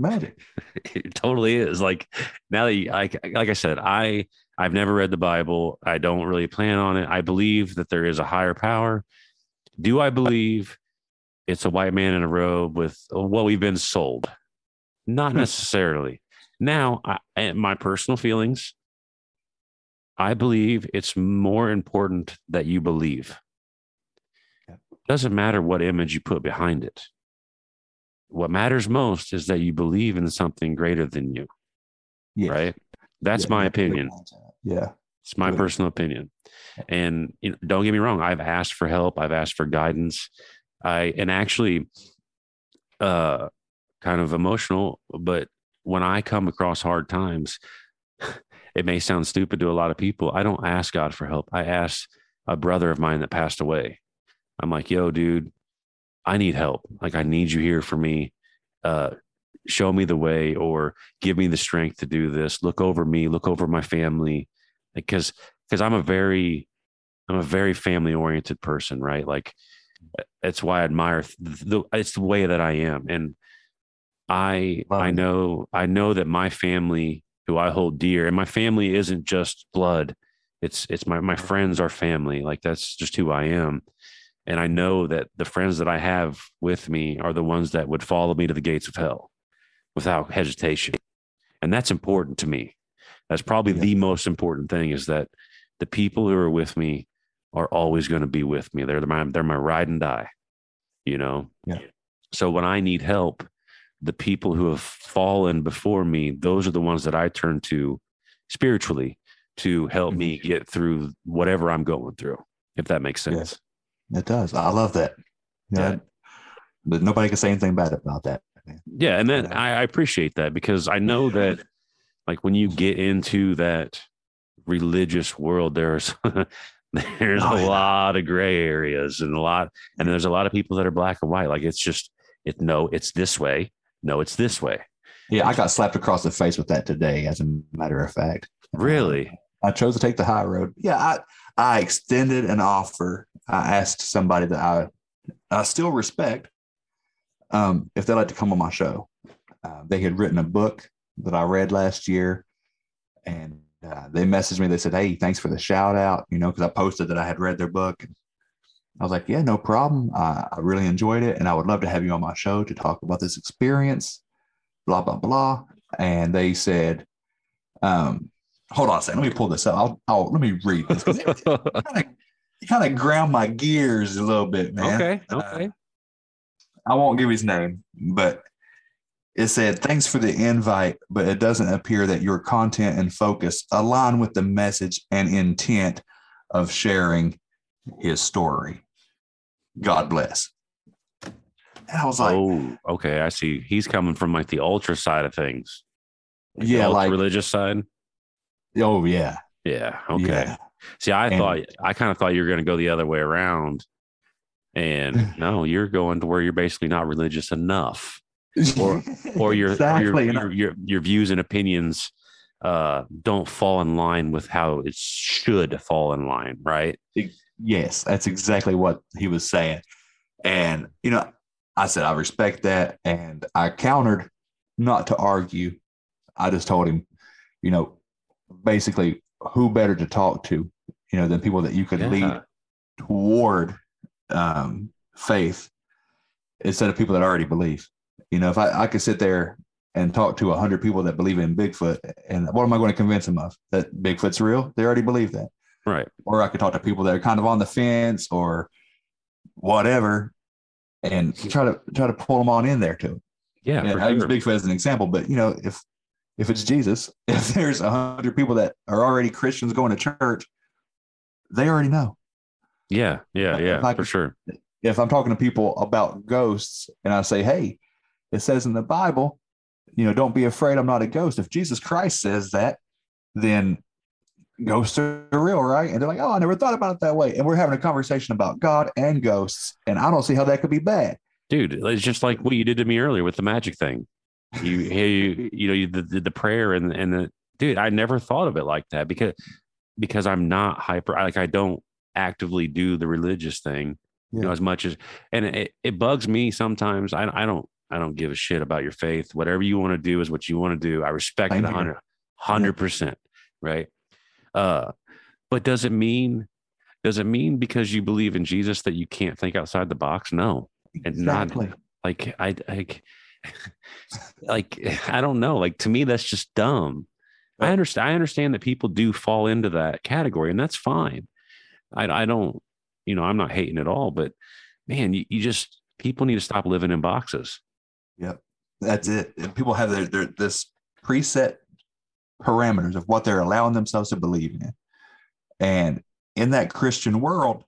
magic 0.00 0.36
it. 0.94 1.14
Totally 1.14 1.56
is. 1.56 1.80
Like 1.80 2.08
now 2.50 2.64
that 2.64 2.74
you, 2.74 2.90
like 2.90 3.14
like 3.32 3.48
i 3.48 3.52
said 3.52 3.78
i 3.78 4.26
i've 4.58 4.72
never 4.72 4.92
read 4.94 5.10
the 5.10 5.16
bible. 5.16 5.78
I 5.84 5.98
don't 5.98 6.26
really 6.26 6.46
plan 6.46 6.78
on 6.78 6.96
it. 6.96 7.08
I 7.08 7.20
believe 7.20 7.74
that 7.76 7.88
there 7.90 8.04
is 8.04 8.18
a 8.18 8.24
higher 8.24 8.54
power. 8.54 9.04
Do 9.80 10.00
i 10.00 10.10
believe 10.10 10.76
it's 11.46 11.64
a 11.64 11.70
white 11.70 11.94
man 11.94 12.14
in 12.14 12.22
a 12.22 12.28
robe 12.28 12.76
with 12.76 12.98
what 13.10 13.44
we've 13.44 13.60
been 13.60 13.76
sold? 13.76 14.28
Not 15.06 15.32
Hmm. 15.32 15.38
necessarily. 15.38 16.20
Now 16.58 17.00
I, 17.04 17.18
and 17.36 17.58
my 17.58 17.74
personal 17.74 18.16
feelings 18.16 18.74
i 20.18 20.34
believe 20.34 20.86
it's 20.92 21.16
more 21.16 21.70
important 21.70 22.36
that 22.48 22.66
you 22.66 22.80
believe. 22.80 23.38
Doesn't 25.08 25.34
matter 25.34 25.60
what 25.62 25.82
image 25.82 26.14
you 26.14 26.20
put 26.20 26.42
behind 26.42 26.84
it 26.84 27.02
what 28.30 28.50
matters 28.50 28.88
most 28.88 29.32
is 29.32 29.46
that 29.48 29.58
you 29.60 29.72
believe 29.72 30.16
in 30.16 30.28
something 30.30 30.74
greater 30.74 31.06
than 31.06 31.34
you 31.34 31.46
yeah 32.36 32.50
right? 32.52 32.74
That's 33.22 33.44
Yeah, 33.44 33.50
my 33.50 33.64
opinion. 33.66 34.08
yeah. 34.64 34.90
It's 35.22 35.36
my 35.36 35.50
personal 35.50 35.88
opinion. 35.88 36.30
And 36.88 37.34
you 37.42 37.50
know, 37.50 37.56
don't 37.66 37.84
get 37.84 37.92
me 37.92 37.98
wrong 37.98 38.20
i've 38.22 38.40
asked 38.40 38.74
for 38.74 38.88
help 38.88 39.18
i've 39.18 39.32
asked 39.32 39.54
for 39.54 39.66
guidance. 39.66 40.30
I 40.82 41.12
and 41.16 41.30
actually 41.30 41.86
uh 43.00 43.48
kind 44.00 44.20
of 44.20 44.32
emotional 44.32 44.98
but 45.18 45.48
when 45.82 46.02
i 46.02 46.22
come 46.22 46.48
across 46.48 46.80
hard 46.82 47.08
times 47.08 47.58
it 48.74 48.84
may 48.84 48.98
sound 48.98 49.26
stupid 49.26 49.60
to 49.60 49.70
a 49.70 49.72
lot 49.72 49.90
of 49.90 49.96
people 49.96 50.30
i 50.34 50.42
don't 50.42 50.64
ask 50.66 50.92
god 50.94 51.14
for 51.14 51.26
help. 51.26 51.48
I 51.52 51.64
ask 51.64 52.08
a 52.46 52.56
brother 52.56 52.90
of 52.90 52.98
mine 52.98 53.20
that 53.20 53.30
passed 53.30 53.60
away. 53.60 54.00
I'm 54.58 54.70
like 54.70 54.90
yo 54.90 55.10
dude 55.10 55.52
i 56.26 56.36
need 56.36 56.54
help. 56.54 56.82
Like 57.00 57.14
i 57.14 57.22
need 57.22 57.50
you 57.50 57.60
here 57.60 57.82
for 57.82 57.96
me. 57.96 58.32
Uh 58.84 59.10
show 59.68 59.92
me 59.92 60.04
the 60.04 60.16
way 60.16 60.54
or 60.54 60.94
give 61.20 61.36
me 61.36 61.46
the 61.46 61.56
strength 61.56 61.98
to 61.98 62.06
do 62.06 62.30
this. 62.30 62.62
Look 62.62 62.80
over 62.80 63.04
me 63.04 63.28
look 63.28 63.46
over 63.46 63.66
my 63.66 63.82
family. 63.82 64.48
Because 64.94 65.32
because 65.68 65.80
i'm 65.80 65.94
a 65.94 66.02
very 66.02 66.68
i'm 67.28 67.36
a 67.36 67.42
very 67.42 67.74
family 67.74 68.14
oriented 68.14 68.60
person 68.60 69.00
right? 69.00 69.26
Like 69.26 69.52
it's 70.42 70.62
why 70.62 70.80
i 70.80 70.84
admire 70.84 71.22
th- 71.22 71.60
the 71.60 71.82
it's 71.92 72.12
the 72.12 72.22
way 72.22 72.46
that 72.46 72.60
i 72.60 72.72
am. 72.72 73.06
And 73.08 73.34
i 74.28 74.84
Love 74.90 75.00
i 75.02 75.10
know 75.10 75.66
i 75.72 75.86
know 75.86 76.14
that 76.14 76.26
my 76.26 76.50
family 76.50 77.24
who 77.46 77.58
i 77.58 77.70
hold 77.70 77.98
dear 77.98 78.26
and 78.26 78.36
my 78.36 78.44
family 78.44 78.94
isn't 78.94 79.24
just 79.24 79.66
blood. 79.72 80.14
It's 80.62 80.86
it's 80.90 81.06
my 81.06 81.20
my 81.20 81.36
friends 81.36 81.80
are 81.80 81.88
family. 81.88 82.42
Like 82.42 82.60
that's 82.62 82.96
just 82.96 83.16
who 83.16 83.30
i 83.30 83.44
am 83.44 83.82
and 84.50 84.60
i 84.60 84.66
know 84.66 85.06
that 85.06 85.28
the 85.36 85.44
friends 85.44 85.78
that 85.78 85.88
i 85.88 85.98
have 85.98 86.40
with 86.60 86.88
me 86.88 87.18
are 87.18 87.32
the 87.32 87.44
ones 87.54 87.70
that 87.70 87.88
would 87.88 88.02
follow 88.02 88.34
me 88.34 88.46
to 88.46 88.54
the 88.54 88.60
gates 88.70 88.88
of 88.88 88.96
hell 88.96 89.30
without 89.94 90.32
hesitation 90.32 90.94
and 91.62 91.72
that's 91.72 91.90
important 91.90 92.38
to 92.38 92.46
me 92.46 92.76
That's 93.28 93.42
probably 93.42 93.72
Yeah. 93.74 93.80
the 93.80 93.94
most 93.94 94.26
important 94.26 94.70
thing 94.70 94.90
is 94.90 95.06
that 95.06 95.28
the 95.78 95.86
people 95.86 96.28
who 96.28 96.34
are 96.34 96.50
with 96.50 96.76
me 96.76 97.06
are 97.52 97.68
always 97.68 98.08
going 98.08 98.22
to 98.22 98.28
be 98.28 98.42
with 98.42 98.72
me. 98.74 98.84
They're 98.84 99.00
my 99.06 99.24
they're 99.24 99.42
my 99.42 99.56
ride 99.56 99.88
and 99.88 100.00
die. 100.00 100.28
You 101.04 101.18
know? 101.18 101.50
Yeah. 101.66 101.78
So 102.32 102.50
when 102.50 102.64
I 102.64 102.80
need 102.80 103.02
help, 103.02 103.46
the 104.02 104.12
people 104.12 104.54
who 104.54 104.70
have 104.70 104.80
fallen 104.80 105.62
before 105.62 106.04
me, 106.04 106.32
those 106.32 106.66
are 106.66 106.72
the 106.72 106.80
ones 106.80 107.04
that 107.04 107.14
I 107.14 107.28
turn 107.28 107.60
to 107.62 108.00
spiritually 108.48 109.18
to 109.58 109.86
help 109.88 110.10
mm-hmm. 110.10 110.18
me 110.18 110.38
get 110.38 110.68
through 110.68 111.12
whatever 111.24 111.70
I'm 111.70 111.84
going 111.84 112.14
through, 112.16 112.38
if 112.76 112.86
that 112.86 113.02
makes 113.02 113.22
sense. 113.22 113.60
It 114.12 114.24
does. 114.24 114.54
I 114.54 114.70
love 114.70 114.92
that. 114.94 115.14
Yeah. 115.70 115.90
Yeah. 115.90 115.96
But 116.84 117.02
nobody 117.02 117.28
can 117.28 117.36
say 117.36 117.50
anything 117.50 117.74
bad 117.74 117.92
about 117.92 118.22
that. 118.24 118.42
Yeah, 118.86 119.18
and 119.18 119.28
then 119.28 119.44
Yeah. 119.44 119.58
I, 119.60 119.68
I 119.70 119.82
appreciate 119.82 120.34
that 120.36 120.54
because 120.54 120.88
I 120.88 120.98
know 120.98 121.30
that, 121.30 121.60
like, 122.26 122.42
when 122.44 122.54
you 122.54 122.68
get 122.68 122.98
into 122.98 123.54
that 123.56 124.00
religious 124.66 125.38
world, 125.38 125.74
there's 125.74 126.14
there's 126.92 127.42
Oh, 127.44 127.56
a 127.56 127.60
yeah. 127.60 127.66
lot 127.68 128.16
of 128.16 128.26
gray 128.26 128.62
areas 128.64 129.20
and 129.20 129.34
a 129.34 129.40
lot, 129.40 129.68
and 129.98 130.08
there's 130.08 130.24
a 130.24 130.30
lot 130.30 130.46
of 130.46 130.52
people 130.52 130.76
that 130.76 130.86
are 130.86 130.90
black 130.90 131.18
and 131.22 131.30
white. 131.30 131.48
Like, 131.48 131.62
it's 131.62 131.78
just 131.78 132.10
it. 132.44 132.60
No, 132.60 132.88
it's 132.88 133.12
this 133.12 133.38
way. 133.38 133.72
No, 134.02 134.20
it's 134.20 134.36
this 134.36 134.60
way. 134.62 134.80
Yeah, 135.30 135.46
I 135.46 135.54
got 135.54 135.70
slapped 135.70 135.94
across 135.96 136.22
the 136.24 136.30
face 136.30 136.58
with 136.58 136.68
that 136.68 136.86
today, 136.86 137.26
as 137.26 137.40
a 137.40 137.44
matter 137.72 138.02
of 138.04 138.12
fact. 138.12 138.48
Really? 138.72 139.30
I 139.62 139.70
chose 139.70 139.94
to 139.94 140.00
take 140.00 140.16
the 140.16 140.24
high 140.24 140.44
road. 140.44 140.72
Yeah, 140.76 140.96
I 140.96 141.18
I 141.56 141.80
extended 141.80 142.46
an 142.46 142.60
offer. 142.60 143.26
I 143.50 143.76
asked 143.76 144.02
somebody 144.02 144.46
that 144.46 144.58
I 144.58 144.88
I 145.50 145.64
still 145.64 145.90
respect 145.90 146.48
um, 147.50 147.90
if 147.96 148.06
they'd 148.06 148.14
like 148.14 148.28
to 148.28 148.34
come 148.34 148.52
on 148.52 148.58
my 148.58 148.70
show. 148.70 149.08
Uh, 149.64 149.82
they 149.86 150.00
had 150.00 150.18
written 150.18 150.38
a 150.38 150.44
book 150.44 150.88
that 151.18 151.34
I 151.34 151.42
read 151.42 151.72
last 151.72 152.08
year, 152.08 152.46
and 153.26 153.60
uh, 153.84 154.08
they 154.10 154.24
messaged 154.24 154.60
me. 154.60 154.68
They 154.68 154.78
said, 154.78 154.94
"Hey, 154.94 155.16
thanks 155.16 155.38
for 155.38 155.48
the 155.48 155.58
shout 155.58 155.96
out." 155.96 156.26
You 156.30 156.38
know, 156.38 156.50
because 156.50 156.62
I 156.62 156.68
posted 156.68 157.08
that 157.08 157.18
I 157.18 157.26
had 157.26 157.40
read 157.40 157.58
their 157.58 157.68
book. 157.68 158.06
I 159.00 159.04
was 159.04 159.10
like, 159.10 159.28
"Yeah, 159.28 159.42
no 159.42 159.58
problem. 159.58 160.10
I, 160.14 160.46
I 160.52 160.60
really 160.60 160.86
enjoyed 160.86 161.22
it, 161.22 161.38
and 161.38 161.48
I 161.48 161.54
would 161.54 161.66
love 161.66 161.80
to 161.80 161.88
have 161.88 162.04
you 162.04 162.12
on 162.12 162.20
my 162.20 162.34
show 162.34 162.64
to 162.64 162.74
talk 162.74 163.02
about 163.02 163.20
this 163.20 163.36
experience." 163.36 164.22
Blah 164.86 165.02
blah 165.02 165.16
blah. 165.16 165.64
And 165.98 166.34
they 166.34 166.54
said, 166.54 167.04
um, 167.82 168.30
"Hold 168.70 168.90
on 168.90 169.00
a 169.00 169.02
second. 169.02 169.20
Let 169.20 169.28
me 169.28 169.34
pull 169.34 169.48
this 169.48 169.66
up. 169.66 169.76
I'll, 169.76 170.00
I'll 170.08 170.30
let 170.30 170.40
me 170.40 170.58
read 170.64 170.86
this 170.88 171.02
kind 172.68 172.84
of 172.84 172.98
ground 172.98 173.32
my 173.32 173.46
gears 173.46 174.16
a 174.16 174.22
little 174.22 174.46
bit, 174.46 174.74
man." 174.74 174.94
okay. 174.94 175.20
Uh, 175.30 175.42
Okay. 175.54 175.70
I 176.86 176.94
won't 176.94 177.18
give 177.18 177.28
his 177.28 177.44
name, 177.44 177.84
but 177.94 178.42
it 179.36 179.48
said, 179.48 179.78
Thanks 179.80 180.06
for 180.06 180.18
the 180.18 180.32
invite, 180.34 180.96
but 181.10 181.28
it 181.28 181.38
doesn't 181.38 181.72
appear 181.72 182.06
that 182.06 182.22
your 182.22 182.38
content 182.38 182.98
and 182.98 183.12
focus 183.12 183.64
align 183.70 184.18
with 184.18 184.32
the 184.34 184.42
message 184.42 185.02
and 185.10 185.28
intent 185.28 186.02
of 186.50 186.70
sharing 186.72 187.38
his 188.00 188.20
story. 188.20 188.82
God 189.80 190.08
bless. 190.08 190.50
And 191.22 191.32
I 192.00 192.06
was 192.06 192.18
like, 192.18 192.34
oh, 192.34 192.76
okay. 192.88 193.20
I 193.20 193.28
see. 193.28 193.60
He's 193.60 193.86
coming 193.86 194.14
from 194.14 194.32
like 194.32 194.46
the 194.48 194.60
ultra 194.60 194.96
side 194.96 195.24
of 195.24 195.34
things. 195.34 195.84
the 196.56 196.66
Yeah, 196.66 196.86
like- 196.88 197.10
religious 197.10 197.46
side. 197.46 197.82
Oh, 198.78 199.04
yeah. 199.04 199.36
Yeah. 199.64 199.98
Okay. 200.08 200.24
Yeah. 200.26 200.56
See, 201.00 201.12
I 201.12 201.28
And- 201.28 201.38
thought 201.38 201.58
I 201.82 201.92
kind 201.92 202.10
of 202.10 202.18
thought 202.18 202.34
you 202.34 202.42
were 202.42 202.48
going 202.48 202.58
to 202.58 202.64
go 202.64 202.76
the 202.76 202.88
other 202.90 203.06
way 203.06 203.18
around, 203.18 203.84
and 204.74 205.34
no, 205.38 205.64
you're 205.64 205.88
going 205.88 206.20
to 206.20 206.26
where 206.26 206.40
you're 206.42 206.52
basically 206.52 206.88
not 206.88 207.06
religious 207.06 207.50
enough, 207.52 208.20
Or- 208.80 209.02
or 209.36 209.54
your 209.54 209.72
exactly. 209.72 210.24
your, 210.26 210.32
your 210.32 210.52
your 210.52 210.74
your 210.84 211.00
views 211.00 211.30
and 211.30 211.40
opinions 211.40 212.12
uh, 212.62 213.04
don't 213.22 213.48
fall 213.48 213.80
in 213.80 213.96
line 213.96 214.32
with 214.32 214.46
how 214.46 214.80
it 214.80 214.94
should 214.94 215.80
fall 215.80 216.12
in 216.12 216.26
line, 216.26 216.58
right? 216.62 216.98
Yes, 217.62 218.04
that's 218.04 218.26
exactly 218.26 218.74
what 218.74 219.00
he 219.18 219.28
was 219.28 219.48
saying. 219.48 219.80
And, 220.44 220.88
you 221.02 221.10
know, 221.10 221.30
I 221.76 221.86
said, 221.86 222.04
I 222.04 222.12
respect 222.12 222.62
that. 222.64 222.98
And 223.04 223.44
I 223.54 223.70
countered 223.70 224.28
not 224.78 225.06
to 225.08 225.16
argue. 225.16 225.78
I 226.36 226.50
just 226.50 226.68
told 226.68 226.86
him, 226.88 227.06
you 227.62 227.70
know, 227.70 227.98
basically, 228.64 229.22
who 229.40 229.70
better 229.70 229.94
to 229.94 230.06
talk 230.06 230.44
to, 230.44 230.70
you 231.12 231.18
know, 231.18 231.28
than 231.28 231.40
people 231.40 231.62
that 231.62 231.72
you 231.72 231.84
could 231.84 232.00
lead 232.00 232.42
toward 232.98 233.74
um, 234.30 234.90
faith 235.16 235.70
instead 236.60 236.90
of 236.90 236.96
people 236.96 237.14
that 237.14 237.22
already 237.22 237.44
believe. 237.44 237.88
You 238.30 238.38
know, 238.38 238.50
if 238.50 238.58
I, 238.58 238.82
I 238.82 238.86
could 238.86 239.02
sit 239.02 239.18
there 239.18 239.56
and 239.94 240.14
talk 240.14 240.36
to 240.36 240.46
a 240.46 240.50
100 240.50 240.80
people 240.82 241.02
that 241.04 241.16
believe 241.16 241.38
in 241.38 241.56
Bigfoot, 241.56 241.98
and 242.28 242.48
what 242.52 242.62
am 242.62 242.72
I 242.72 242.76
going 242.76 242.90
to 242.90 242.96
convince 242.96 243.26
them 243.26 243.38
of? 243.38 243.56
That 243.72 243.92
Bigfoot's 243.94 244.40
real? 244.40 244.72
They 244.76 244.84
already 244.84 245.02
believe 245.02 245.32
that 245.32 245.48
Right. 245.86 246.06
or 246.26 246.42
I 246.42 246.48
could 246.48 246.60
talk 246.60 246.74
to 246.74 246.78
people 246.78 247.04
that 247.04 247.14
are 247.14 247.20
kind 247.20 247.40
of 247.40 247.46
on 247.46 247.58
the 247.58 247.66
fence 247.66 248.28
or 248.30 248.68
whatever, 249.54 250.32
and 251.02 251.34
try 251.50 251.64
to 251.64 251.80
try 251.94 252.06
to 252.06 252.12
pull 252.12 252.38
them 252.38 252.48
on 252.48 252.66
in 252.66 252.80
there 252.80 252.94
too. 252.94 253.20
Yeah. 253.62 253.90
For 253.90 254.00
I 254.00 254.10
use. 254.10 254.24
Bigfoot 254.24 254.54
as 254.54 254.64
an 254.64 254.70
example, 254.70 255.06
but 255.06 255.28
you 255.28 255.36
know, 255.36 255.56
if 255.64 255.82
if 256.40 256.48
it's 256.48 256.64
Jesus, 256.64 257.12
if 257.28 257.48
there's 257.48 257.82
a 257.82 257.90
hundred 257.90 258.34
people 258.34 258.56
that 258.56 258.74
are 258.88 259.04
already 259.04 259.30
Christians 259.30 259.72
going 259.74 259.90
to 259.90 259.96
church, 259.96 260.46
they 261.54 261.68
already 261.68 261.90
know. 261.90 262.16
yeah. 262.88 263.20
Yeah. 263.34 263.58
Yeah. 263.58 263.80
I 263.84 263.94
For 263.94 264.04
sure. 264.04 264.36
If 264.82 264.98
I'm 264.98 265.08
talking 265.08 265.30
to 265.30 265.36
people 265.36 265.76
about 265.76 266.24
ghosts 266.24 266.88
and 267.04 267.12
I 267.12 267.20
say, 267.22 267.42
"Hey, 267.42 267.78
it 268.32 268.40
says 268.40 268.64
in 268.64 268.72
the 268.72 268.82
Bible, 268.82 269.38
you 269.94 270.06
know, 270.06 270.14
don't 270.14 270.34
be 270.34 270.46
afraid. 270.46 270.78
I'm 270.78 270.86
not 270.86 271.02
a 271.02 271.06
ghost." 271.06 271.38
If 271.38 271.50
Jesus 271.50 271.78
Christ 271.78 272.20
says 272.20 272.52
that, 272.52 272.78
then 273.34 273.76
ghosts 274.64 274.98
are 274.98 275.26
real, 275.32 275.62
right? 275.62 275.90
And 275.90 276.00
they're 276.00 276.08
like, 276.08 276.20
"Oh, 276.20 276.32
I 276.32 276.38
never 276.38 276.54
thought 276.54 276.72
about 276.72 276.94
it 276.94 277.00
that 277.00 277.16
way." 277.16 277.36
And 277.36 277.44
we're 277.44 277.56
having 277.56 277.78
a 277.78 277.82
conversation 277.82 278.32
about 278.32 278.58
God 278.58 278.90
and 278.96 279.22
ghosts, 279.22 279.76
and 279.86 279.98
I 279.98 280.10
don't 280.10 280.22
see 280.22 280.34
how 280.34 280.44
that 280.44 280.62
could 280.62 280.70
be 280.70 280.78
bad. 280.78 281.18
dude 281.50 281.74
it's 281.74 282.00
just 282.00 282.22
like 282.22 282.40
what 282.40 282.54
you 282.54 282.64
did 282.64 282.78
to 282.78 282.84
me 282.84 282.98
earlier 282.98 283.24
with 283.24 283.36
the 283.36 283.42
magic 283.42 283.76
thing 283.76 284.06
you 284.62 284.80
hear 284.80 285.06
you 285.06 285.50
you 285.52 285.68
know 285.68 285.74
you, 285.74 285.86
the, 285.86 286.20
the 286.20 286.30
prayer 286.30 286.72
and 286.72 286.92
and 286.92 287.12
the 287.12 287.30
dude 287.58 287.78
i 287.78 287.88
never 287.88 288.18
thought 288.18 288.48
of 288.48 288.56
it 288.56 288.64
like 288.64 288.84
that 288.90 289.06
because 289.06 289.32
because 289.98 290.26
i'm 290.26 290.48
not 290.48 290.78
hyper 290.78 291.12
like 291.12 291.36
i 291.36 291.46
don't 291.46 291.82
actively 292.16 292.66
do 292.66 292.96
the 292.96 293.06
religious 293.06 293.60
thing 293.60 293.96
you 294.32 294.40
know 294.40 294.50
as 294.50 294.60
much 294.60 294.84
as 294.84 294.96
and 295.32 295.44
it, 295.44 295.74
it 295.82 295.98
bugs 295.98 296.28
me 296.28 296.50
sometimes. 296.50 297.12
I 297.12 297.28
i 297.32 297.46
don't 297.46 297.68
i 297.90 297.98
don't 297.98 298.14
give 298.14 298.30
a 298.30 298.34
shit 298.34 298.62
about 298.62 298.82
your 298.82 298.92
faith. 298.92 299.34
Whatever 299.34 299.62
you 299.62 299.78
want 299.78 299.92
to 299.92 299.98
do 299.98 300.20
is 300.20 300.30
what 300.30 300.48
you 300.48 300.58
want 300.58 300.80
to 300.80 300.88
do. 300.88 301.02
I 301.02 301.08
respect 301.08 301.54
it 301.54 301.58
here. 301.58 302.00
100 302.44 302.74
100% 302.76 303.14
right? 303.60 303.88
Uh 304.54 304.92
but 305.50 305.62
does 305.62 305.84
it 305.84 305.92
mean 305.92 306.46
does 307.02 307.18
it 307.18 307.24
mean 307.24 307.56
because 307.56 307.92
you 307.92 308.02
believe 308.02 308.36
in 308.36 308.44
jesus 308.44 308.82
that 308.82 308.94
you 308.94 309.06
can't 309.06 309.38
think 309.38 309.56
outside 309.56 309.88
the 309.88 309.94
box? 309.94 310.32
No 310.32 310.68
and 311.04 311.16
not 311.16 311.48
Exactly. 311.48 311.72
like 312.04 312.34
I 312.38 312.54
like 312.68 313.02
like 314.42 314.78
I 315.08 315.20
don't 315.20 315.40
know. 315.40 315.58
Like 315.58 315.78
to 315.78 315.88
me, 315.88 316.04
that's 316.04 316.24
just 316.24 316.54
dumb. 316.54 317.06
I 317.58 317.68
understand. 317.68 318.08
I 318.08 318.14
understand 318.14 318.54
that 318.54 318.62
people 318.62 318.88
do 318.88 319.12
fall 319.12 319.46
into 319.46 319.70
that 319.70 320.02
category, 320.02 320.50
and 320.50 320.58
that's 320.58 320.76
fine. 320.76 321.28
I 321.94 322.22
I 322.22 322.24
don't, 322.24 322.62
you 323.04 323.14
know, 323.14 323.22
I'm 323.22 323.36
not 323.36 323.52
hating 323.52 323.78
at 323.78 323.88
all, 323.88 324.10
but 324.10 324.32
man, 324.88 325.12
you, 325.12 325.24
you 325.28 325.40
just 325.40 325.80
people 325.98 326.26
need 326.26 326.36
to 326.36 326.40
stop 326.40 326.66
living 326.66 326.90
in 326.90 327.00
boxes. 327.00 327.60
Yep, 328.18 328.40
that's 328.80 329.08
it. 329.08 329.32
And 329.38 329.54
people 329.54 329.74
have 329.74 329.90
their, 329.90 330.06
their 330.06 330.26
this 330.26 330.66
preset 331.04 331.56
parameters 332.42 332.94
of 332.96 333.04
what 333.06 333.24
they're 333.24 333.40
allowing 333.40 333.74
themselves 333.74 334.10
to 334.10 334.16
believe 334.16 334.54
in. 334.54 334.72
And 335.60 336.02
in 336.36 336.50
that 336.50 336.72
Christian 336.72 337.20
world, 337.20 337.64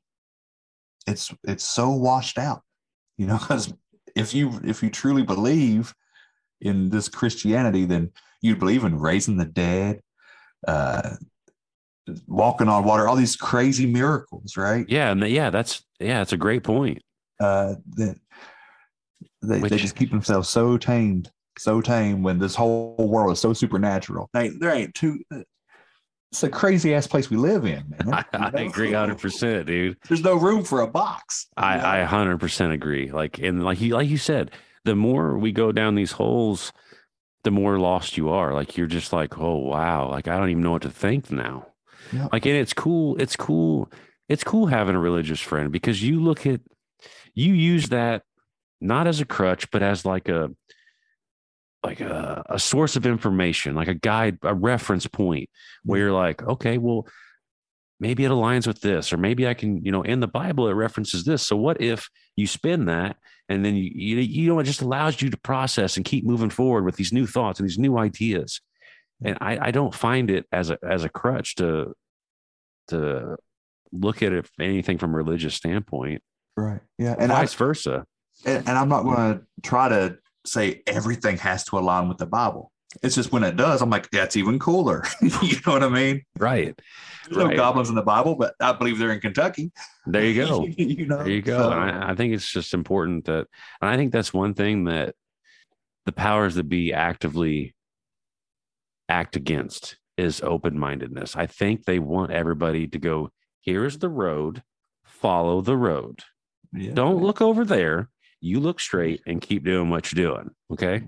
it's 1.07 1.33
it's 1.45 1.65
so 1.65 1.91
washed 1.91 2.39
out. 2.39 2.63
You 3.19 3.27
know, 3.27 3.39
because 3.39 3.73
if 4.17 4.35
you 4.35 4.61
if 4.65 4.83
you 4.83 4.91
truly 4.91 5.23
believe 5.23 5.95
in 6.61 6.91
this 6.91 7.09
Christianity, 7.09 7.85
then 7.85 8.11
you 8.41 8.57
believe 8.57 8.85
in 8.85 8.99
raising 8.99 9.37
the 9.37 9.45
dead, 9.45 10.01
uh 10.67 11.17
walking 12.27 12.69
on 12.69 12.85
water, 12.85 13.09
all 13.09 13.17
these 13.17 13.37
crazy 13.37 13.87
miracles, 13.87 14.57
right? 14.57 14.85
Yeah, 14.89 15.13
and 15.13 15.23
yeah, 15.23 15.51
that's 15.51 15.85
yeah, 16.01 16.21
it's 16.23 16.33
a 16.33 16.37
great 16.37 16.65
point. 16.65 17.01
uh, 17.41 17.75
that 17.97 18.17
they, 19.43 19.61
they 19.61 19.77
just 19.77 19.97
keep 19.97 20.11
themselves 20.11 20.49
so 20.49 20.77
tamed, 20.77 21.31
so 21.59 21.81
tame 21.81 22.23
when 22.23 22.39
this 22.39 22.55
whole 22.55 22.97
world 23.09 23.33
is 23.33 23.41
so 23.41 23.53
supernatural. 23.53 24.29
Ain't, 24.37 24.61
there 24.61 24.71
ain't 24.73 24.95
two. 24.95 25.19
It's 26.33 26.43
a 26.43 26.49
crazy 26.49 26.95
ass 26.95 27.07
place 27.07 27.29
we 27.29 27.37
live 27.37 27.67
in, 27.67 27.85
man. 27.91 28.15
I, 28.15 28.25
I 28.33 28.61
agree, 28.63 28.95
hundred 28.95 29.19
percent, 29.19 29.67
dude. 29.67 29.99
There's 30.09 30.23
no 30.23 30.35
room 30.37 30.65
for 30.65 30.81
a 30.81 30.87
box. 30.87 31.47
I 31.59 32.01
I 32.01 32.05
hundred 32.05 32.41
percent 32.41 32.73
agree. 32.73 33.13
Like 33.13 33.39
and 33.39 33.63
like 33.63 33.83
you 33.83 33.95
like 33.95 34.09
you 34.09 34.17
said, 34.17 34.51
the 34.87 34.97
more 34.97 35.37
we 35.37 35.53
go 35.53 35.73
down 35.73 35.95
these 35.95 36.13
holes, 36.13 36.73
the 37.45 37.51
more 37.51 37.79
lost 37.79 38.17
you 38.17 38.31
are. 38.31 38.55
Like 38.55 38.79
you're 38.79 38.87
just 38.87 39.13
like, 39.13 39.39
oh 39.39 39.59
wow, 39.59 40.09
like 40.09 40.27
I 40.27 40.39
don't 40.39 40.49
even 40.49 40.63
know 40.63 40.71
what 40.71 40.83
to 40.83 40.91
think 40.91 41.31
now. 41.31 41.67
Yeah. 42.11 42.29
Like 42.33 42.47
and 42.47 42.57
it's 42.57 42.73
cool. 42.73 43.21
It's 43.21 43.37
cool. 43.37 43.93
It's 44.27 44.43
cool 44.43 44.69
having 44.69 44.95
a 44.95 45.01
religious 45.01 45.41
friend 45.41 45.71
because 45.71 46.03
you 46.03 46.19
look 46.19 46.47
at 46.47 46.63
you 47.35 47.53
use 47.53 47.91
that 47.91 48.23
not 48.81 49.07
as 49.07 49.21
a 49.21 49.27
crutch, 49.27 49.71
but 49.71 49.83
as 49.83 50.07
like 50.07 50.31
a 50.31 50.51
like 51.85 52.01
a, 52.01 52.45
a 52.49 52.59
source 52.59 52.97
of 52.97 53.07
information, 53.07 53.75
like 53.75 53.89
a 53.89 53.95
guide, 53.95 54.39
a 54.43 54.55
reference 54.55 55.07
point 55.07 55.49
where 55.85 56.01
you're 56.01 56.13
like, 56.13 56.43
okay, 56.43 56.79
well, 56.79 57.07
maybe 57.99 58.25
it 58.25 58.31
aligns 58.31 58.67
with 58.67 58.81
this, 58.81 59.13
or 59.13 59.17
maybe 59.17 59.47
I 59.47 59.55
can, 59.55 59.85
you 59.85 59.93
know, 59.93 60.03
in 60.03 60.21
the 60.21 60.29
Bible 60.29 60.69
it 60.69 60.73
references 60.73 61.25
this. 61.25 61.43
So 61.47 61.57
what 61.57 61.81
if 61.81 62.09
you 62.37 62.47
spin 62.47 62.87
that 62.87 63.17
and 63.49 63.65
then 63.65 63.75
you 63.77 63.91
you, 63.95 64.17
you 64.19 64.49
know 64.49 64.59
it 64.61 64.65
just 64.65 64.83
allows 64.83 65.21
you 65.21 65.31
to 65.31 65.37
process 65.39 65.97
and 65.97 66.05
keep 66.05 66.25
moving 66.25 66.51
forward 66.51 66.85
with 66.85 66.97
these 66.97 67.13
new 67.13 67.27
thoughts 67.27 67.61
and 67.61 67.69
these 67.69 67.79
new 67.79 67.99
ideas. 67.99 68.61
And 69.25 69.39
I, 69.41 69.69
I 69.69 69.71
don't 69.71 69.95
find 69.95 70.31
it 70.31 70.47
as 70.53 70.71
a 70.71 70.79
as 70.89 71.05
a 71.05 71.09
crutch 71.09 71.57
to 71.57 71.95
to 72.89 73.37
look 73.93 74.23
at 74.23 74.33
it 74.33 74.49
anything 74.61 74.99
from 74.99 75.15
a 75.15 75.17
religious 75.17 75.55
standpoint. 75.55 76.23
Right. 76.57 76.81
Yeah. 76.99 77.13
And 77.13 77.23
And 77.23 77.33
I, 77.33 77.41
vice 77.41 77.55
versa. 77.55 78.05
and, 78.45 78.69
and 78.69 78.79
I'm 78.79 78.89
not 78.89 79.05
going 79.05 79.17
to 79.39 79.47
try 79.63 79.89
to 79.89 80.19
say 80.45 80.83
everything 80.87 81.39
has 81.39 81.65
to 81.65 81.79
align 81.79 82.09
with 82.09 82.19
the 82.19 82.27
Bible. 82.27 82.73
It's 83.03 83.15
just 83.15 83.33
when 83.33 83.43
it 83.43 83.57
does, 83.57 83.81
I'm 83.81 83.91
like, 83.91 84.11
that's 84.11 84.37
even 84.37 84.59
cooler. 84.59 85.05
you 85.23 85.57
know 85.67 85.73
what 85.73 85.83
I 85.83 85.89
mean? 85.89 86.23
Right. 86.39 86.79
There's 87.25 87.49
no 87.49 87.57
goblins 87.57 87.89
in 87.89 87.95
the 87.95 88.03
Bible, 88.03 88.35
but 88.35 88.55
I 88.61 88.73
believe 88.73 88.99
they're 88.99 89.13
in 89.13 89.21
Kentucky. 89.21 89.73
There 90.07 90.25
you 90.25 90.45
go. 90.45 90.67
you 90.77 91.07
know, 91.07 91.19
There 91.19 91.31
you 91.31 91.43
go. 91.43 91.59
So, 91.59 91.71
I, 91.71 92.11
I 92.11 92.15
think 92.15 92.35
it's 92.35 92.51
just 92.51 92.75
important 92.75 93.25
that, 93.27 93.47
and 93.81 93.91
I 93.91 93.97
think 93.97 94.13
that's 94.13 94.35
one 94.35 94.53
thing 94.55 94.85
that 94.85 95.15
the 96.05 96.13
powers 96.13 96.57
that 96.57 96.69
be 96.69 96.93
actively 96.93 97.75
act 99.09 99.37
against 99.37 99.97
is 100.19 100.43
open 100.43 100.79
mindedness. 100.79 101.37
I 101.37 101.47
think 101.47 101.85
they 101.85 101.99
want 101.99 102.31
everybody 102.33 102.87
to 102.89 102.99
go, 102.99 103.31
here's 103.61 103.99
the 103.99 104.09
road, 104.11 104.63
follow 105.05 105.61
the 105.61 105.77
road. 105.77 106.21
yeah. 106.73 106.93
Don't 106.93 107.23
look 107.23 107.41
over 107.41 107.65
there. 107.65 108.11
You 108.43 108.61
look 108.61 108.79
straight 108.81 109.23
and 109.27 109.41
keep 109.41 109.65
doing 109.65 109.89
what 109.89 110.13
you're 110.13 110.27
doing. 110.35 110.51
Okay. 110.73 111.03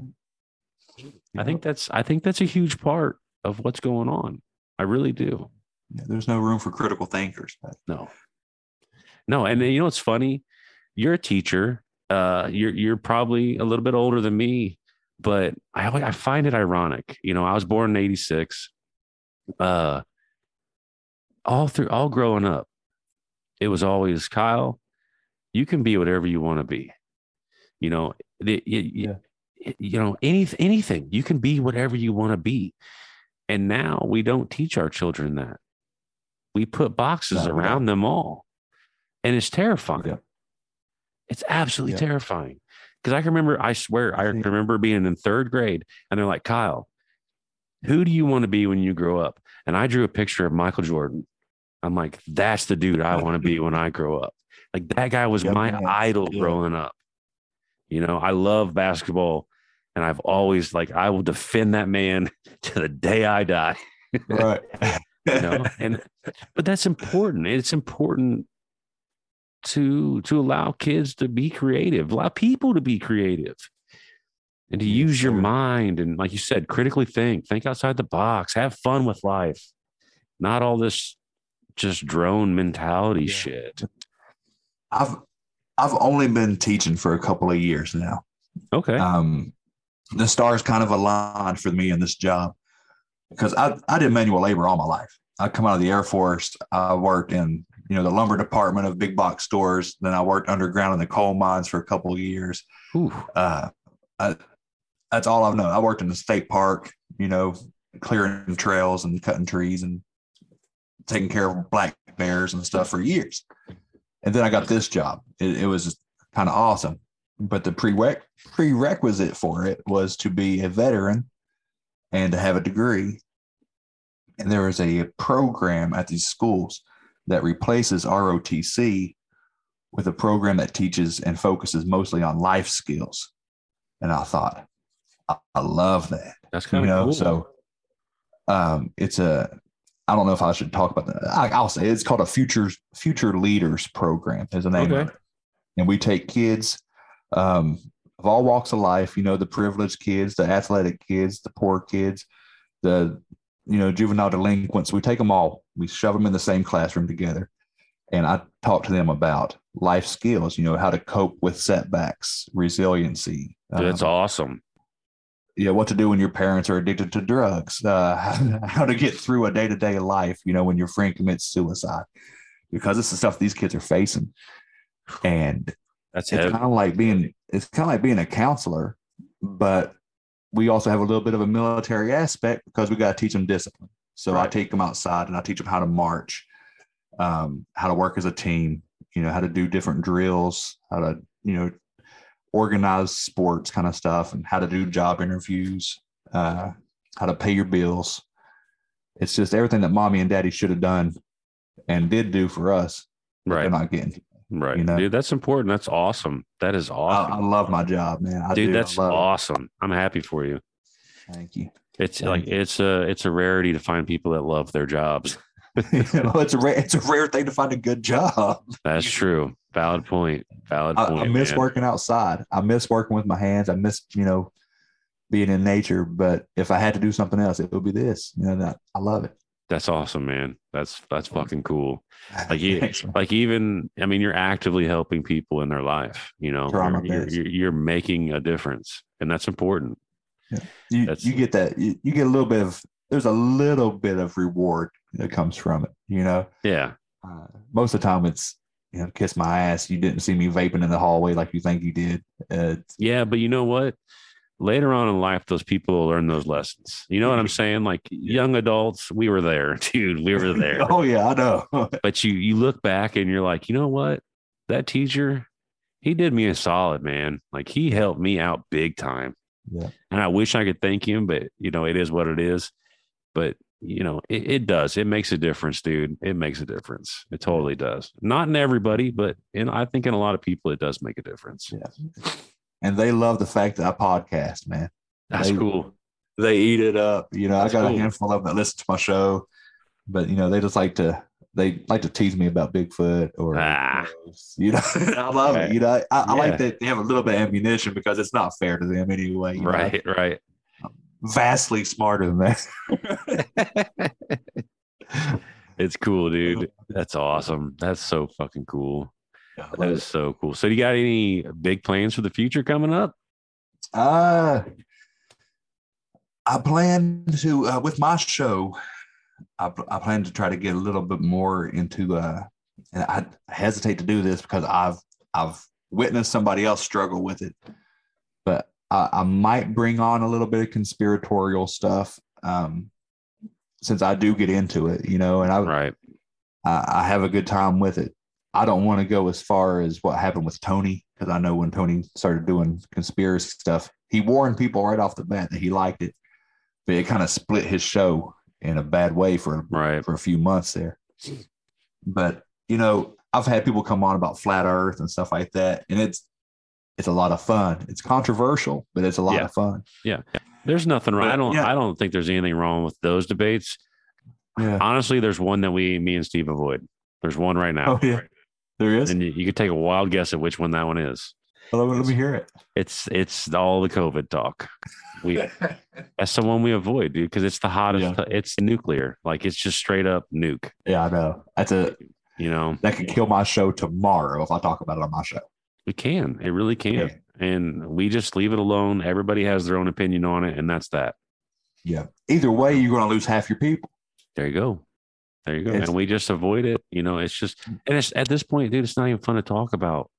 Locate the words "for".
6.61-6.70, 86.97-87.14, 91.61-91.72, 101.68-101.81, 112.89-113.01, 119.37-119.66, 202.49-202.73, 210.21-210.45, 312.14-312.22, 349.37-349.66, 350.05-350.14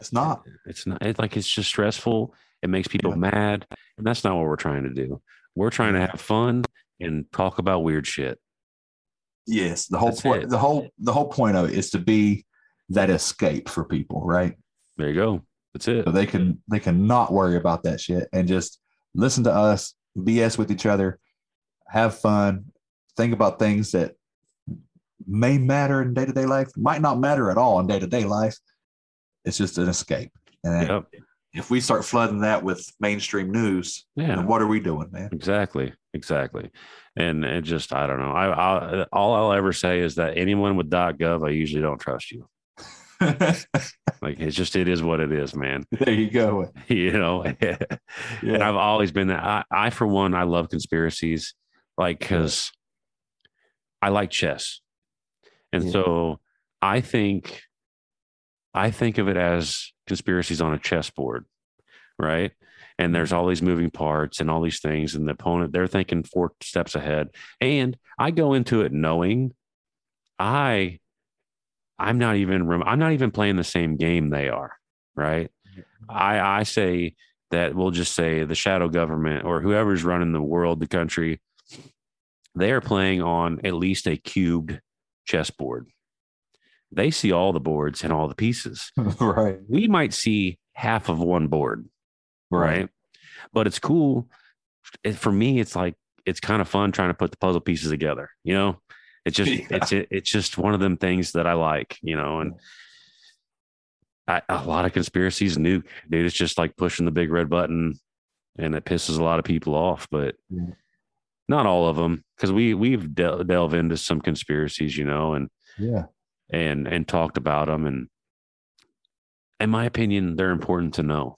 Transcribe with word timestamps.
It's 0.00 0.12
not. 0.12 0.42
It's 0.66 0.86
not 0.86 1.02
it's 1.02 1.18
like 1.18 1.36
it's 1.36 1.48
just 1.48 1.68
stressful. 1.68 2.34
It 2.62 2.70
makes 2.70 2.88
people 2.88 3.10
Yeah. 3.10 3.16
mad. 3.16 3.66
And 3.98 4.06
that's 4.06 4.24
not 4.24 4.36
what 4.36 4.46
we're 4.46 4.56
trying 4.56 4.84
to 4.84 4.90
do. 4.90 5.20
We're 5.54 5.70
trying 5.70 5.94
to 5.94 6.00
have 6.00 6.20
fun 6.20 6.64
and 7.00 7.30
talk 7.32 7.58
about 7.58 7.80
weird 7.82 8.06
shit. 8.06 8.38
Yes. 9.46 9.86
The 9.86 9.98
whole 9.98 10.10
That's 10.10 10.22
point. 10.22 10.44
it. 10.44 10.48
The 10.48 10.58
whole 10.58 10.88
the 10.98 11.12
whole 11.12 11.28
point 11.28 11.56
of 11.56 11.68
it 11.70 11.76
is 11.76 11.90
to 11.90 11.98
be 11.98 12.46
that 12.90 13.10
escape 13.10 13.68
for 13.68 13.84
people, 13.84 14.22
right? 14.24 14.56
There 15.00 15.08
you 15.08 15.14
go. 15.14 15.42
That's 15.74 15.88
it. 15.88 16.04
So 16.04 16.10
they 16.12 16.26
can 16.26 16.62
they 16.70 16.80
can 16.80 17.06
not 17.06 17.32
worry 17.32 17.56
about 17.56 17.82
that 17.84 18.00
shit 18.00 18.28
and 18.32 18.46
just 18.48 18.80
listen 19.14 19.44
to 19.44 19.52
us, 19.52 19.94
BS 20.16 20.58
with 20.58 20.70
each 20.70 20.86
other, 20.86 21.18
have 21.88 22.18
fun, 22.18 22.66
think 23.16 23.32
about 23.32 23.58
things 23.58 23.92
that 23.92 24.14
may 25.26 25.58
matter 25.58 26.02
in 26.02 26.14
day 26.14 26.26
to 26.26 26.32
day 26.32 26.46
life, 26.46 26.68
might 26.76 27.00
not 27.00 27.18
matter 27.18 27.50
at 27.50 27.56
all 27.58 27.78
in 27.80 27.86
day 27.86 27.98
to 27.98 28.06
day 28.06 28.24
life. 28.24 28.56
It's 29.44 29.56
just 29.58 29.78
an 29.78 29.88
escape. 29.88 30.30
And 30.64 30.88
Yep. 30.88 31.04
if 31.54 31.70
we 31.70 31.80
start 31.80 32.04
flooding 32.04 32.40
that 32.40 32.62
with 32.62 32.86
mainstream 33.00 33.50
news, 33.50 34.06
Yeah. 34.16 34.36
then 34.36 34.46
what 34.46 34.60
are 34.60 34.66
we 34.66 34.80
doing, 34.80 35.08
man? 35.10 35.30
Exactly. 35.32 35.94
Exactly. 36.12 36.70
And 37.16 37.44
it 37.44 37.62
just, 37.62 37.92
I 37.94 38.06
don't 38.06 38.18
know. 38.18 38.32
I, 38.32 38.48
I, 38.48 39.06
all 39.12 39.34
I'll 39.34 39.52
ever 39.52 39.72
say 39.72 40.00
is 40.00 40.16
that 40.16 40.36
anyone 40.36 40.76
with 40.76 40.90
.gov, 40.90 41.46
I 41.46 41.50
usually 41.50 41.80
don't 41.82 42.00
trust 42.00 42.32
you. 42.32 42.48
Like 43.20 44.38
it's 44.40 44.56
just, 44.56 44.76
it 44.76 44.88
is 44.88 45.02
what 45.02 45.20
it 45.20 45.32
is, 45.32 45.54
man. 45.54 45.84
there 45.90 46.12
you 46.14 46.30
go. 46.30 46.70
you 46.88 47.12
know, 47.12 47.42
and 48.42 48.62
I've 48.62 48.76
always 48.76 49.12
been 49.12 49.28
that. 49.28 49.42
I, 49.42 49.64
I, 49.70 49.90
for 49.90 50.06
one, 50.06 50.34
I 50.34 50.42
love 50.42 50.68
conspiracies, 50.68 51.54
like 51.96 52.18
because 52.18 52.70
I 54.02 54.08
like 54.10 54.30
chess, 54.30 54.80
and 55.72 55.84
Yeah. 55.84 55.90
so 55.90 56.40
I 56.82 57.00
think, 57.00 57.62
I 58.74 58.90
think 58.90 59.18
of 59.18 59.28
it 59.28 59.36
as 59.36 59.92
conspiracies 60.06 60.60
on 60.60 60.74
a 60.74 60.78
chessboard, 60.78 61.46
right? 62.18 62.52
And 62.98 63.14
there's 63.14 63.30
mm-hmm. 63.30 63.38
all 63.38 63.46
these 63.46 63.62
moving 63.62 63.90
parts 63.90 64.40
and 64.40 64.50
all 64.50 64.60
these 64.60 64.80
things, 64.80 65.14
and 65.14 65.26
the 65.26 65.32
opponent 65.32 65.72
they're 65.72 65.86
thinking 65.86 66.22
four 66.24 66.52
steps 66.62 66.94
ahead, 66.94 67.28
and 67.60 67.96
I 68.18 68.30
go 68.32 68.52
into 68.52 68.82
it 68.82 68.92
knowing 68.92 69.54
I, 70.38 71.00
I'm 72.00 72.18
not 72.18 72.36
even 72.36 72.66
rem- 72.66 72.82
I'm 72.84 72.98
not 72.98 73.12
even 73.12 73.30
playing 73.30 73.56
the 73.56 73.64
same 73.64 73.96
game 73.96 74.30
they 74.30 74.48
are, 74.48 74.72
right? 75.14 75.50
Mm-hmm. 75.70 76.10
I 76.10 76.58
I 76.60 76.62
say 76.62 77.14
that 77.50 77.74
we'll 77.74 77.90
just 77.90 78.14
say 78.14 78.44
the 78.44 78.54
shadow 78.54 78.88
government 78.88 79.44
or 79.44 79.60
whoever's 79.60 80.04
running 80.04 80.32
the 80.32 80.40
world, 80.40 80.80
the 80.80 80.86
country, 80.86 81.40
they 82.54 82.72
are 82.72 82.80
playing 82.80 83.22
on 83.22 83.60
at 83.64 83.74
least 83.74 84.06
a 84.06 84.16
cubed 84.16 84.80
chessboard. 85.24 85.88
They 86.92 87.10
see 87.10 87.32
all 87.32 87.52
the 87.52 87.60
boards 87.60 88.02
and 88.02 88.12
all 88.12 88.28
the 88.28 88.34
pieces. 88.34 88.90
right. 89.20 89.58
We 89.68 89.86
might 89.86 90.12
see 90.12 90.58
half 90.72 91.08
of 91.08 91.20
one 91.20 91.48
board, 91.48 91.88
right? 92.50 92.88
But 93.52 93.66
it's 93.66 93.78
cool. 93.78 94.28
It, 95.04 95.16
for 95.16 95.30
me, 95.30 95.60
it's 95.60 95.76
like 95.76 95.94
it's 96.26 96.40
kind 96.40 96.60
of 96.60 96.68
fun 96.68 96.92
trying 96.92 97.10
to 97.10 97.14
put 97.14 97.30
the 97.30 97.36
puzzle 97.36 97.60
pieces 97.60 97.90
together. 97.90 98.30
You 98.42 98.54
know, 98.54 98.80
it's 99.30 99.36
just 99.36 99.50
Yeah. 99.70 99.76
it's 99.78 99.92
it, 99.92 100.08
it's 100.10 100.30
just 100.30 100.58
one 100.58 100.74
of 100.74 100.80
them 100.80 100.96
things 100.96 101.32
that 101.32 101.46
I 101.46 101.54
like. 101.54 101.98
You 102.02 102.16
know, 102.16 102.40
and 102.40 102.54
I, 104.28 104.42
a 104.48 104.64
lot 104.64 104.84
of 104.84 104.92
conspiracies 104.92 105.56
nuke, 105.56 105.84
dude. 106.08 106.26
It's 106.26 106.34
just 106.36 106.58
like 106.58 106.76
pushing 106.76 107.04
the 107.06 107.10
big 107.12 107.30
red 107.30 107.48
button, 107.48 107.98
and 108.58 108.74
it 108.74 108.84
pisses 108.84 109.18
a 109.18 109.22
lot 109.24 109.38
of 109.38 109.44
people 109.44 109.74
off. 109.74 110.08
But 110.10 110.36
Yeah. 110.48 110.74
not 111.48 111.66
all 111.66 111.88
of 111.88 111.96
them, 111.96 112.24
because 112.36 112.52
we 112.52 112.74
we've 112.74 113.14
del- 113.14 113.44
delved 113.44 113.74
into 113.74 113.96
some 113.96 114.20
conspiracies, 114.20 114.96
you 114.96 115.04
know, 115.04 115.34
and 115.34 115.48
Yeah. 115.78 116.04
and 116.50 116.86
and 116.86 117.08
talked 117.08 117.36
about 117.38 117.66
them 117.68 117.86
and 117.86 118.08
in 119.60 119.68
my 119.70 119.84
opinion 119.84 120.36
they're 120.36 120.50
important 120.52 120.94
to 120.94 121.02
know 121.02 121.36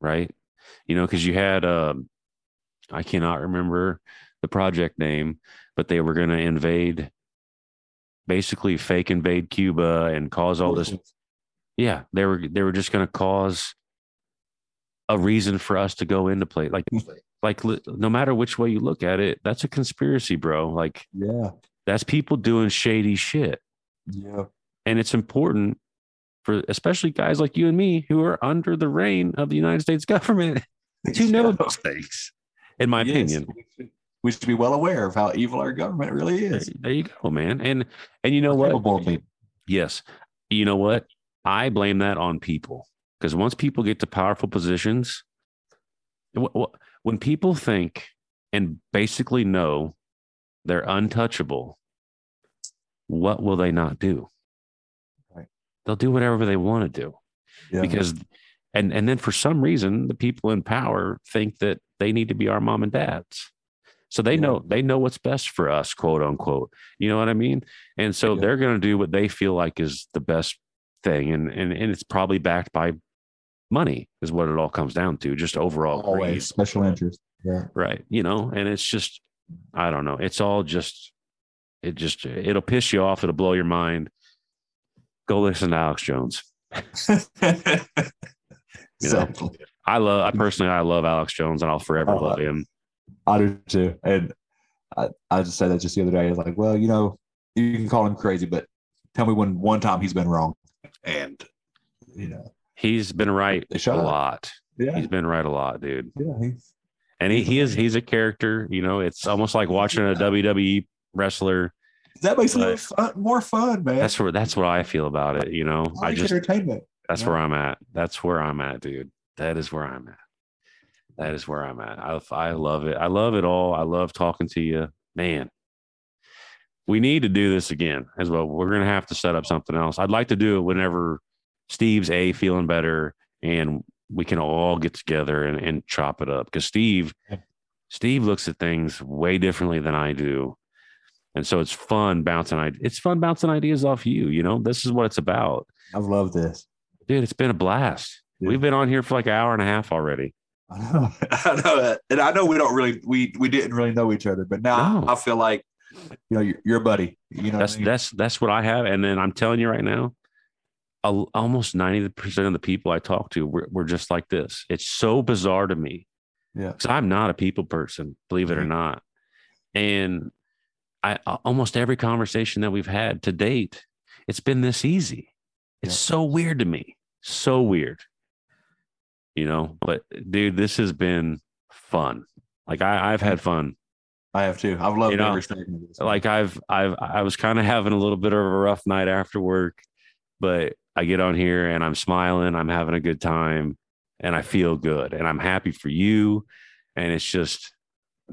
right 0.00 0.30
you 0.86 0.96
know 0.96 1.02
because 1.06 1.24
you 1.26 1.34
had 1.34 1.64
um 1.66 2.08
i 2.90 3.02
cannot 3.02 3.40
remember 3.42 4.00
the 4.42 4.48
project 4.48 4.98
name 4.98 5.38
but 5.76 5.88
they 5.88 6.00
were 6.00 6.14
going 6.14 6.28
to 6.28 6.38
invade 6.38 7.10
basically 8.26 8.76
fake 8.76 9.10
invade 9.10 9.50
cuba 9.50 10.06
and 10.06 10.30
cause 10.30 10.60
all 10.60 10.74
this 10.74 10.94
yeah 11.76 12.02
they 12.12 12.24
were 12.24 12.42
they 12.50 12.62
were 12.62 12.72
just 12.72 12.92
going 12.92 13.04
to 13.06 13.10
cause 13.10 13.74
a 15.08 15.18
reason 15.18 15.58
for 15.58 15.76
us 15.76 15.94
to 15.96 16.04
go 16.04 16.28
into 16.28 16.46
play 16.46 16.68
like 16.68 16.84
hmm. 16.90 16.98
like 17.42 17.62
no 17.64 18.08
matter 18.08 18.34
which 18.34 18.58
way 18.58 18.70
you 18.70 18.80
look 18.80 19.02
at 19.02 19.20
it, 19.20 19.40
that's 19.44 19.64
a 19.64 19.68
conspiracy, 19.68 20.36
bro. 20.36 20.70
Like 20.70 21.06
Yeah. 21.12 21.50
that's 21.86 22.04
people 22.04 22.36
doing 22.36 22.68
shady 22.68 23.16
shit. 23.16 23.60
Yeah. 24.06 24.44
And 24.86 24.98
it's 24.98 25.12
important 25.12 25.78
for 26.44 26.62
especially 26.68 27.10
guys 27.10 27.40
like 27.40 27.56
you 27.56 27.68
and 27.68 27.76
me 27.76 28.06
who 28.08 28.22
are 28.22 28.42
under 28.44 28.76
the 28.76 28.88
reign 28.88 29.34
of 29.36 29.48
the 29.50 29.56
United 29.56 29.82
States 29.82 30.04
government 30.04 30.62
to 31.14 31.26
know 31.28 31.52
those 31.60 31.76
things, 31.76 32.32
in 32.78 32.88
my 32.88 33.02
Yes, 33.02 33.34
opinion. 33.34 33.46
We 34.22 34.32
should- 34.32 34.46
be 34.46 34.54
well 34.54 34.74
aware 34.74 35.06
of 35.06 35.14
how 35.14 35.32
evil 35.34 35.60
our 35.60 35.72
government 35.72 36.12
really 36.12 36.44
is. 36.44 36.70
there 36.80 36.92
you 36.92 37.04
go, 37.22 37.30
man. 37.30 37.60
And 37.60 37.86
and 38.24 38.34
you 38.34 38.40
know 38.40 38.54
what? 38.54 38.72
Yes. 39.66 40.02
You 40.50 40.64
know 40.64 40.76
what? 40.76 41.06
I 41.44 41.70
blame 41.70 41.98
that 41.98 42.18
on 42.18 42.38
people 42.40 42.86
because 43.18 43.34
once 43.34 43.54
people 43.54 43.82
get 43.84 43.98
to 44.00 44.06
powerful 44.06 44.48
positions, 44.48 45.24
wh- 46.36 46.52
wh- 46.56 46.74
when 47.02 47.18
people 47.18 47.54
think 47.54 48.08
and 48.52 48.78
basically 48.92 49.44
know 49.44 49.96
they're 50.64 50.84
untouchable, 50.86 51.78
what 53.08 53.42
will 53.42 53.56
they 53.56 53.72
not 53.72 53.98
do? 53.98 54.28
Right. 55.34 55.48
They'll 55.86 55.96
do 55.96 56.10
whatever 56.10 56.44
they 56.46 56.56
want 56.56 56.92
to 56.92 57.00
do 57.00 57.14
Yeah. 57.72 57.80
because, 57.80 58.14
and 58.74 58.92
and 58.92 59.08
then 59.08 59.18
for 59.18 59.32
some 59.32 59.60
reason, 59.62 60.06
the 60.08 60.14
people 60.14 60.50
in 60.50 60.62
power 60.62 61.18
think 61.32 61.58
that 61.58 61.80
they 61.98 62.12
need 62.12 62.28
to 62.28 62.34
be 62.34 62.48
our 62.48 62.60
mom 62.60 62.82
and 62.82 62.92
dads. 62.92 63.50
So 64.12 64.20
they 64.22 64.34
Yeah. 64.34 64.40
know 64.40 64.62
they 64.66 64.82
know 64.82 64.98
what's 64.98 65.16
best 65.16 65.48
for 65.50 65.70
us, 65.70 65.94
quote 65.94 66.22
unquote. 66.22 66.70
You 66.98 67.08
know 67.08 67.16
what 67.18 67.30
I 67.30 67.34
mean? 67.34 67.62
And 67.96 68.14
so 68.14 68.34
Yeah. 68.34 68.40
they're 68.42 68.56
going 68.58 68.74
to 68.78 68.86
do 68.86 68.98
what 68.98 69.10
they 69.10 69.26
feel 69.26 69.54
like 69.54 69.80
is 69.80 70.06
the 70.12 70.20
best 70.20 70.58
thing, 71.02 71.32
and 71.32 71.50
and 71.50 71.72
and 71.72 71.90
it's 71.90 72.02
probably 72.02 72.36
backed 72.38 72.72
by 72.72 72.92
money, 73.70 74.10
is 74.20 74.30
what 74.30 74.50
it 74.50 74.58
all 74.58 74.68
comes 74.68 74.92
down 74.92 75.16
to. 75.16 75.34
Just 75.34 75.56
overall, 75.56 76.02
greed. 76.02 76.08
always 76.12 76.46
special 76.46 76.82
interest. 76.82 77.18
Yeah. 77.42 77.68
right? 77.74 78.04
You 78.10 78.22
know, 78.22 78.50
and 78.54 78.68
it's 78.68 78.84
just, 78.84 79.22
I 79.74 79.90
don't 79.90 80.04
know. 80.04 80.16
It's 80.20 80.40
all 80.42 80.62
just, 80.62 81.10
it 81.82 81.94
just, 81.94 82.26
it'll 82.26 82.60
piss 82.62 82.92
you 82.92 83.02
off. 83.02 83.24
It'll 83.24 83.32
blow 83.34 83.54
your 83.54 83.64
mind. 83.64 84.10
Go 85.26 85.40
listen 85.40 85.70
to 85.70 85.76
Alex 85.76 86.02
Jones. 86.02 86.42
You 89.00 89.10
know. 89.12 89.28
I 89.84 89.98
love, 89.98 90.20
I 90.32 90.36
personally, 90.36 90.70
I 90.70 90.80
love 90.82 91.04
Alex 91.04 91.32
Jones, 91.32 91.62
and 91.62 91.70
I'll 91.70 91.80
forever 91.80 92.12
Oh, 92.12 92.22
love 92.22 92.38
him. 92.38 92.66
I 93.26 93.38
do 93.38 93.58
too. 93.68 93.94
And 94.02 94.32
I, 94.96 95.08
I 95.30 95.42
just 95.42 95.56
said 95.58 95.68
that 95.70 95.80
just 95.80 95.94
the 95.94 96.02
other 96.02 96.10
day. 96.10 96.26
I 96.26 96.28
was 96.28 96.38
like, 96.38 96.56
well, 96.56 96.76
you 96.76 96.88
know, 96.88 97.18
you 97.54 97.76
can 97.76 97.88
call 97.88 98.06
him 98.06 98.14
crazy, 98.16 98.46
but 98.46 98.66
tell 99.14 99.26
me 99.26 99.32
when 99.32 99.58
one 99.60 99.80
time 99.80 100.00
he's 100.00 100.14
been 100.14 100.28
wrong. 100.28 100.54
And, 101.04 101.42
you 102.14 102.28
know, 102.28 102.52
He's 102.74 103.12
been 103.12 103.30
right 103.30 103.64
a 103.70 103.92
up. 103.92 104.04
lot. 104.04 104.52
yeah. 104.78 104.96
He's 104.96 105.06
been 105.06 105.24
right 105.26 105.44
a 105.44 105.50
lot, 105.50 105.80
dude. 105.80 106.10
Yeah. 106.18 106.32
He's, 106.40 106.72
And 107.20 107.32
he, 107.32 107.42
he 107.44 107.60
is, 107.60 107.74
he's 107.74 107.94
a 107.94 108.00
character. 108.00 108.66
You 108.70 108.82
know, 108.82 109.00
it's 109.00 109.26
almost 109.26 109.54
like 109.54 109.68
watching 109.68 110.02
a 110.04 110.14
WWE 110.14 110.86
wrestler. 111.14 111.72
that 112.22 112.36
makes 112.36 112.56
it 112.56 112.80
fun, 112.80 113.12
more 113.14 113.40
fun, 113.40 113.84
man. 113.84 113.98
That's 113.98 114.18
where, 114.18 114.32
that's 114.32 114.56
what 114.56 114.66
I 114.66 114.82
feel 114.82 115.06
about 115.06 115.36
it. 115.44 115.52
You 115.52 115.64
know, 115.64 115.86
I 116.02 116.08
I 116.08 116.14
just, 116.14 116.32
entertainment. 116.32 116.82
That's 117.08 117.22
Yeah. 117.22 117.28
where 117.28 117.36
I'm 117.38 117.52
at. 117.52 117.78
That's 117.92 118.24
where 118.24 118.42
I'm 118.42 118.60
at, 118.60 118.80
dude. 118.80 119.10
That 119.36 119.56
is 119.56 119.70
where 119.72 119.84
I'm 119.84 120.08
at. 120.08 120.18
That 121.22 121.34
is 121.34 121.46
where 121.46 121.64
I'm 121.64 121.80
at. 121.80 122.00
I, 122.00 122.20
I 122.32 122.52
love 122.52 122.86
it. 122.86 122.96
I 122.96 123.06
love 123.06 123.34
it 123.34 123.44
all. 123.44 123.74
I 123.74 123.82
love 123.82 124.12
talking 124.12 124.48
to 124.48 124.60
you, 124.60 124.88
man. 125.14 125.50
We 126.88 126.98
need 126.98 127.22
to 127.22 127.28
do 127.28 127.54
this 127.54 127.70
again 127.70 128.06
as 128.18 128.28
well. 128.28 128.44
We're 128.44 128.72
gonna 128.72 128.86
have 128.86 129.06
to 129.06 129.14
set 129.14 129.36
up 129.36 129.46
something 129.46 129.76
else. 129.76 130.00
I'd 130.00 130.10
like 130.10 130.28
to 130.28 130.36
do 130.36 130.56
it 130.56 130.62
whenever 130.62 131.20
Steve's 131.68 132.10
a 132.10 132.32
feeling 132.32 132.66
better 132.66 133.14
and 133.40 133.84
we 134.12 134.24
can 134.24 134.40
all 134.40 134.78
get 134.78 134.94
together 134.94 135.44
and, 135.44 135.58
and 135.58 135.86
chop 135.86 136.22
it 136.22 136.28
up. 136.28 136.46
Because 136.46 136.64
Steve, 136.64 137.14
Steve 137.88 138.24
looks 138.24 138.48
at 138.48 138.58
things 138.58 139.00
way 139.00 139.38
differently 139.38 139.78
than 139.78 139.94
I 139.94 140.12
do. 140.12 140.56
And 141.36 141.46
so 141.46 141.60
it's 141.60 141.72
fun 141.72 142.24
bouncing. 142.24 142.58
It's 142.80 142.98
fun 142.98 143.20
bouncing 143.20 143.48
ideas 143.48 143.84
off 143.84 144.04
you. 144.04 144.26
You 144.26 144.42
know, 144.42 144.58
this 144.58 144.84
is 144.84 144.90
what 144.90 145.06
it's 145.06 145.18
about 145.18 145.68
I've 145.94 146.04
loved 146.04 146.34
this. 146.34 146.66
dude 147.06 147.22
it's 147.22 147.32
been 147.32 147.50
a 147.50 147.54
blast 147.54 148.22
we've 148.40 148.60
been 148.60 148.74
on 148.74 148.88
here 148.88 149.02
for 149.02 149.14
like 149.14 149.26
an 149.26 149.32
hour 149.32 149.52
and 149.52 149.62
a 149.62 149.64
half 149.64 149.92
already 149.92 150.34
I 150.72 150.92
know, 150.92 151.08
I 151.30 151.54
know 151.62 151.82
that, 151.82 152.00
and 152.10 152.20
I 152.20 152.32
know 152.32 152.44
we 152.46 152.58
don't 152.58 152.74
really 152.74 153.00
we 153.04 153.32
we 153.38 153.48
didn't 153.48 153.74
really 153.74 153.92
know 153.92 154.12
each 154.12 154.26
other, 154.26 154.44
but 154.44 154.62
now 154.62 155.00
No. 155.00 155.08
I 155.08 155.14
feel 155.14 155.36
like 155.36 155.64
you 155.92 156.16
know 156.30 156.40
you're, 156.40 156.58
you're 156.64 156.80
a 156.80 156.84
buddy. 156.84 157.18
You 157.30 157.52
know, 157.52 157.58
that's 157.58 157.72
what 157.72 157.76
I 157.76 157.78
mean? 157.80 157.84
that's 157.86 158.10
that's 158.10 158.40
what 158.40 158.50
i 158.50 158.62
have. 158.62 158.86
And 158.86 159.04
then 159.04 159.18
i'm 159.18 159.32
telling 159.32 159.60
you 159.60 159.68
right 159.68 159.84
now 159.84 160.14
al- 161.04 161.28
almost 161.34 161.74
90% 161.76 162.46
of 162.46 162.52
the 162.52 162.58
people 162.58 162.92
i 162.92 162.98
talk 162.98 163.30
to 163.30 163.46
we're, 163.46 163.66
we're 163.70 163.84
just 163.84 164.10
like 164.10 164.28
this. 164.28 164.64
It's 164.70 164.86
so 164.86 165.20
bizarre 165.22 165.66
to 165.66 165.76
me 165.76 166.06
yeah, 166.54 166.68
because 166.68 166.86
i'm 166.86 167.08
not 167.08 167.30
a 167.30 167.34
people 167.34 167.64
person 167.64 168.16
believe 168.28 168.50
it 168.50 168.58
or 168.58 168.64
not. 168.64 169.02
And 169.74 170.30
I 171.02 171.18
almost 171.44 171.76
every 171.76 171.96
conversation 171.96 172.62
that 172.62 172.70
we've 172.70 172.86
had 172.86 173.22
to 173.24 173.32
date 173.32 173.84
it's 174.28 174.40
been 174.40 174.60
this 174.60 174.84
easy. 174.84 175.34
It's 175.82 175.92
Yeah. 175.94 176.14
so 176.16 176.24
weird 176.24 176.60
to 176.60 176.64
me. 176.64 176.96
So 177.22 177.60
weird 177.60 178.00
you 179.34 179.46
know 179.46 179.76
but 179.80 180.02
dude 180.30 180.56
this 180.56 180.76
has 180.76 180.92
been 180.92 181.40
fun 181.70 182.24
like 182.66 182.82
I, 182.82 183.12
i've 183.12 183.22
had 183.22 183.40
fun 183.40 183.76
I 184.34 184.44
have 184.44 184.58
too. 184.58 184.78
I've 184.80 184.96
loved 184.96 185.12
You 185.12 185.18
know, 185.18 185.28
every 185.28 185.42
second 185.42 185.74
of 185.74 185.88
this. 185.88 186.00
like 186.00 186.24
I've 186.24 186.58
I've 186.68 186.94
I 186.98 187.20
was 187.22 187.36
kind 187.36 187.58
of 187.58 187.66
having 187.66 187.92
a 187.92 187.98
little 187.98 188.16
bit 188.16 188.32
of 188.32 188.38
a 188.38 188.42
rough 188.42 188.80
night 188.86 189.08
after 189.08 189.38
work, 189.40 189.78
but 190.40 190.72
I 190.96 191.04
get 191.04 191.20
on 191.20 191.34
here 191.34 191.68
and 191.68 191.84
I'm 191.84 191.94
smiling, 191.94 192.54
I'm 192.54 192.68
having 192.68 192.94
a 192.94 193.00
good 193.00 193.20
time, 193.20 193.76
and 194.20 194.34
I 194.34 194.42
feel 194.42 194.76
good, 194.76 195.12
and 195.12 195.28
I'm 195.28 195.38
happy 195.38 195.70
for 195.70 195.88
you, 195.90 196.46
and 196.96 197.12
it's 197.12 197.24
just 197.24 197.74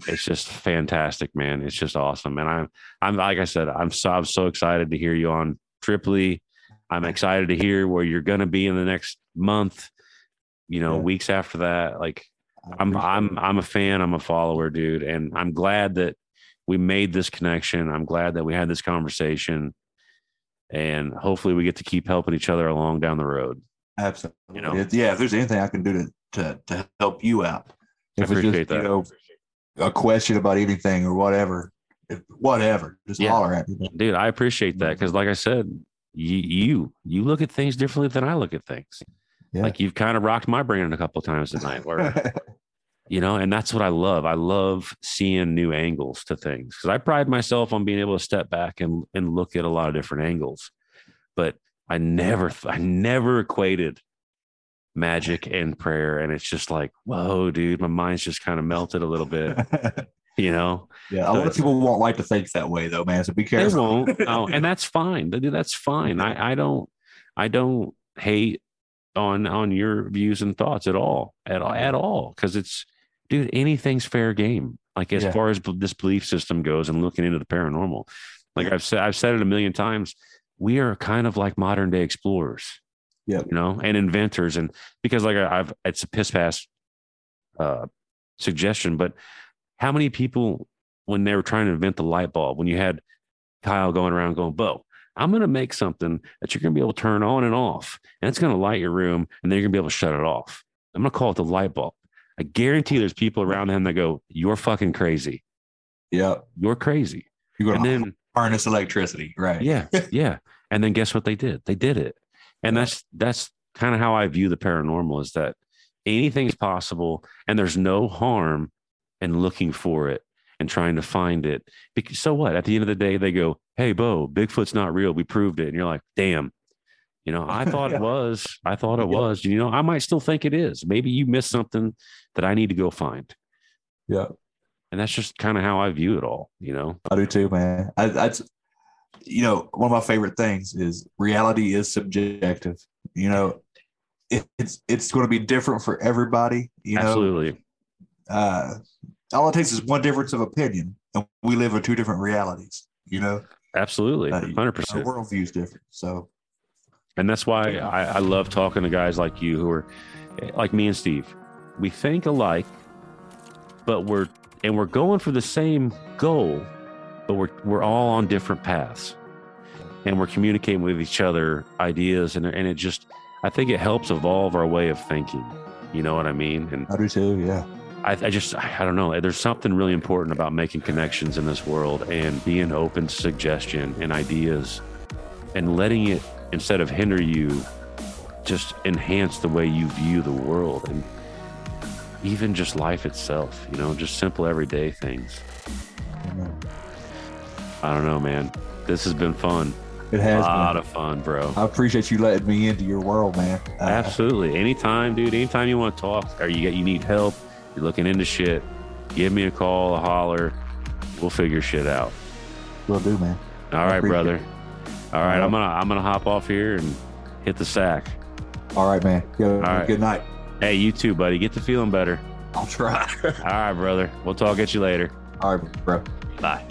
it's 0.07 0.23
just 0.23 0.47
fantastic, 0.47 1.31
man. 1.35 1.63
It's 1.63 1.75
just 1.75 1.97
awesome, 1.97 2.37
and 2.37 2.47
I'm 2.47 2.69
I'm 3.01 3.17
like 3.17 3.37
I 3.37 3.43
said, 3.45 3.67
I'm 3.67 3.91
so 3.91 4.09
I'm 4.11 4.25
so 4.25 4.47
excited 4.47 4.91
to 4.91 4.97
hear 4.97 5.13
you 5.13 5.31
on 5.31 5.59
Tripoli. 5.81 6.41
I'm 6.89 7.03
excited 7.03 7.49
to 7.49 7.57
hear 7.57 7.87
where 7.87 8.05
you're 8.05 8.21
gonna 8.21 8.47
be 8.47 8.67
in 8.67 8.75
the 8.75 8.85
next 8.85 9.17
month. 9.35 9.89
You 10.69 10.79
know, 10.79 10.95
Yeah. 10.95 11.01
weeks 11.01 11.29
after 11.29 11.57
that, 11.59 11.99
like 11.99 12.23
I 12.63 12.75
I'm 12.79 12.95
I'm. 12.95 13.37
I'm 13.39 13.57
a 13.57 13.61
fan. 13.63 14.01
I'm 14.01 14.13
a 14.13 14.19
follower, 14.19 14.69
dude, 14.69 15.03
and 15.03 15.35
I'm 15.35 15.51
glad 15.53 15.95
that 15.95 16.15
we 16.67 16.77
made 16.77 17.11
this 17.11 17.29
connection. 17.29 17.89
I'm 17.89 18.05
glad 18.05 18.35
that 18.35 18.43
we 18.45 18.53
had 18.53 18.69
this 18.69 18.81
conversation, 18.81 19.73
and 20.69 21.13
hopefully 21.13 21.53
we 21.53 21.63
get 21.63 21.77
to 21.77 21.83
keep 21.83 22.07
helping 22.07 22.33
each 22.33 22.49
other 22.49 22.67
along 22.67 22.99
down 22.99 23.17
the 23.17 23.25
road. 23.25 23.61
absolutely. 23.97 24.37
you 24.53 24.61
know. 24.61 24.73
Yeah, 24.91 25.13
if 25.13 25.17
there's 25.17 25.33
anything 25.33 25.59
I 25.59 25.67
can 25.67 25.83
do 25.83 25.93
to 25.93 26.13
to, 26.33 26.59
to 26.67 26.87
help 26.99 27.23
you 27.23 27.43
out, 27.43 27.73
I 28.19 28.23
if 28.23 28.23
it's 28.23 28.31
appreciate 28.31 28.53
just, 28.53 28.69
that. 28.69 28.75
You 28.77 28.83
know, 28.83 29.03
a 29.77 29.91
question 29.91 30.37
about 30.37 30.57
anything 30.57 31.05
or 31.05 31.13
whatever, 31.15 31.71
if, 32.09 32.21
whatever, 32.37 32.97
just 33.07 33.19
Yeah. 33.19 33.29
holler 33.31 33.53
at 33.55 33.67
me. 33.67 33.89
Dude, 33.95 34.13
I 34.13 34.27
appreciate 34.27 34.77
that 34.79 34.89
because, 34.91 35.13
like 35.13 35.27
I 35.29 35.33
said, 35.33 35.67
you 36.13 36.37
you 36.37 36.93
you 37.05 37.23
look 37.23 37.41
at 37.41 37.49
things 37.51 37.75
differently 37.75 38.09
than 38.09 38.23
I 38.27 38.35
look 38.35 38.53
at 38.53 38.65
things. 38.65 39.01
Yeah. 39.51 39.63
Like 39.63 39.79
you've 39.79 39.95
kind 39.95 40.15
of 40.15 40.23
rocked 40.23 40.47
my 40.47 40.63
brain 40.63 40.91
a 40.93 40.97
couple 40.97 41.21
times 41.21 41.51
tonight, 41.51 41.85
where 41.85 42.33
you 43.09 43.21
know, 43.21 43.37
and 43.37 43.51
that's 43.51 43.73
what 43.73 43.81
I 43.81 43.87
love. 43.87 44.25
I 44.25 44.35
love 44.35 44.95
seeing 45.01 45.55
new 45.55 45.73
angles 45.73 46.23
to 46.25 46.37
things 46.37 46.77
because 46.77 46.93
I 46.93 46.99
pride 46.99 47.27
myself 47.27 47.73
on 47.73 47.83
being 47.83 47.99
able 47.99 48.17
to 48.17 48.23
step 48.23 48.49
back 48.49 48.79
and 48.79 49.03
and 49.13 49.35
look 49.35 49.55
at 49.55 49.65
a 49.65 49.69
lot 49.69 49.89
of 49.89 49.95
different 49.95 50.25
angles. 50.25 50.71
But 51.35 51.55
I 51.89 51.97
never, 51.97 52.51
I 52.65 52.77
never 52.77 53.39
equated 53.39 53.99
magic 54.93 55.47
and 55.47 55.77
prayer, 55.77 56.19
and 56.19 56.31
it's 56.31 56.47
just 56.47 56.69
like, 56.69 56.91
whoa, 57.03 57.49
dude, 57.49 57.81
my 57.81 57.87
mind's 57.87 58.23
just 58.23 58.43
kind 58.43 58.59
of 58.59 58.65
melted 58.65 59.01
a 59.01 59.07
little 59.07 59.25
bit, 59.25 59.57
you 60.37 60.51
know. 60.51 60.87
yeah, 61.09 61.29
a 61.29 61.33
lot 61.33 61.47
of 61.47 61.55
people 61.55 61.79
won't 61.79 61.99
like 61.99 62.17
to 62.17 62.23
think 62.23 62.51
that 62.51 62.69
way 62.69 62.87
though, 62.87 63.03
man. 63.05 63.23
So 63.23 63.33
be 63.33 63.43
careful. 63.43 64.05
They 64.05 64.13
won't, 64.13 64.21
oh, 64.27 64.47
and 64.47 64.63
that's 64.65 64.83
fine. 64.83 65.31
That's 65.31 65.73
fine. 65.73 66.21
I 66.21 66.51
I 66.51 66.55
don't, 66.55 66.87
I 67.35 67.47
don't 67.47 67.95
hate 68.19 68.61
on 69.25 69.47
on 69.47 69.71
your 69.71 70.09
views 70.09 70.41
and 70.41 70.57
thoughts 70.57 70.87
at 70.87 70.95
all, 70.95 71.33
at 71.45 71.61
all, 71.61 71.73
at 71.73 71.95
all, 71.95 72.33
because 72.35 72.55
it's, 72.55 72.85
dude, 73.29 73.49
anything's 73.53 74.05
fair 74.05 74.33
game. 74.33 74.77
Like 74.95 75.13
as 75.13 75.23
Yeah. 75.23 75.31
far 75.31 75.49
as 75.49 75.61
this 75.75 75.93
belief 75.93 76.25
system 76.25 76.61
goes, 76.63 76.89
and 76.89 77.01
looking 77.01 77.23
into 77.25 77.39
the 77.39 77.45
paranormal, 77.45 78.07
like 78.55 78.71
I've 78.71 78.83
said, 78.83 78.99
I've 78.99 79.15
said 79.15 79.35
it 79.35 79.41
a 79.41 79.45
million 79.45 79.71
times. 79.73 80.15
We 80.57 80.79
are 80.79 80.95
kind 80.95 81.25
of 81.25 81.37
like 81.37 81.57
modern 81.57 81.89
day 81.89 82.01
explorers, 82.01 82.81
yeah 83.27 83.39
you 83.45 83.53
know, 83.55 83.79
and 83.81 83.95
inventors, 83.95 84.57
and 84.57 84.71
because 85.03 85.23
like 85.23 85.37
I've, 85.37 85.71
it's 85.85 86.03
a 86.03 86.07
piss 86.09 86.31
pass 86.31 86.67
uh, 87.59 87.85
suggestion, 88.39 88.97
but 88.97 89.13
how 89.77 89.91
many 89.91 90.09
people 90.09 90.67
when 91.05 91.23
they 91.23 91.35
were 91.35 91.41
trying 91.43 91.65
to 91.65 91.71
invent 91.71 91.95
the 91.95 92.03
light 92.03 92.31
bulb, 92.33 92.57
when 92.57 92.67
you 92.67 92.77
had 92.77 92.99
Kyle 93.63 93.91
going 93.91 94.13
around 94.13 94.35
going, 94.35 94.53
Bo, 94.53 94.85
I'm 95.19 95.29
going 95.31 95.41
to 95.41 95.47
make 95.47 95.73
something 95.73 96.19
that 96.41 96.53
you're 96.55 96.61
going 96.61 96.73
to 96.73 96.77
be 96.77 96.81
able 96.81 96.93
to 96.93 97.01
turn 97.01 97.21
on 97.23 97.43
and 97.43 97.53
off, 97.53 97.99
and 98.21 98.29
it's 98.29 98.39
going 98.39 98.53
to 98.53 98.59
light 98.59 98.79
your 98.79 98.91
room, 98.91 99.27
and 99.43 99.51
then 99.51 99.57
you're 99.57 99.63
going 99.63 99.71
to 99.73 99.75
be 99.75 99.79
able 99.79 99.89
to 99.89 99.95
shut 99.95 100.13
it 100.13 100.21
off. 100.21 100.63
I'm 100.95 101.01
going 101.01 101.11
to 101.11 101.17
call 101.17 101.31
it 101.31 101.35
the 101.35 101.43
light 101.43 101.73
bulb. 101.73 101.93
I 102.39 102.43
guarantee 102.43 102.97
there's 102.99 103.13
people 103.13 103.43
around 103.43 103.69
him 103.69 103.83
that 103.83 103.93
go, 103.93 104.21
You're 104.29 104.55
fucking 104.55 104.93
crazy. 104.93 105.43
Yeah, 106.09 106.35
You're 106.57 106.75
crazy. 106.77 107.27
you're 107.59 107.75
And 107.75 107.83
gonna 107.83 107.99
then, 107.99 108.13
harness 108.35 108.65
electricity, 108.65 109.35
right? 109.37 109.61
yeah, 109.61 109.87
yeah. 110.11 110.37
And 110.71 110.83
then 110.83 110.93
guess 110.93 111.13
what 111.13 111.25
they 111.25 111.35
did? 111.35 111.61
They 111.65 111.75
did 111.75 111.97
it. 111.97 112.15
And 112.63 112.75
that's, 112.77 113.03
that's 113.13 113.51
kind 113.75 113.93
of 113.93 114.01
how 114.01 114.15
I 114.15 114.27
view 114.27 114.49
the 114.49 114.57
paranormal 114.57 115.21
is 115.21 115.33
that 115.33 115.55
anything 116.05 116.47
is 116.47 116.55
possible 116.55 117.23
and 117.47 117.59
there's 117.59 117.77
no 117.77 118.07
harm 118.07 118.71
in 119.21 119.39
looking 119.39 119.71
for 119.71 120.09
it 120.09 120.21
and 120.59 120.69
trying 120.69 120.95
to 120.97 121.01
find 121.01 121.45
it. 121.45 121.63
Because 121.95 122.19
so 122.19 122.33
what? 122.33 122.55
At 122.55 122.65
the 122.65 122.75
end 122.75 122.83
of 122.83 122.87
the 122.87 122.95
day, 122.95 123.17
they 123.17 123.31
go, 123.31 123.59
Hey, 123.77 123.93
Bo, 123.93 124.27
Bigfoot's 124.27 124.73
not 124.73 124.93
real. 124.93 125.11
We 125.13 125.23
proved 125.23 125.59
it. 125.59 125.67
And 125.67 125.75
you're 125.75 125.85
like, 125.85 126.01
damn. 126.15 126.51
You 127.25 127.31
know, 127.33 127.45
I 127.47 127.65
thought 127.65 127.91
Yeah. 127.91 127.97
it 127.97 128.01
was. 128.01 128.45
I 128.65 128.75
thought 128.75 128.99
it 128.99 129.09
Yeah. 129.09 129.17
was. 129.19 129.45
You 129.45 129.57
know, 129.57 129.69
I 129.69 129.81
might 129.81 129.99
still 129.99 130.19
think 130.19 130.45
it 130.45 130.53
is. 130.53 130.85
Maybe 130.85 131.09
you 131.11 131.25
missed 131.25 131.49
something 131.49 131.95
that 132.35 132.43
I 132.45 132.53
need 132.53 132.69
to 132.69 132.75
go 132.75 132.89
find. 132.91 133.33
Yeah, 134.07 134.25
And 134.91 134.99
that's 134.99 135.11
just 135.11 135.37
kind 135.37 135.57
of 135.57 135.63
how 135.63 135.79
I 135.79 135.91
view 135.91 136.17
it 136.17 136.23
all, 136.23 136.49
you 136.59 136.73
know? 136.73 136.99
I 137.11 137.15
do 137.15 137.25
too, 137.27 137.47
man. 137.49 137.91
I, 137.95 138.07
that's 138.07 138.41
you 139.25 139.41
know 139.43 139.67
one 139.73 139.91
of 139.91 139.91
my 139.91 139.99
favorite 139.99 140.37
things 140.37 140.73
is 140.73 141.07
reality 141.19 141.73
is 141.75 141.91
subjective. 141.91 142.77
You 143.13 143.29
know, 143.29 143.61
it, 144.31 144.45
it's 144.57 144.81
it's 144.87 145.11
going 145.11 145.25
to 145.25 145.29
be 145.29 145.39
different 145.39 145.83
for 145.83 146.01
everybody. 146.01 146.71
You 146.83 146.95
know, 146.95 147.01
Absolutely. 147.01 147.61
uh, 148.29 148.75
all 149.33 149.49
it 149.49 149.53
takes 149.53 149.71
is 149.71 149.81
one 149.83 150.01
difference 150.01 150.33
of 150.33 150.41
opinion, 150.41 150.95
and 151.13 151.25
we 151.43 151.55
live 151.55 151.73
in 151.73 151.81
two 151.81 151.95
different 151.95 152.21
realities. 152.21 152.87
You 153.05 153.21
know, 153.21 153.43
Absolutely. 153.75 154.31
Uh, 154.31 154.41
100%. 154.41 154.95
our 154.95 155.03
worldview 155.03 155.43
is 155.43 155.51
different. 155.51 155.83
So 155.89 156.29
And 157.17 157.29
that's 157.29 157.45
why 157.45 157.77
I, 157.77 158.03
I 158.03 158.19
love 158.19 158.49
talking 158.49 158.83
to 158.83 158.89
guys 158.89 159.17
like 159.17 159.41
you 159.41 159.59
who 159.59 159.69
are 159.69 159.85
like 160.55 160.73
me 160.73 160.87
and 160.87 160.95
Steve. 160.95 161.33
We 161.79 161.89
think 161.89 162.25
alike, 162.25 162.65
but 163.85 164.01
we're 164.01 164.27
and 164.63 164.75
we're 164.77 164.85
going 164.85 165.19
for 165.19 165.31
the 165.31 165.41
same 165.41 165.93
goal, 166.17 166.65
but 167.27 167.35
we're 167.35 167.49
we're 167.63 167.83
all 167.83 168.09
on 168.09 168.27
different 168.27 168.63
paths. 168.63 169.15
And 170.05 170.17
we're 170.17 170.27
communicating 170.27 170.81
with 170.81 171.01
each 171.01 171.21
other 171.21 171.65
ideas 171.79 172.35
and 172.35 172.45
and 172.45 172.67
it 172.67 172.75
just 172.75 173.05
I 173.43 173.49
think 173.49 173.69
it 173.69 173.79
helps 173.79 174.09
evolve 174.09 174.55
our 174.55 174.67
way 174.67 174.89
of 174.89 175.03
thinking. 175.07 175.45
You 175.93 176.03
know 176.03 176.15
what 176.15 176.27
I 176.27 176.31
mean? 176.31 176.69
And 176.71 176.87
I 176.89 176.97
do 176.97 177.07
too. 177.07 177.39
Yeah, 177.39 177.63
I, 178.09 178.13
I 178.25 178.29
just 178.31 178.55
I 178.55 178.83
don't 178.83 178.95
know. 178.95 179.19
There's 179.19 179.37
something 179.37 179.71
really 179.71 179.93
important 179.93 180.33
about 180.33 180.51
making 180.51 180.81
connections 180.81 181.37
in 181.37 181.45
this 181.45 181.67
world 181.67 182.09
and 182.09 182.43
being 182.43 182.71
open 182.71 183.05
to 183.05 183.13
suggestion 183.13 183.93
and 184.01 184.11
ideas, 184.11 184.81
and 185.53 185.77
letting 185.77 186.07
it 186.07 186.23
instead 186.51 186.81
of 186.81 186.89
hinder 186.89 187.21
you, 187.21 187.63
just 188.43 188.73
enhance 188.85 189.37
the 189.37 189.47
way 189.47 189.67
you 189.67 189.87
view 189.89 190.23
the 190.23 190.31
world 190.31 190.89
and 190.89 191.03
even 192.23 192.55
just 192.55 192.75
life 192.75 193.05
itself. 193.05 193.67
You 193.71 193.77
know, 193.77 193.93
just 193.93 194.17
simple 194.17 194.47
everyday 194.47 194.89
things. 194.89 195.39
I 197.83 197.93
don't 197.93 198.07
know, 198.07 198.19
man. 198.19 198.51
This 198.87 199.03
has 199.03 199.13
been 199.13 199.35
fun. 199.35 199.71
it 200.11 200.19
has 200.19 200.43
A 200.43 200.47
lot 200.47 200.73
Been. 200.73 200.79
of 200.79 200.87
fun, 200.87 201.21
bro. 201.21 201.53
I 201.55 201.63
appreciate 201.63 202.09
you 202.09 202.17
letting 202.17 202.47
me 202.47 202.69
into 202.69 202.83
your 202.85 203.01
world, 203.01 203.37
man. 203.37 203.61
Uh, 203.79 203.83
Absolutely. 203.83 204.57
Anytime, 204.57 205.13
dude. 205.13 205.35
Anytime 205.35 205.69
you 205.69 205.77
want 205.77 205.95
to 205.95 206.01
talk 206.01 206.41
or 206.41 206.47
you 206.47 206.59
get 206.61 206.73
you 206.73 206.83
need 206.83 207.03
help, 207.03 207.35
you're 207.75 207.83
looking 207.83 208.07
into 208.07 208.25
shit, 208.25 208.63
give 209.15 209.31
me 209.33 209.43
a 209.43 209.51
call, 209.51 209.95
a 209.95 209.99
holler. 209.99 210.53
We'll 211.21 211.29
figure 211.29 211.61
shit 211.61 211.87
out. 211.87 212.11
will 212.87 212.99
do, 212.99 213.17
man. 213.17 213.37
All 213.71 213.85
right, 213.85 213.99
brother. 213.99 214.39
All 215.13 215.21
right, 215.21 215.41
I'm 215.41 215.51
gonna 215.51 215.65
I'm 215.65 215.87
gonna 215.87 216.01
hop 216.01 216.27
off 216.27 216.47
here 216.47 216.75
and 216.75 216.95
hit 217.43 217.57
the 217.57 217.65
sack. 217.65 218.07
All 218.75 218.87
right, 218.87 219.03
man. 219.03 219.23
All 219.39 219.59
right. 219.59 219.87
Good 219.87 219.99
night. 219.99 220.21
Hey, 220.59 220.75
you 220.75 220.91
too, 220.91 221.15
buddy. 221.15 221.37
Get 221.37 221.53
to 221.53 221.61
feeling 221.61 221.89
better. 221.91 222.19
I'll 222.53 222.67
try. 222.67 223.09
All 223.23 223.31
right, 223.31 223.73
brother. 223.73 224.11
We'll 224.23 224.35
talk 224.35 224.59
at 224.59 224.73
you 224.73 224.81
later. 224.81 225.11
All 225.41 225.57
right, 225.57 225.85
bro. 225.85 226.03
Bye. 226.39 226.65